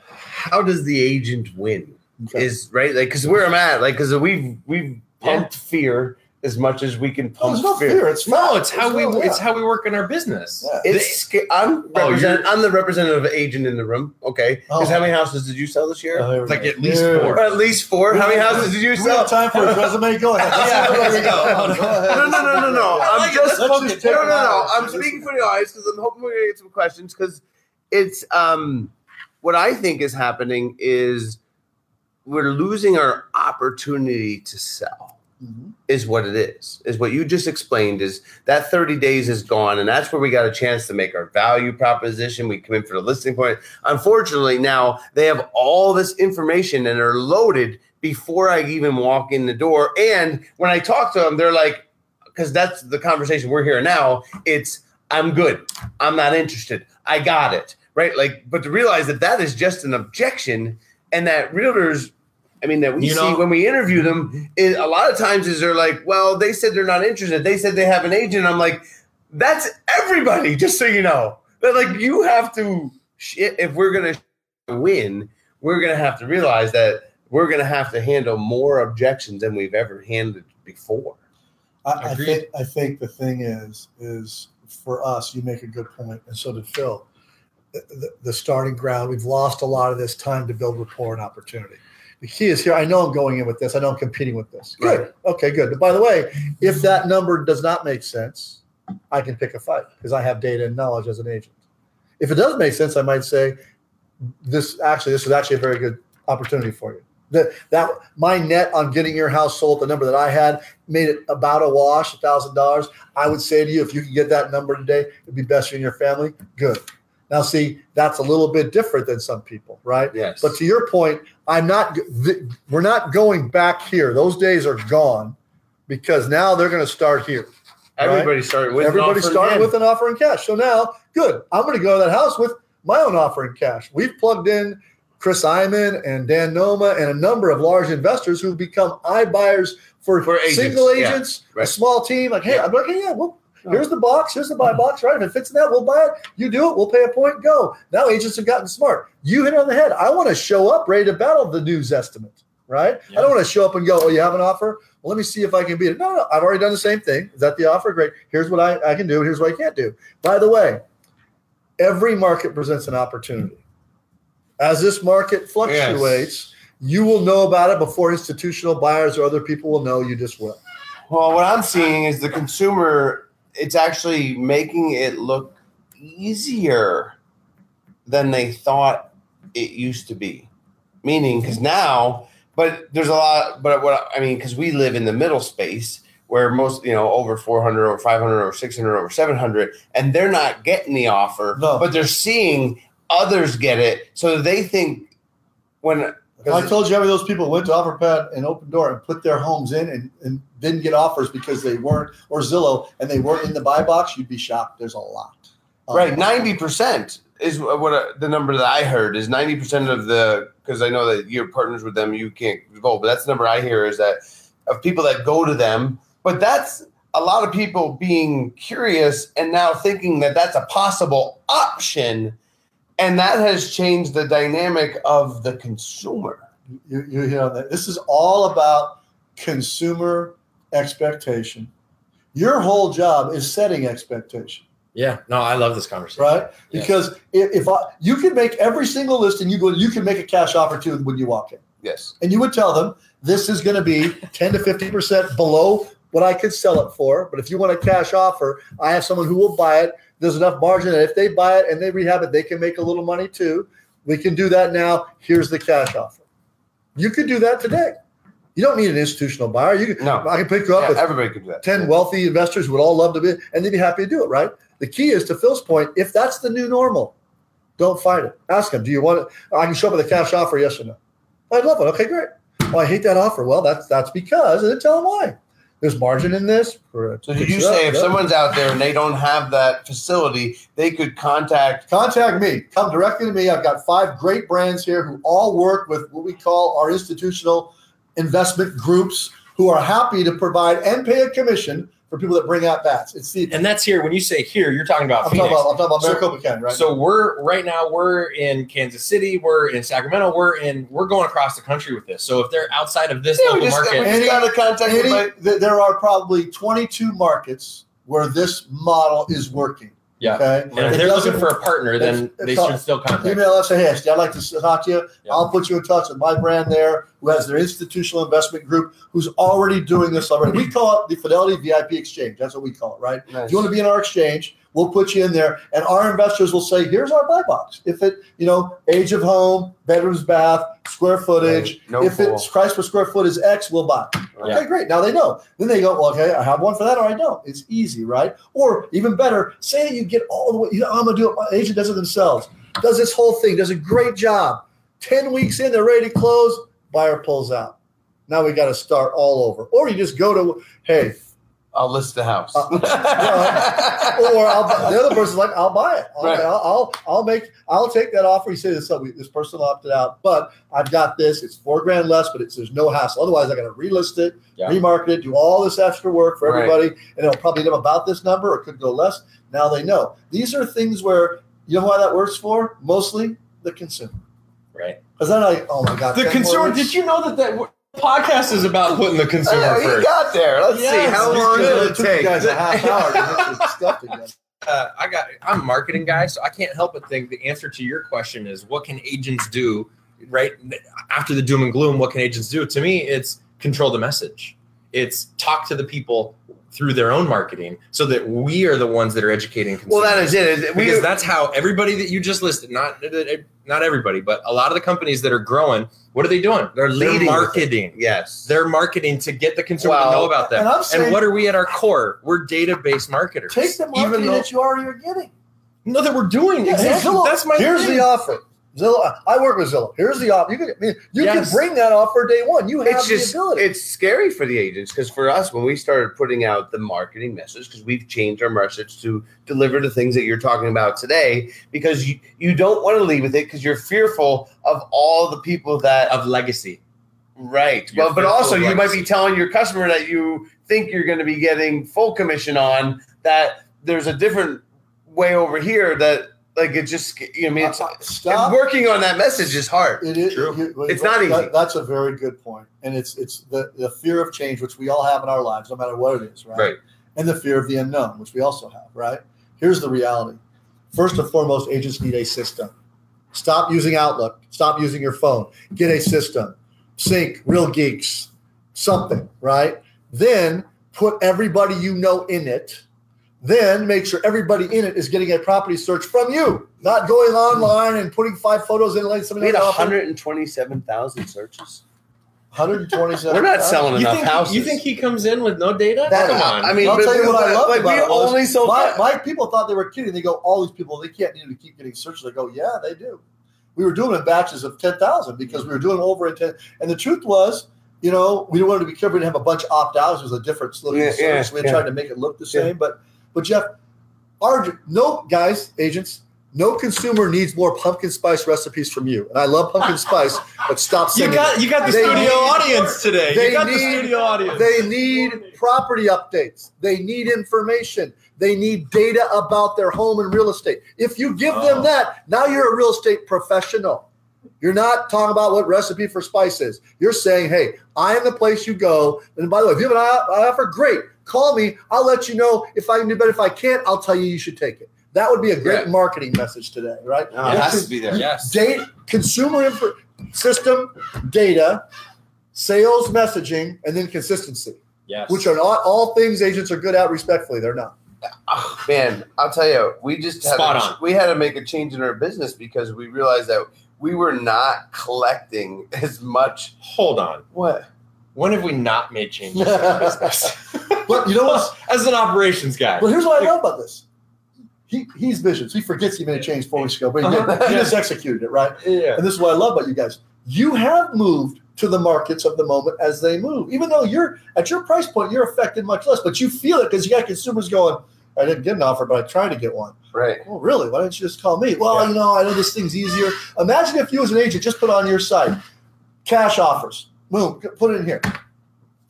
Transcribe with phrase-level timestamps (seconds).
[0.07, 1.94] how does the agent win?
[2.27, 2.44] Okay.
[2.44, 6.83] Is right like because where I'm at, like because we've we've pumped fear as much
[6.83, 7.88] as we can Oh, pump there's no fear.
[7.90, 8.09] fear.
[8.09, 8.57] It's No, fact.
[8.59, 10.62] it's how we real, it's how we work in our business.
[10.70, 10.80] Yeah.
[10.92, 14.14] It's sca- I'm Oh, represent, you're- I'm the representative agent in the room.
[14.22, 14.92] Okay, because Oh.
[14.92, 16.20] how many houses did you sell this year?
[16.20, 17.18] Oh, Like at least Yeah.
[17.20, 17.40] four.
[17.40, 18.14] At least four.
[18.14, 19.48] How many houses did you Do we have sell?
[19.48, 20.18] time for a resume?
[20.18, 20.52] Go ahead.
[20.68, 21.74] Yeah, Let's there we go.
[21.74, 22.14] go.
[22.14, 22.98] No, no, no, no, no.
[23.00, 23.94] I I'm like just focused.
[23.94, 24.66] just No, no, no.
[24.70, 27.40] I'm speaking for the audience because I'm hoping we're gonna get some questions because
[27.90, 28.90] it's um
[29.40, 31.38] what I think is happening is
[32.26, 35.13] we're losing our opportunity to sell.
[35.44, 35.72] Mhm.
[35.88, 36.80] Is what it is.
[36.87, 38.00] Is what you just explained.
[38.00, 41.14] Is that 30 days is gone, and that's where we got a chance to make
[41.14, 42.48] our value proposition.
[42.48, 43.59] We come in for the listing point.
[43.85, 49.46] Unfortunately, now they have all this information and are loaded before I even walk in
[49.46, 49.90] the door.
[49.98, 51.87] And when I talk to them, they're like,
[52.24, 54.22] because that's the conversation we're here now.
[54.46, 54.80] It's
[55.11, 55.66] I'm good.
[56.00, 56.87] I'm not interested.
[57.07, 57.76] I got it.
[57.94, 58.16] Right.
[58.16, 60.78] Like, but to realize that that is just an objection,
[61.12, 62.11] and that realtors.
[62.64, 65.18] I mean, that we You see know- when we interview them, is a lot of
[65.18, 67.44] times is they're like, well, they said they're not interested.
[67.44, 68.46] They said they have an agent.
[68.46, 68.83] I'm like,
[69.33, 69.68] that's
[70.00, 70.57] everybody.
[70.64, 72.90] Just so you know, that like you have to.
[73.37, 74.14] If we're gonna
[74.81, 75.29] win,
[75.61, 79.74] we're gonna have to realize that we're gonna have to handle more objections than we've
[79.74, 81.16] ever handled before.
[81.85, 85.35] I, I think I think the thing is is for us.
[85.35, 87.07] You make a good point, and so did Phil.
[87.72, 89.11] The, the, the starting ground.
[89.11, 91.74] We've lost a lot of this time to build rapport and opportunity.
[92.24, 92.72] The key is here.
[92.72, 93.76] I know I'm going in with this.
[93.76, 94.76] I know I'm competing with this.
[94.80, 94.98] Good.
[94.98, 95.12] Right.
[95.26, 95.50] Okay.
[95.50, 95.68] Good.
[95.68, 96.32] But by the way,
[96.62, 98.62] if that number does not make sense,
[99.12, 101.52] I can pick a fight because I have data and knowledge as an agent.
[102.20, 103.58] If it does make sense, I might say
[104.40, 107.02] this actually this is actually a very good opportunity for you.
[107.30, 111.10] That that my net on getting your house sold, the number that I had, made
[111.10, 112.88] it about a wash, a thousand dollars.
[113.16, 115.68] I would say to you, if you could get that number today, it'd be best
[115.68, 116.32] for you and your family.
[116.56, 116.78] Good.
[117.35, 120.09] Now, see, that's a little bit different than some people, right?
[120.14, 120.40] Yes.
[120.40, 121.97] But to your point, I'm not.
[122.25, 124.14] th- We're not going back here.
[124.14, 125.37] Those days are gone
[125.88, 127.49] because now they're going to start here.
[127.99, 130.47] everybody started with Everybody started with an offer in cash.
[130.47, 131.42] So now, good.
[131.51, 132.53] I'm going to go to that house with
[132.85, 133.90] my own offer in cash.
[133.92, 134.81] We've plugged in
[135.18, 139.70] Chris Iman and Dan Noma and a number of large investors who've become iBuyers
[140.03, 142.31] for, For agents, single yeah, agents, a small team.
[142.31, 142.66] Like, hey, Yeah.
[142.66, 143.70] I'm like, hey, yeah, well, Oh.
[143.70, 144.77] here's the box, here's the buy oh.
[144.77, 145.16] box, right?
[145.16, 146.27] If it fits in that, we'll buy it.
[146.37, 147.77] You do it, we'll pay a point, go.
[147.92, 149.11] Now agents have gotten smart.
[149.22, 149.92] You hit it on the head.
[149.92, 153.00] I want to show up ready to battle the news estimate, right?
[153.11, 154.81] I don't want to show up and go, oh, you have an offer?
[155.03, 155.98] Well, let me see if I can beat it.
[155.98, 157.31] No, no, I've already done the same thing.
[157.35, 157.92] Is that the offer?
[157.92, 158.12] Great.
[158.31, 159.22] Here's what I, I can do.
[159.22, 159.94] Here's what I can't do.
[160.22, 160.81] By the way,
[161.79, 163.57] every market presents an opportunity.
[164.61, 169.70] As this market fluctuates, you will know about it before institutional buyers or other people
[169.70, 170.00] will know.
[170.00, 170.59] You just will.
[171.11, 173.23] Well, what I'm seeing is the consumer,
[173.55, 175.57] it's actually making it look
[176.01, 177.14] easier
[178.07, 179.12] than they thought
[179.55, 180.49] it used to be.
[181.03, 185.05] Meaning, because now, but there's a lot, but what I mean, because we live in
[185.05, 189.75] the middle space, where most you know over 400 or 500 or 600 or 700
[189.95, 191.79] and they're not getting the offer No.
[191.79, 195.19] but they're seeing others get it so they think
[195.83, 196.14] when
[196.52, 199.22] I told you how many of those people went to OfferPad and Opendoor and put
[199.22, 203.18] their homes in and, and didn't get offers because they weren't, or Zillow, and they
[203.18, 204.78] weren't in the buy box, you'd be shocked.
[204.78, 205.37] There's a lot.
[205.88, 210.50] Um, right 90% is what uh, the number that i heard is 90% of the
[210.64, 213.46] because i know that you're partners with them you can't go, but that's the number
[213.46, 214.18] i hear is that
[214.66, 219.52] of people that go to them but that's a lot of people being curious and
[219.52, 222.37] now thinking that that's a possible option
[222.98, 226.38] and that has changed the dynamic of the consumer
[226.88, 227.70] You, you hit that.
[227.70, 229.00] This is all about
[229.37, 230.35] consumer
[230.72, 231.70] expectation.
[232.35, 235.18] Your whole job is setting expectation, Yeah.
[235.28, 236.24] No, I love this conversation.
[236.24, 236.48] right?
[236.70, 236.80] Yeah.
[236.80, 240.18] Because if, if I, you could make every single listing you go, you can make
[240.18, 241.59] a cash offer to when you walk in.
[241.83, 245.87] yes and you would tell them this is going to be 10 to 50% below
[246.11, 247.28] what I could sell it for.
[247.30, 249.92] But if you want a cash offer, I have someone who will buy it.
[250.20, 252.79] There's enough margin that if they buy it and they rehab it, they can make
[252.79, 253.68] a little money too.
[254.07, 255.07] We can do that now.
[255.18, 256.22] Here's the cash offer.
[256.96, 257.94] You could do that today.
[258.55, 259.74] You don't need an institutional buyer.
[259.74, 260.27] You can, No.
[260.29, 262.81] I can pick you up yeah, with everybody could do that 10 wealthy investors would
[262.81, 264.50] all love to be, and they'd be happy to do it, right?
[264.79, 267.16] The key is to Phil's point, if that's the new normal,
[267.79, 268.38] don't fight it.
[268.50, 269.27] Ask them, do you want it?
[269.57, 270.96] I can show up with a cash offer, yes or no?
[271.53, 271.85] I'd love it.
[271.85, 272.29] Okay, great.
[272.72, 273.44] Well, I hate that offer.
[273.44, 275.37] Well, that's that's because, and then tell them why.
[275.80, 276.78] There's margin in this.
[276.92, 280.90] So did you say if someone's out there and they don't have that facility they
[280.90, 282.60] could contact contact me?
[282.60, 283.50] Come directly to me.
[283.50, 287.74] I've got five great brands here who all work with what we call our institutional
[288.16, 292.64] investment groups who are happy to provide and pay a commission for people that bring
[292.64, 293.16] out bats.
[293.16, 294.00] It's the And that's here.
[294.05, 295.48] When you say here, you're talking about I'm Phoenix.
[295.48, 296.72] talking about, I'm talking about So- Maricopa County, right?
[296.72, 301.27] So we're right now we're in Kansas City, we're in Sacramento, we're in we're going
[301.27, 302.22] across the country with this.
[302.22, 305.11] So if they're outside of this Yeah, local just, market, Any- got to contact Any-
[305.11, 305.59] anybody.
[305.59, 309.90] there are probably 22 markets where this model is working.
[310.18, 310.37] Yeah.
[310.37, 310.62] Okay.
[310.70, 313.27] And if they're looking for a partner, then It's- they it's should still contact.
[313.27, 315.09] Email us, say, hey, I'd like to talk to you.
[315.24, 315.33] Yeah.
[315.33, 318.94] I'll put you in touch with my brand there, who has their institutional investment group,
[319.11, 320.57] who's already doing this already.
[320.57, 322.38] We call it the Fidelity VIP Exchange.
[322.38, 323.22] That's what we call it, right?
[323.29, 326.10] If you want to be in our exchange, we'll put you in there, and our
[326.10, 327.80] investors will say, "Here's our buy box.
[327.87, 331.80] If it, you know, age of home, bedrooms, bath, square footage.
[331.80, 331.90] Right.
[331.90, 334.06] No if it's price per square foot is X, we'll buy."
[334.38, 334.88] Okay, great.
[334.88, 335.40] Now they know.
[335.58, 337.40] Then they go, well, okay, I have one for that, or I don't.
[337.46, 338.37] It's easy, right?
[338.52, 340.68] Or even better, say that you get all the way.
[340.72, 341.37] You know, I'm gonna do it.
[341.37, 342.48] My agent does it themselves.
[342.82, 343.56] Does this whole thing.
[343.56, 344.64] Does a great job.
[345.00, 346.58] Ten weeks in, they're ready to close.
[346.92, 347.78] Buyer pulls out.
[348.28, 349.64] Now we got to start all over.
[349.64, 351.14] Or you just go to, hey,
[351.76, 352.54] I'll list the house.
[352.54, 356.06] Uh, or I'll, the other person's like, I'll buy it.
[356.18, 356.40] Okay, Right.
[356.40, 358.50] I'll, I'll, I'll make, I'll take that offer.
[358.50, 361.42] You say this, so we- this person opted out, but I've got this.
[361.42, 363.22] It's four grand less, but it's there's no hassle.
[363.22, 364.68] Otherwise, I got to relist it, Yeah.
[364.70, 366.62] remarket it, do all this extra work for Right.
[366.68, 369.22] everybody, and it'll probably end up about this number or it could go less.
[369.52, 370.16] Now they know.
[370.30, 374.12] These are things where you know why that works for mostly the consumer.
[374.72, 375.00] Right.
[375.14, 376.72] Because then I, oh my god, The consumer.
[376.74, 380.07] Did you know that that w- podcast is about putting the consumer Oh, you first?
[380.07, 380.61] got there.
[380.61, 380.87] Let's see.
[381.11, 381.64] How long did.
[381.64, 382.22] did It it take?
[382.24, 384.26] guys a half hour to get this stuff together.
[384.68, 385.26] uh, I got.
[385.42, 388.46] I'm a marketing guy, so I can't help but think the answer to your question
[388.46, 389.90] is what can agents do?
[390.28, 390.52] Right
[391.11, 392.64] after the doom and gloom, what can agents do?
[392.64, 394.57] To me, it's control the message.
[394.94, 396.35] It's talk to the people
[396.70, 399.78] through their own marketing, so that we are the ones that are educating.
[399.87, 400.74] Well, that is it.
[400.74, 403.00] We, because that's how everybody that you just listed not
[403.66, 406.68] not everybody but a lot of the companies that are growing what are they doing
[406.74, 407.30] They're leading it.
[407.30, 408.44] marketing yes.
[408.44, 411.22] they're marketing to get the consumer Well, to know about them and I'm and, what
[411.24, 414.61] are we at our core we're database marketers Take the marketing even though that you
[414.61, 415.30] already are getting.
[415.87, 417.96] no that we're doing Yeah, exactly that's my Here's thing.
[417.96, 418.44] the offer.
[418.76, 419.16] Zillow.
[419.26, 419.94] I work with Zillow.
[419.96, 420.50] Here's the offer.
[420.52, 421.48] You can I mean, you Yes.
[421.50, 422.68] can bring that offer day one.
[422.68, 423.62] You have it's just the ability.
[423.62, 427.34] it's scary for the agents because for us when we started putting out the marketing
[427.37, 431.50] message because we've changed our message to deliver the things that you're talking about today
[431.70, 435.38] because you, you don't want to leave with it because you're fearful of all the
[435.38, 436.80] people that of legacy
[437.37, 441.04] right You're well but also you might be telling your customer that you think you're
[441.04, 444.60] going to be getting full commission on that there's a different
[445.06, 448.52] way over here that like it just you know I mean it's, Uh, stop.
[448.52, 450.35] working on that message is hard It is.
[450.35, 450.55] True.
[450.57, 451.31] you- It's not easy.
[451.33, 454.79] that- that's a very good point, and it's it's the, the fear of change, which
[454.79, 456.59] we all have in our lives, no matter what it is, right?
[456.59, 456.75] Right.
[457.17, 459.21] And the fear of the unknown, which we also have, right?
[459.57, 460.38] Here's the reality:
[460.94, 462.71] first and foremost, agents need a system.
[463.33, 464.40] Stop using Outlook.
[464.50, 465.46] Stop using your phone.
[465.75, 466.55] Get a system.
[466.96, 468.29] Sync, Real Geeks,
[468.75, 469.83] something, right?
[470.13, 472.83] Then put everybody you know in it.
[473.45, 477.33] Then make sure everybody in it is getting a property search from you, not going
[477.35, 481.83] online and putting five photos in like letting we somebody had 127,000 searches
[482.57, 483.35] 127.
[483.37, 484.55] We're not selling You enough think, houses.
[484.57, 486.07] you think he comes in with no data?
[486.09, 486.65] That- Come on.
[486.65, 488.45] I mean, I'll but- tell you what I love but about we it was only
[488.47, 490.15] sold my, that- my people thought they were kidding.
[490.15, 492.25] They go, all these people, they can't need to keep getting searched.
[492.25, 493.21] They go, yeah, they do.
[493.75, 496.55] We were doing it in batches of 10,000 because we were doing over in 10.
[496.81, 497.67] And the truth was,
[498.03, 499.15] you know, we wanted to be careful.
[499.15, 500.21] We didn't have a bunch of opt outs.
[500.21, 501.21] It was a different looking Yeah, search.
[501.49, 501.73] yeah, we yeah.
[501.73, 502.77] tried to make it look the same.
[502.79, 503.01] But,
[503.35, 503.64] but Jeff,
[504.40, 506.22] our no guys, agents,
[506.56, 509.28] no consumer needs more pumpkin spice recipes from you.
[509.30, 512.20] And I love pumpkin spice, but stop you sending got you got the They studio
[512.22, 513.35] need- audience today.
[513.35, 514.58] they You got the need- studio audience.
[514.58, 516.70] They need property updates.
[516.80, 518.12] They need information.
[518.38, 520.82] They need data about their home and real estate.
[520.98, 521.62] If you give Oh.
[521.64, 524.08] them that, now you're a real estate professional.
[524.61, 526.81] You're not talking about what recipe for spice is.
[526.99, 529.23] You're saying, hey, I am the place you go.
[529.37, 531.01] And by the way, if you have an offer, great.
[531.25, 531.77] Call me.
[531.90, 533.31] I'll let you know if I can do better.
[533.31, 534.90] If I can't, I'll tell you you should take it.
[535.13, 535.90] That would be a great Yeah.
[535.92, 537.33] marketing message today, right?
[537.33, 538.17] No, it has to be there.
[538.17, 538.51] yes.
[538.51, 539.92] Date, consumer info,
[540.33, 540.90] system,
[541.31, 541.85] data,
[542.53, 544.75] sales messaging, and then consistency
[545.07, 545.31] Yes.
[545.31, 547.11] which are not all things agents are good at.
[547.11, 547.97] Respectfully, they're not.
[548.49, 550.97] Oh, man, I'll tell you, we just had Spot a, on.
[551.03, 553.67] we had to make a change in our business because we realized that
[554.05, 556.75] we were not collecting as much.
[556.79, 557.42] Hold on.
[557.55, 557.87] What?
[558.35, 560.55] When have we not made changes in our business?
[561.09, 561.75] But you know what?
[561.90, 563.00] As an operations guy.
[563.00, 564.05] But here's what I love about this.
[564.88, 565.73] He he's visions.
[565.73, 567.35] He forgets he made a change four weeks ago, but he.
[567.35, 567.67] Uh-huh.
[567.67, 568.73] he just executed it right.
[568.85, 569.17] Yeah.
[569.17, 570.19] And this is what I love about you guys.
[570.44, 573.73] You have moved to the markets of the moment as they move.
[573.73, 576.90] Even though you're at your price point, you're affected much less, but you feel it
[576.90, 577.96] because you got consumers going.
[578.37, 579.92] I didn't get an offer, but I tried to get one.
[580.12, 580.38] Right.
[580.46, 580.90] Well, really?
[580.90, 581.74] Why don't you just call me?
[581.76, 582.08] Well, Yeah.
[582.08, 583.30] you know, I know this thing's easier.
[583.58, 585.56] Imagine if you, as an agent, just put on your site
[586.24, 587.08] cash offers.
[587.30, 588.20] Boom, put it in here.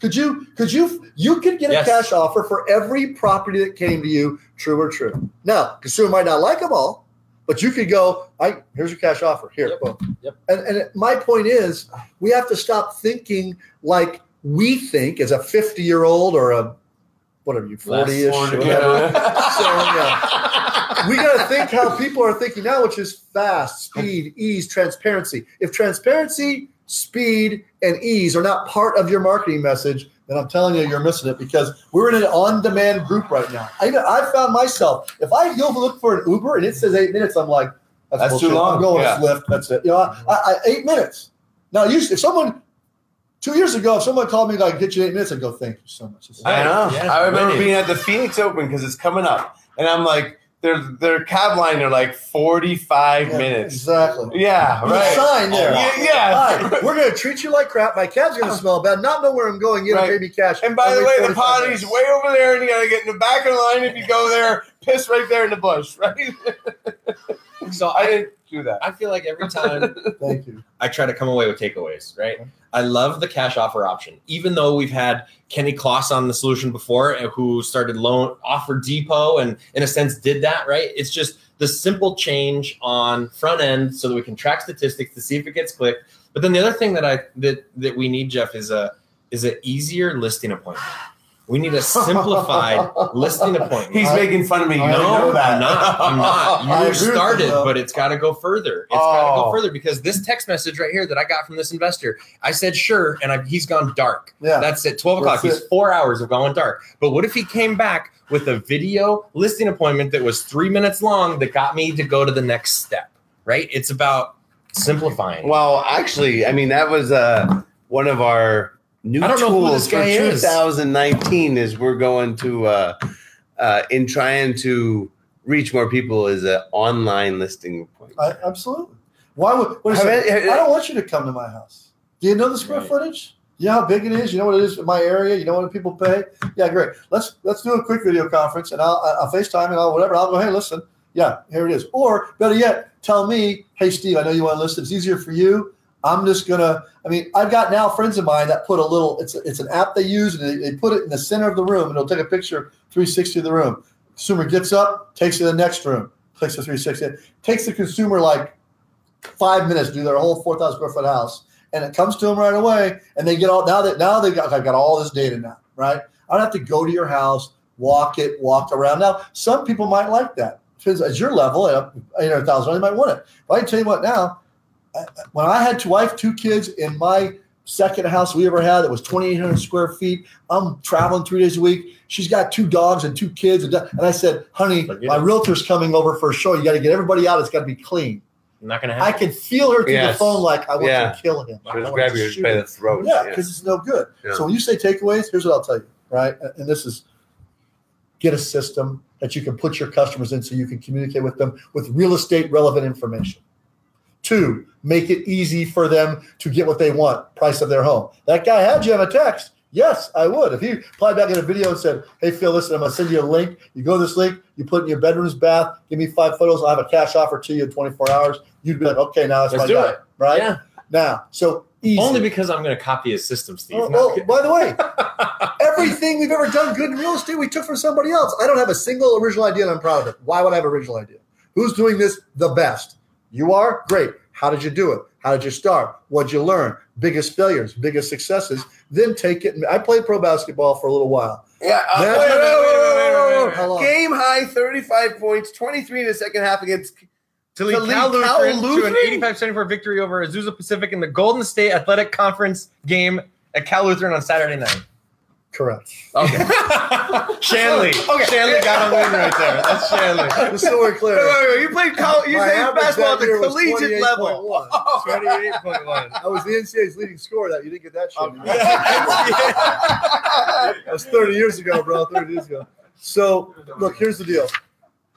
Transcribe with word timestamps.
Could 0.00 0.14
you? 0.14 0.46
Could 0.56 0.72
you? 0.72 1.10
You 1.16 1.40
could 1.40 1.58
get 1.58 1.70
a 1.70 1.84
cash 1.84 2.12
offer 2.12 2.42
for 2.44 2.68
every 2.70 3.08
property 3.14 3.58
that 3.64 3.76
came 3.76 4.02
to 4.02 4.08
you, 4.08 4.38
true 4.56 4.78
or 4.80 4.90
true. 4.90 5.30
Now, 5.44 5.76
consumer 5.80 6.10
might 6.10 6.26
not 6.26 6.40
like 6.40 6.60
them 6.60 6.72
all, 6.72 7.06
but 7.46 7.62
you 7.62 7.70
could 7.70 7.88
go. 7.88 8.26
I 8.40 8.56
here's 8.76 8.90
your 8.90 9.00
cash 9.00 9.22
offer. 9.22 9.50
Here, 9.54 9.68
Yep. 9.68 9.80
boom. 9.80 10.16
Yep. 10.22 10.34
And 10.48 10.60
and 10.66 10.90
my 10.94 11.14
point 11.16 11.46
is, 11.46 11.86
we 12.20 12.30
have 12.32 12.48
to 12.48 12.56
stop 12.56 12.96
thinking 13.00 13.56
like 13.82 14.20
we 14.42 14.78
think 14.78 15.20
as 15.20 15.30
a 15.30 15.42
50 15.42 15.82
year 15.82 16.04
old 16.04 16.34
or 16.34 16.50
a 16.52 16.74
whatever 17.44 17.66
you 17.66 17.76
40 17.76 18.10
ish, 18.12 18.32
Less. 18.32 18.52
whatever. 18.52 19.08
So, 19.58 19.64
yeah 19.64 20.44
we 21.08 21.16
got 21.16 21.36
to 21.36 21.44
think 21.54 21.70
how 21.70 21.96
people 21.96 22.22
are 22.22 22.34
thinking 22.34 22.64
now, 22.64 22.82
which 22.82 22.98
is 22.98 23.12
fast, 23.32 23.86
speed, 23.86 24.34
ease, 24.36 24.68
transparency. 24.68 25.46
If 25.60 25.72
transparency, 25.72 26.68
speed, 26.86 27.64
and 27.82 28.02
ease 28.02 28.36
are 28.36 28.42
not 28.42 28.68
part 28.68 28.96
of 28.96 29.10
your 29.10 29.20
marketing 29.20 29.62
message, 29.62 30.08
then 30.26 30.38
I'm 30.38 30.48
telling 30.48 30.74
you, 30.74 30.86
you're 30.88 31.00
missing 31.00 31.30
it 31.30 31.38
because 31.38 31.84
we're 31.92 32.08
in 32.08 32.14
an 32.16 32.24
on-demand 32.24 33.06
group 33.06 33.30
right 33.30 33.50
now. 33.52 33.68
I, 33.80 33.88
I 33.88 34.30
found 34.32 34.52
myself 34.52 35.14
if 35.20 35.32
I 35.32 35.56
go 35.56 35.68
look 35.70 36.00
for 36.00 36.20
an 36.20 36.30
Uber 36.30 36.56
and 36.56 36.64
it 36.66 36.76
says 36.76 36.94
eight 36.94 37.12
minutes, 37.12 37.36
I'm 37.36 37.48
like, 37.48 37.70
that's, 38.10 38.30
That's 38.30 38.40
too 38.40 38.50
long. 38.50 38.76
I'm 38.76 38.80
going 38.82 39.02
Yeah. 39.02 39.20
with 39.20 39.30
Lyft. 39.30 39.42
That's 39.48 39.70
it. 39.72 39.84
You 39.84 39.90
know, 39.90 39.96
I, 39.98 40.14
I, 40.28 40.54
eight 40.66 40.84
minutes. 40.84 41.30
Now, 41.72 41.84
usually, 41.84 42.14
if 42.14 42.20
someone 42.20 42.62
two 43.44 43.56
years 43.56 43.74
ago, 43.74 43.98
if 43.98 44.02
someone 44.02 44.26
called 44.28 44.50
me 44.50 44.56
like, 44.56 44.78
"Get 44.78 44.96
you 44.96 45.04
eight 45.04 45.12
minutes," 45.12 45.30
I'd 45.30 45.40
go, 45.40 45.52
"Thank 45.52 45.76
you 45.76 45.82
so 45.84 46.08
much." 46.08 46.28
This 46.28 46.42
I 46.44 46.64
know. 46.64 46.90
Yeah, 46.92 47.12
I 47.12 47.24
remember 47.26 47.48
winning. 47.52 47.58
being 47.58 47.74
at 47.74 47.86
the 47.86 47.94
Phoenix 47.96 48.38
Open 48.38 48.66
because 48.66 48.82
it's 48.82 48.96
coming 48.96 49.24
up, 49.26 49.56
and 49.78 49.86
I'm 49.86 50.04
like, 50.04 50.38
their 50.62 50.78
their 50.98 51.24
cab 51.24 51.58
line 51.58 51.82
are 51.82 51.90
like 51.90 52.14
45 52.14 53.28
Yeah, 53.28 53.36
minutes. 53.38 53.74
exactly. 53.74 54.40
Yeah, 54.40 54.80
There's 54.80 54.92
a 54.92 54.94
right. 54.94 55.14
sign 55.14 55.50
there. 55.50 55.72
Yeah, 55.74 55.92
yeah. 55.98 56.34
Hi, 56.34 56.80
we're 56.82 56.94
going 56.94 57.10
to 57.10 57.14
treat 57.16 57.44
you 57.44 57.52
like 57.52 57.68
crap. 57.68 57.94
My 57.96 58.06
cab's 58.06 58.38
going 58.38 58.50
to 58.50 58.56
smell 58.56 58.80
bad. 58.82 59.02
Not 59.02 59.22
know 59.22 59.30
where 59.32 59.46
I'm 59.46 59.58
going. 59.58 59.84
Get 59.84 59.92
Right. 59.96 60.08
pay 60.08 60.18
me 60.18 60.30
cash. 60.30 60.60
And 60.62 60.74
by 60.74 60.94
the 60.94 61.04
way, 61.04 61.28
the 61.28 61.34
potty's 61.34 61.82
minutes. 61.82 61.84
way 61.90 62.02
over 62.14 62.32
there, 62.34 62.54
and 62.54 62.62
you 62.62 62.68
gotta 62.70 62.88
get 62.88 63.06
in 63.06 63.12
the 63.12 63.18
back 63.18 63.44
of 63.44 63.52
the 63.52 63.60
line 63.60 63.84
if 63.84 63.94
you 63.94 64.06
go 64.06 64.28
there. 64.30 64.64
Piss 64.80 65.08
right 65.10 65.26
there 65.28 65.44
in 65.44 65.50
the 65.50 65.56
bush, 65.58 65.98
right? 65.98 66.16
So 67.70 67.90
I 67.90 68.06
didn't 68.06 68.32
do 68.50 68.62
that. 68.62 68.84
I 68.84 68.92
feel 68.92 69.10
like 69.10 69.24
every 69.26 69.48
time 69.48 69.94
Thank 70.20 70.46
you. 70.46 70.62
I 70.80 70.88
try 70.88 71.06
to 71.06 71.14
come 71.14 71.28
away 71.28 71.46
with 71.46 71.58
takeaways, 71.58 72.18
right? 72.18 72.38
I 72.72 72.82
love 72.82 73.20
the 73.20 73.28
cash 73.28 73.56
offer 73.56 73.86
option. 73.86 74.20
Even 74.26 74.54
though 74.54 74.74
we've 74.74 74.90
had 74.90 75.26
Kenny 75.48 75.72
Kloss 75.72 76.10
on 76.10 76.28
the 76.28 76.34
solution 76.34 76.72
before, 76.72 77.16
uh, 77.16 77.28
who 77.28 77.62
started 77.62 77.96
Loan 77.96 78.36
Offer 78.44 78.78
Depot 78.78 79.38
and 79.38 79.56
in 79.74 79.82
a 79.82 79.86
sense 79.86 80.18
did 80.18 80.42
that, 80.42 80.66
right? 80.66 80.90
It's 80.94 81.10
just 81.10 81.38
the 81.58 81.68
simple 81.68 82.16
change 82.16 82.78
on 82.82 83.28
front 83.30 83.60
end 83.60 83.94
so 83.94 84.08
that 84.08 84.14
we 84.14 84.22
can 84.22 84.36
track 84.36 84.60
statistics 84.60 85.14
to 85.14 85.20
see 85.20 85.36
if 85.36 85.46
it 85.46 85.52
gets 85.52 85.72
clicked. 85.72 86.04
But 86.32 86.42
then 86.42 86.52
the 86.52 86.58
other 86.58 86.72
thing 86.72 86.94
that 86.94 87.04
I 87.04 87.20
that 87.36 87.64
that 87.76 87.96
we 87.96 88.08
need, 88.08 88.30
Jeff, 88.30 88.54
is 88.54 88.70
a 88.70 88.92
is 89.30 89.44
an 89.44 89.54
easier 89.62 90.18
listing 90.18 90.52
appointment. 90.52 90.86
We 91.46 91.58
need 91.58 91.74
a 91.74 91.82
simplified 91.82 92.90
listing 93.14 93.54
appointment. 93.56 93.94
He's 93.94 94.08
I- 94.08 94.16
making 94.16 94.46
fun 94.46 94.62
of 94.62 94.68
me. 94.68 94.76
You 94.76 94.82
I 94.82 94.92
no, 94.92 94.98
know 95.18 95.32
that. 95.34 95.54
I'm 95.54 95.60
not. 95.60 96.00
I'm 96.00 96.16
not. 96.18 96.64
You 96.64 96.72
agree 96.88 97.06
you, 97.06 97.12
started, 97.12 97.50
but 97.50 97.76
it's 97.76 97.92
got 97.92 98.08
to 98.08 98.16
go 98.16 98.32
further. 98.32 98.82
It's 98.90 98.94
got 98.98 99.20
to 99.34 99.40
Oh. 99.40 99.44
go 99.44 99.52
further 99.52 99.70
because 99.70 100.00
this 100.00 100.24
text 100.24 100.48
message 100.48 100.78
right 100.78 100.90
here 100.90 101.06
that 101.06 101.18
I 101.18 101.24
got 101.24 101.46
from 101.46 101.56
this 101.56 101.70
investor, 101.70 102.18
I 102.42 102.50
said 102.52 102.74
sure, 102.74 103.18
and 103.22 103.30
I, 103.30 103.42
he's 103.44 103.66
gone 103.66 103.92
dark. 103.94 104.34
Yeah. 104.40 104.58
That's 104.58 104.86
it. 104.86 104.98
Twelve 104.98 105.18
o'clock. 105.18 105.42
That's 105.42 105.58
He's 105.58 105.68
four 105.68 105.92
hours 105.92 106.22
of 106.22 106.30
going 106.30 106.54
dark. 106.54 106.82
But 106.98 107.10
what 107.10 107.26
if 107.26 107.34
he 107.34 107.44
came 107.44 107.76
back 107.76 108.14
with 108.30 108.48
a 108.48 108.60
video 108.60 109.26
listing 109.34 109.68
appointment 109.68 110.12
that 110.12 110.22
was 110.22 110.44
three 110.44 110.70
minutes 110.70 111.02
long 111.02 111.38
that 111.40 111.52
got 111.52 111.74
me 111.76 111.92
to 111.92 112.02
go 112.04 112.24
to 112.24 112.32
the 112.32 112.42
next 112.42 112.84
step? 112.84 113.10
Right. 113.44 113.68
It's 113.70 113.90
about 113.90 114.36
simplifying. 114.72 115.46
Well, 115.46 115.84
actually, 115.88 116.46
I 116.46 116.52
mean 116.52 116.70
that 116.70 116.88
was 116.88 117.12
uh, 117.12 117.62
one 117.88 118.06
of 118.06 118.22
our 118.22 118.73
new 119.04 119.22
I 119.22 119.28
don't 119.28 119.38
know 119.40 119.50
who 119.50 119.60
tools 119.68 119.72
this 119.72 119.86
for 119.86 119.96
guy 119.96 120.06
is. 120.06 120.40
2019. 120.42 121.56
Is 121.58 121.78
we're 121.78 121.96
going 121.96 122.34
to 122.36 122.66
uh, 122.66 122.94
uh, 123.58 123.82
in 123.90 124.06
trying 124.06 124.54
to 124.58 125.10
reach 125.44 125.72
more 125.72 125.88
people 125.90 126.26
is 126.26 126.42
an 126.44 126.60
online 126.72 127.38
listing 127.38 127.82
appointment. 127.82 128.18
I, 128.42 128.46
absolutely. 128.48 128.96
Why 129.36 129.54
would? 129.54 129.78
What 129.82 129.94
is 129.94 130.02
Have 130.02 130.08
it? 130.08 130.26
it- 130.26 130.48
I 130.50 130.56
don't 130.56 130.70
want 130.70 130.88
you 130.88 130.94
to 130.96 131.02
come 131.02 131.26
to 131.26 131.32
my 131.32 131.48
house. 131.48 131.90
Do 132.20 132.28
you 132.28 132.34
know 132.34 132.48
the 132.48 132.58
square 132.58 132.80
Right. 132.80 132.88
footage? 132.88 133.36
You 133.58 133.66
know 133.66 133.72
how 133.82 133.86
big 133.86 134.04
it 134.04 134.12
is. 134.12 134.32
You 134.32 134.38
know 134.40 134.46
what 134.46 134.56
it 134.56 134.62
is 134.62 134.78
in 134.78 134.84
my 134.84 135.00
area. 135.00 135.36
You 135.36 135.44
know 135.44 135.60
what 135.60 135.72
people 135.72 135.92
pay. 135.92 136.24
Yeah, 136.56 136.68
great. 136.70 136.90
Let's 137.10 137.36
let's 137.44 137.62
do 137.62 137.72
a 137.74 137.84
quick 137.84 138.02
video 138.04 138.28
conference, 138.28 138.72
and 138.72 138.80
I'll, 138.80 139.00
I'll 139.20 139.30
FaceTime 139.30 139.66
and 139.66 139.74
I'll 139.74 139.92
whatever. 139.92 140.16
I'll 140.16 140.30
go. 140.30 140.38
Hey, 140.40 140.50
listen. 140.50 140.82
Yeah, 141.12 141.38
here 141.52 141.66
it 141.68 141.72
is. 141.72 141.86
Or 141.92 142.34
better 142.40 142.56
yet, 142.56 142.90
tell 143.02 143.26
me, 143.28 143.64
hey, 143.74 143.90
Steve, 143.90 144.16
I 144.16 144.22
know 144.22 144.30
you 144.30 144.42
want 144.44 144.56
to 144.56 144.60
listen. 144.62 144.82
It's 144.82 144.90
easier 144.90 145.16
for 145.18 145.30
you. 145.30 145.73
I'm 146.04 146.26
just 146.26 146.46
gonna. 146.46 146.84
I 147.04 147.08
mean, 147.08 147.30
I've 147.34 147.50
got 147.50 147.72
now 147.72 147.88
friends 147.88 148.18
of 148.18 148.26
mine 148.26 148.46
that 148.48 148.66
put 148.66 148.78
a 148.78 148.86
little. 148.86 149.18
It's 149.20 149.34
it's 149.34 149.58
an 149.58 149.68
app 149.70 149.94
they 149.94 150.02
use, 150.02 150.34
and 150.34 150.48
they, 150.48 150.70
they 150.70 150.76
put 150.76 150.92
it 150.92 151.02
in 151.02 151.08
the 151.08 151.18
center 151.18 151.48
of 151.48 151.56
the 151.56 151.64
room, 151.64 151.88
and 151.88 151.92
it'll 151.92 152.06
take 152.06 152.18
a 152.18 152.24
picture 152.24 152.72
360 152.90 153.40
of 153.40 153.44
the 153.44 153.52
room. 153.52 153.82
Consumer 154.10 154.44
gets 154.44 154.72
up, 154.72 155.14
takes 155.16 155.36
it 155.36 155.38
to 155.40 155.44
the 155.46 155.54
next 155.54 155.84
room, 155.84 156.12
clicks 156.34 156.56
the 156.56 156.62
360. 156.62 157.22
Takes 157.42 157.66
the 157.66 157.72
consumer 157.72 158.20
like 158.20 158.54
five 159.22 159.66
minutes 159.66 159.88
to 159.88 159.94
do 159.94 160.04
their 160.04 160.18
whole 160.18 160.42
4,000 160.42 160.76
square 160.76 160.90
foot 160.90 161.06
house, 161.06 161.44
and 161.72 161.82
it 161.82 161.96
comes 161.96 162.16
to 162.16 162.26
them 162.26 162.38
right 162.38 162.54
away. 162.54 163.00
And 163.16 163.26
they 163.26 163.36
get 163.36 163.48
all 163.48 163.66
now 163.66 163.80
that 163.82 163.98
now 163.98 164.20
they've 164.20 164.34
got 164.34 164.52
I've 164.52 164.64
got 164.64 164.74
all 164.74 165.02
this 165.02 165.10
data 165.10 165.38
now, 165.38 165.58
right? 165.76 166.02
I 166.28 166.34
don't 166.34 166.42
have 166.42 166.52
to 166.52 166.58
go 166.58 166.84
to 166.84 166.92
your 166.92 167.06
house, 167.08 167.54
walk 167.78 168.18
it, 168.18 168.40
walk 168.42 168.72
around. 168.72 169.00
Now, 169.00 169.22
some 169.32 169.64
people 169.64 169.86
might 169.86 170.08
like 170.08 170.36
that. 170.36 170.60
Depends 170.78 171.00
at 171.00 171.18
your 171.18 171.32
level, 171.32 171.66
at 171.66 171.92
eight 172.20 172.30
hundred 172.30 172.44
thousand, 172.44 172.74
they 172.74 172.80
might 172.80 172.94
want 172.94 173.18
it. 173.18 173.26
But 173.48 173.62
I 173.62 173.64
tell 173.64 173.78
you 173.78 173.86
what 173.86 174.02
now, 174.02 174.40
when 175.32 175.46
I 175.46 175.62
had 175.62 175.78
two 175.78 175.88
wife, 175.88 176.16
two 176.16 176.34
kids 176.34 176.68
in 176.68 176.96
my 176.98 177.36
second 177.66 178.06
house 178.06 178.34
we 178.34 178.46
ever 178.46 178.60
had 178.60 178.82
that 178.82 178.90
was 178.90 179.00
2,800 179.02 179.58
square 179.58 179.88
feet, 179.94 180.26
I'm 180.50 180.80
traveling 180.82 181.24
three 181.24 181.40
days 181.40 181.56
a 181.56 181.60
week. 181.60 181.96
She's 182.08 182.28
got 182.28 182.52
two 182.52 182.68
dogs 182.68 183.04
and 183.04 183.16
two 183.16 183.30
kids. 183.30 183.64
And 183.64 183.74
and 183.74 184.00
I 184.02 184.10
said, 184.10 184.44
honey, 184.52 184.84
Forget 184.86 185.08
my 185.08 185.16
it. 185.16 185.20
realtor's 185.22 185.66
coming 185.66 185.94
over 185.94 186.16
for 186.16 186.30
a 186.30 186.34
show. 186.34 186.54
You 186.54 186.62
got 186.62 186.72
to 186.72 186.80
get 186.80 186.92
everybody 186.92 187.26
out. 187.26 187.40
It's 187.40 187.50
got 187.50 187.60
to 187.60 187.66
be 187.66 187.74
clean. 187.74 188.20
Not 188.60 188.80
gonna 188.80 188.94
happen. 188.94 189.06
I 189.06 189.10
happen. 189.10 189.28
can 189.28 189.36
feel 189.36 189.70
her 189.72 189.82
through 189.84 189.92
the 190.06 190.14
phone 190.14 190.42
like 190.42 190.66
I 190.70 190.74
want 190.76 190.86
Yeah. 190.86 191.12
to 191.12 191.20
kill 191.22 191.44
him. 191.44 191.60
I 191.66 191.72
Just 191.74 191.82
want 191.82 191.94
grab 191.94 192.12
to 192.12 192.18
you 192.18 192.30
shoot 192.30 192.42
by 192.42 192.54
the 192.54 192.64
throat. 192.64 193.04
Yeah, 193.06 193.24
because 193.28 193.50
it's 193.50 193.62
no 193.62 193.76
good. 193.76 194.06
Yeah. 194.24 194.32
So 194.34 194.44
when 194.44 194.54
you 194.54 194.60
say 194.60 194.76
takeaways, 194.76 195.26
here's 195.30 195.44
what 195.44 195.52
I'll 195.52 195.60
tell 195.62 195.76
you, 195.76 195.86
right? 196.08 196.34
And 196.56 196.66
this 196.66 196.86
is 196.86 197.04
get 198.20 198.32
a 198.32 198.38
system 198.38 199.02
that 199.20 199.36
you 199.36 199.42
can 199.42 199.58
put 199.58 199.78
your 199.78 199.90
customers 199.90 200.32
in 200.32 200.42
so 200.42 200.54
you 200.54 200.66
can 200.66 200.78
communicate 200.78 201.22
with 201.22 201.36
them 201.36 201.60
with 201.74 201.90
real 201.90 202.14
estate 202.14 202.50
relevant 202.50 202.86
information. 202.86 203.42
Two, 204.24 204.66
make 204.82 205.10
it 205.10 205.28
easy 205.28 205.64
for 205.64 205.86
them 205.86 206.26
to 206.38 206.50
get 206.50 206.66
what 206.66 206.78
they 206.78 206.90
want, 206.90 207.32
price 207.36 207.60
of 207.60 207.68
their 207.68 207.82
home. 207.84 208.08
That 208.26 208.44
guy 208.44 208.62
had 208.62 208.84
you 208.84 208.94
on 208.94 209.00
a 209.02 209.10
text. 209.10 209.52
Yes, 209.70 210.10
I 210.14 210.26
would. 210.26 210.52
If 210.54 210.60
he 210.60 210.72
replied 210.72 211.16
back 211.16 211.30
in 211.30 211.38
a 211.38 211.42
video 211.42 211.70
and 211.70 211.78
said, 211.78 212.04
Hey 212.20 212.30
Phil, 212.30 212.52
listen, 212.52 212.74
I'm 212.74 212.80
gonna 212.80 212.92
send 212.92 213.10
you 213.10 213.20
a 213.20 213.22
link. 213.22 213.58
You 213.74 213.82
go 213.82 213.98
to 213.98 214.02
this 214.02 214.16
link, 214.16 214.40
you 214.56 214.64
put 214.64 214.84
in 214.84 214.88
your 214.88 215.00
bedroom's 215.00 215.34
bath, 215.34 215.76
give 215.90 215.98
me 215.98 216.06
five 216.06 216.38
photos, 216.38 216.62
I'll 216.62 216.70
have 216.70 216.78
a 216.78 216.88
cash 216.88 217.14
offer 217.16 217.38
to 217.38 217.54
you 217.54 217.64
in 217.64 217.70
24 217.70 218.10
hours. 218.10 218.38
You'd 218.62 218.78
be 218.78 218.86
like, 218.86 218.96
Okay, 218.96 219.26
now 219.26 219.42
that's 219.42 219.52
Let's 219.52 219.64
my 219.64 219.66
do 219.66 219.74
guy. 219.74 219.90
it. 219.90 219.98
Right? 220.16 220.38
Yeah. 220.38 220.58
Now, 220.90 221.24
so 221.32 221.66
easy. 221.82 222.00
Only 222.00 222.20
because 222.20 222.48
I'm 222.48 222.62
gonna 222.62 222.76
copy 222.76 223.10
his 223.10 223.26
system, 223.26 223.58
Steve. 223.58 223.78
Oh, 223.80 223.90
well, 223.90 224.14
oh, 224.16 224.24
by 224.24 224.42
the 224.42 224.52
way, 224.52 224.74
everything 225.60 226.18
we've 226.20 226.30
ever 226.30 226.46
done 226.46 226.74
good 226.74 226.92
in 226.92 226.96
real 226.96 227.14
estate, 227.14 227.36
we 227.36 227.48
took 227.48 227.66
from 227.66 227.76
somebody 227.76 228.10
else. 228.12 228.34
I 228.40 228.46
don't 228.46 228.58
have 228.58 228.70
a 228.70 228.74
single 228.74 229.18
original 229.20 229.44
idea, 229.44 229.64
and 229.64 229.72
I'm 229.72 229.80
proud 229.80 230.02
of 230.02 230.06
it. 230.06 230.16
Why 230.24 230.40
would 230.40 230.52
I 230.52 230.56
have 230.56 230.64
original 230.64 230.96
idea? 230.96 231.18
Who's 231.56 231.72
doing 231.72 231.98
this 231.98 232.20
the 232.36 232.50
best? 232.50 232.96
You 233.34 233.52
are 233.52 233.82
great. 233.88 234.10
How 234.30 234.48
did 234.48 234.62
you 234.62 234.70
do 234.70 234.92
it? 234.92 235.02
How 235.18 235.32
did 235.32 235.44
you 235.44 235.50
start? 235.50 235.96
What'd 236.08 236.32
you 236.32 236.40
learn? 236.40 236.76
Biggest 237.00 237.34
failures, 237.34 237.74
biggest 237.74 238.08
successes. 238.08 238.64
Then 238.92 239.16
take 239.16 239.44
it. 239.44 239.56
I 239.68 239.78
played 239.78 240.06
pro 240.06 240.20
basketball 240.20 240.76
for 240.76 240.86
a 240.86 240.92
little 240.92 241.08
while. 241.08 241.44
Yeah. 241.60 241.82
uh, 241.92 242.00
wait, 242.00 242.10
wait, 242.10 242.30
wait, 242.30 242.38
wait, 242.38 242.94
wait, 242.94 243.38
wait, 243.40 243.46
wait. 243.46 243.54
How 243.56 243.66
long? 243.66 243.82
Game 243.82 244.12
high, 244.12 244.44
35 244.44 245.18
points, 245.18 245.50
23 245.50 246.02
in 246.02 246.06
the 246.06 246.14
second 246.14 246.42
half 246.42 246.62
against 246.62 246.94
to 247.56 247.64
lead 247.64 247.74
To 247.74 247.80
lead 247.80 247.92
Cal 247.94 248.06
Lutheran, 248.10 248.28
Cal 248.28 248.38
to 248.40 248.50
an 248.50 248.60
Lutheran? 248.60 249.20
85-74 249.20 249.68
victory 249.68 249.98
over 249.98 250.24
Azusa 250.24 250.56
Pacific 250.56 250.92
in 250.92 251.00
the 251.00 251.08
Golden 251.08 251.42
State 251.42 251.72
Athletic 251.72 252.12
Conference 252.12 252.70
game 252.86 253.20
at 253.54 253.66
Cal 253.66 253.84
Lutheran 253.84 254.12
on 254.12 254.22
Saturday 254.22 254.56
night. 254.56 254.80
Correct. 255.54 255.94
Okay. 256.16 256.36
Shanley. 257.40 257.90
Okay. 257.90 258.24
Shanley 258.24 258.60
got 258.62 258.90
a 258.90 258.94
win 258.94 259.12
right 259.12 259.32
there. 259.38 259.62
That's 259.62 259.88
Shanley. 259.88 260.28
Just 260.50 260.64
so 260.64 260.78
we're 260.80 260.96
clear. 260.96 261.16
Wait, 261.16 261.26
wait, 261.26 261.48
wait. 261.48 261.60
You 261.62 261.68
played 261.68 261.96
college, 261.96 262.28
you 262.28 262.38
played 262.38 262.74
basketball 262.74 263.12
at 263.12 263.20
the 263.20 263.38
collegiate 263.40 264.02
level. 264.02 264.66
28.1. 265.06 265.62
28.1. 265.62 266.24
I 266.24 266.26
was 266.26 266.42
the 266.42 266.50
NCAA's 266.50 266.96
leading 266.96 267.18
scorer 267.18 267.50
that. 267.50 267.62
You 267.64 267.70
didn't 267.70 267.84
get 267.84 267.92
that 267.92 268.12
shit. 268.12 268.34
That 270.84 270.92
was 270.92 271.04
30 271.04 271.34
years 271.34 271.58
ago, 271.58 271.82
bro. 271.82 272.06
30 272.06 272.32
years 272.32 272.46
ago. 272.46 272.66
So, 272.96 273.54
look, 273.78 273.96
here's 273.96 274.18
the 274.18 274.24
deal. 274.24 274.46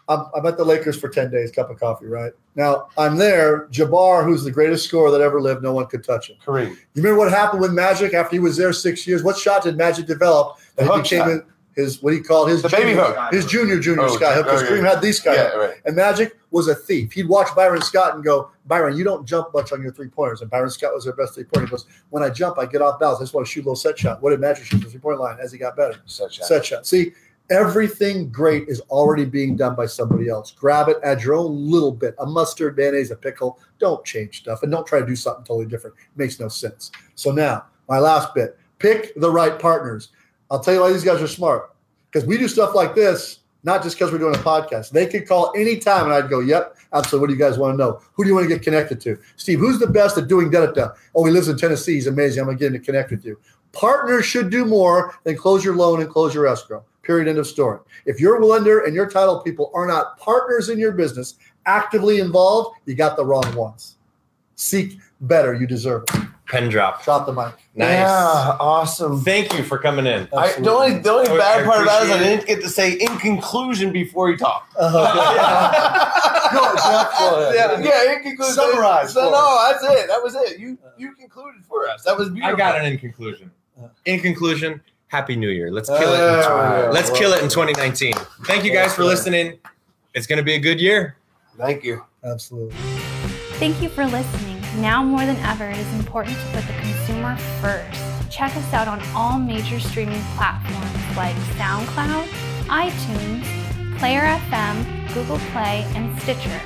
I'm, 0.09 0.25
I'm 0.35 0.45
at 0.45 0.55
the 0.57 0.63
Lakers 0.63 0.97
for 0.99 1.09
10 1.09 1.29
days, 1.31 1.51
cup 1.51 1.69
of 1.69 1.79
coffee, 1.79 2.05
right? 2.05 2.31
Now, 2.55 2.87
I'm 2.97 3.17
there. 3.17 3.67
Jabbar, 3.67 4.23
who's 4.23 4.43
the 4.43 4.51
greatest 4.51 4.85
scorer 4.87 5.11
that 5.11 5.21
ever 5.21 5.41
lived, 5.41 5.61
no 5.63 5.73
one 5.73 5.85
could 5.87 6.03
touch 6.03 6.29
him. 6.29 6.37
Kareem. 6.45 6.69
You 6.69 6.77
remember 7.03 7.19
what 7.19 7.29
happened 7.31 7.61
with 7.61 7.73
Magic 7.73 8.13
after 8.13 8.35
he 8.35 8.39
was 8.39 8.55
there 8.57 8.71
six 8.73 9.05
years? 9.05 9.21
What 9.23 9.37
shot 9.37 9.63
did 9.63 9.75
Magic 9.77 10.05
develop 10.05 10.57
that 10.77 10.85
The 10.87 10.95
he 10.95 11.01
became 11.01 11.39
shot. 11.39 11.45
his, 11.75 12.01
what 12.01 12.13
he 12.13 12.21
called 12.21 12.49
his 12.49 12.61
The 12.61 12.69
baby 12.69 12.93
hook. 12.93 13.17
his 13.31 13.45
junior, 13.45 13.79
junior 13.79 14.03
Oh, 14.05 14.15
sky 14.15 14.33
hook? 14.33 14.45
Because 14.45 14.61
oh, 14.63 14.65
yeah. 14.65 14.71
Kareem 14.81 14.85
had 14.89 15.01
these 15.01 15.17
sky 15.19 15.35
Yeah, 15.35 15.47
right. 15.55 15.73
And 15.85 15.95
Magic 15.95 16.37
was 16.51 16.69
a 16.69 16.73
thief. 16.75 17.11
He'd 17.11 17.27
watch 17.27 17.53
Byron 17.53 17.81
Scott 17.81 18.15
and 18.15 18.23
go, 18.23 18.49
Byron, 18.65 18.95
you 18.97 19.03
don't 19.03 19.25
jump 19.27 19.53
much 19.53 19.71
on 19.73 19.81
your 19.81 19.91
three 19.91 20.07
pointers. 20.07 20.41
And 20.41 20.49
Byron 20.49 20.69
Scott 20.69 20.93
was 20.93 21.03
their 21.03 21.13
best 21.13 21.35
three 21.35 21.43
pointer. 21.43 21.67
He 21.67 21.71
goes, 21.71 21.85
When 22.09 22.23
I 22.23 22.29
jump, 22.29 22.57
I 22.57 22.65
get 22.65 22.81
off 22.81 22.99
balance. 22.99 23.19
I 23.19 23.23
just 23.23 23.33
want 23.33 23.45
to 23.45 23.51
shoot 23.51 23.59
a 23.61 23.63
little 23.63 23.75
set 23.75 23.99
shot. 23.99 24.21
What 24.21 24.29
did 24.31 24.39
Magic 24.39 24.63
shoot 24.65 24.79
the 24.81 24.89
three 24.89 24.99
point 25.01 25.19
line 25.19 25.37
as 25.41 25.51
he 25.51 25.57
got 25.57 25.75
better? 25.75 25.97
Such 26.05 26.39
a 26.39 26.43
Set 26.45 26.65
shot. 26.65 26.85
See, 26.87 27.11
everything 27.49 28.29
great 28.29 28.67
is 28.67 28.81
already 28.89 29.25
being 29.25 29.55
done 29.55 29.75
by 29.75 29.85
somebody 29.85 30.29
else. 30.29 30.51
Grab 30.51 30.89
it, 30.89 30.97
add 31.03 31.21
your 31.21 31.35
own 31.35 31.69
little 31.69 31.91
bit 31.91 32.15
a 32.19 32.25
mustard, 32.25 32.77
mayonnaise, 32.77 33.11
a 33.11 33.15
pickle. 33.15 33.59
Don't 33.79 34.03
change 34.05 34.39
stuff 34.39 34.63
and 34.63 34.71
don't 34.71 34.85
try 34.85 34.99
to 34.99 35.05
do 35.05 35.15
something 35.15 35.45
totally 35.45 35.65
different. 35.65 35.95
It 35.97 36.17
makes 36.17 36.39
no 36.39 36.47
sense. 36.47 36.91
So 37.15 37.31
now, 37.31 37.65
my 37.87 37.99
last 37.99 38.33
bit 38.33 38.57
pick 38.79 39.13
the 39.15 39.31
right 39.31 39.57
partners. 39.59 40.09
I'll 40.51 40.59
tell 40.59 40.73
you 40.73 40.81
why 40.81 40.91
these 40.91 41.03
guys 41.03 41.21
are 41.21 41.27
smart 41.27 41.73
because 42.11 42.27
we 42.27 42.37
do 42.37 42.47
stuff 42.47 42.75
like 42.75 42.95
this, 42.95 43.39
not 43.63 43.83
just 43.83 43.97
because 43.97 44.11
we're 44.11 44.19
doing 44.19 44.35
a 44.35 44.39
podcast. 44.39 44.91
They 44.91 45.07
could 45.07 45.27
call 45.27 45.51
anytime 45.55 46.05
and 46.05 46.13
I'd 46.13 46.29
go, 46.29 46.39
Yep, 46.39 46.77
absolutely. 46.93 47.21
What 47.21 47.27
do 47.27 47.33
you 47.33 47.39
guys 47.39 47.57
want 47.57 47.73
to 47.73 47.77
know? 47.77 48.01
Who 48.13 48.23
do 48.23 48.29
you 48.29 48.35
want 48.35 48.47
to 48.47 48.53
get 48.53 48.63
connected 48.63 49.01
to? 49.01 49.17
Steve, 49.35 49.59
who's 49.59 49.79
the 49.79 49.87
best 49.87 50.17
at 50.17 50.27
doing 50.27 50.49
da 50.49 50.67
da 50.67 50.71
da? 50.71 50.89
Oh, 51.15 51.25
he 51.25 51.31
lives 51.31 51.47
in 51.47 51.57
Tennessee. 51.57 51.95
He's 51.95 52.07
amazing. 52.07 52.41
I'm 52.41 52.45
going 52.45 52.57
to 52.57 52.63
get 52.63 52.73
him 52.73 52.79
to 52.79 52.85
connect 52.85 53.11
with 53.11 53.25
you. 53.25 53.39
Partners 53.73 54.25
should 54.25 54.49
do 54.49 54.65
more 54.65 55.15
than 55.23 55.35
close 55.35 55.63
your 55.63 55.75
loan 55.75 56.01
and 56.01 56.09
close 56.09 56.33
your 56.33 56.47
escrow. 56.47 56.83
Period. 57.07 57.29
End 57.29 57.39
of 57.39 57.47
story. 57.47 57.79
If 58.05 58.19
your 58.19 58.43
lender 58.43 58.81
and 58.81 58.93
your 58.93 59.09
title 59.09 59.39
people 59.39 59.71
are 59.73 59.87
not 59.87 60.19
partners 60.19 60.67
in 60.67 60.77
your 60.77 60.91
business, 60.91 61.35
actively 61.65 62.19
involved, 62.19 62.77
you 62.85 62.95
got 62.95 63.15
the 63.15 63.25
wrong 63.25 63.55
ones. 63.55 63.95
Seek 64.55 64.99
better. 65.21 65.53
You 65.53 65.67
deserve 65.67 66.03
it. 66.13 66.21
Pen 66.49 66.67
drop. 66.69 67.03
Drop 67.05 67.25
the 67.25 67.31
mic. 67.31 67.53
Nice. 67.75 67.91
Yeah, 67.91 68.57
awesome. 68.59 69.21
Thank 69.21 69.57
you 69.57 69.63
for 69.63 69.77
coming 69.77 70.05
in. 70.05 70.27
I, 70.35 70.51
the 70.59 70.69
only 70.69 70.97
the 70.99 71.11
only 71.11 71.29
I- 71.29 71.37
bad 71.37 71.61
I 71.61 71.65
part 71.65 71.83
about 71.83 72.03
it 72.03 72.09
is 72.09 72.11
I 72.15 72.19
didn't 72.19 72.47
get 72.47 72.61
to 72.61 72.69
say 72.69 72.91
in 72.93 73.17
conclusion 73.19 73.93
before 73.93 74.29
you 74.29 74.35
talk. 74.37 74.67
Uh, 74.77 76.51
Go, 76.53 76.75
Jeff. 76.75 77.53
Yeah, 77.55 78.03
yeah, 78.05 78.13
in 78.15 78.23
conclusion. 78.23 78.53
Summarize 78.53 79.15
No, 79.15 79.29
no, 79.29 79.69
that's 79.71 79.83
it. 79.83 80.07
That 80.07 80.21
was 80.23 80.35
it. 80.35 80.59
You 80.59 80.77
you 80.97 81.13
concluded 81.13 81.63
for 81.65 81.87
us. 81.87 82.03
That 82.03 82.17
was 82.17 82.29
beautiful. 82.29 82.53
I 82.53 82.57
got 82.57 82.81
it 82.81 82.91
in 82.91 82.97
conclusion. 82.97 83.51
In 84.05 84.19
conclusion, 84.19 84.81
Happy 85.07 85.35
New 85.35 85.49
Year. 85.49 85.71
Let's 85.71 85.89
kill 85.89 85.97
it. 85.97 86.19
Oh, 86.19 86.37
we 86.37 86.43
go. 86.43 86.91
Let's 86.91 87.09
kill 87.11 87.31
it 87.33 87.41
in 87.41 87.49
2019. 87.49 88.13
Thank 88.45 88.65
you 88.65 88.73
guys 88.73 88.93
for 88.93 89.03
listening. 89.03 89.59
It's 90.13 90.27
going 90.27 90.37
to 90.37 90.43
be 90.43 90.55
a 90.55 90.59
good 90.59 90.81
year. 90.81 91.17
Thank 91.57 91.83
you. 91.83 92.03
Absolutely. 92.23 92.75
Thank 93.57 93.81
you 93.81 93.89
for 93.89 94.05
listening. 94.05 94.61
Now 94.81 95.03
more 95.03 95.25
than 95.25 95.37
ever, 95.37 95.65
it 95.69 95.77
is 95.77 95.93
important 95.93 96.37
to 96.37 96.45
put 96.51 96.67
the 96.67 96.73
consumer 96.81 97.35
first. 97.61 97.99
Check 98.29 98.55
us 98.55 98.73
out 98.73 98.87
on 98.87 99.01
all 99.15 99.39
major 99.39 99.79
streaming 99.79 100.21
platforms 100.35 101.17
like 101.17 101.35
SoundCloud, 101.55 102.27
iTunes, 102.67 103.97
Player 103.97 104.21
FM, 104.21 105.13
Google 105.13 105.39
Play, 105.51 105.87
and 105.95 106.19
Stitcher. 106.21 106.61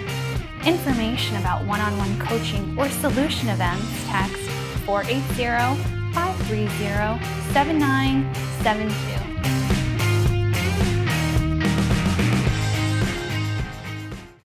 Information 0.65 1.37
about 1.37 1.65
one 1.65 1.79
on 1.79 1.97
one 1.97 2.19
coaching 2.19 2.77
or 2.77 2.89
solution 2.89 3.49
events, 3.49 3.87
text 4.07 4.41
480 4.85 6.00
530 6.13 7.19
7972. 7.53 9.70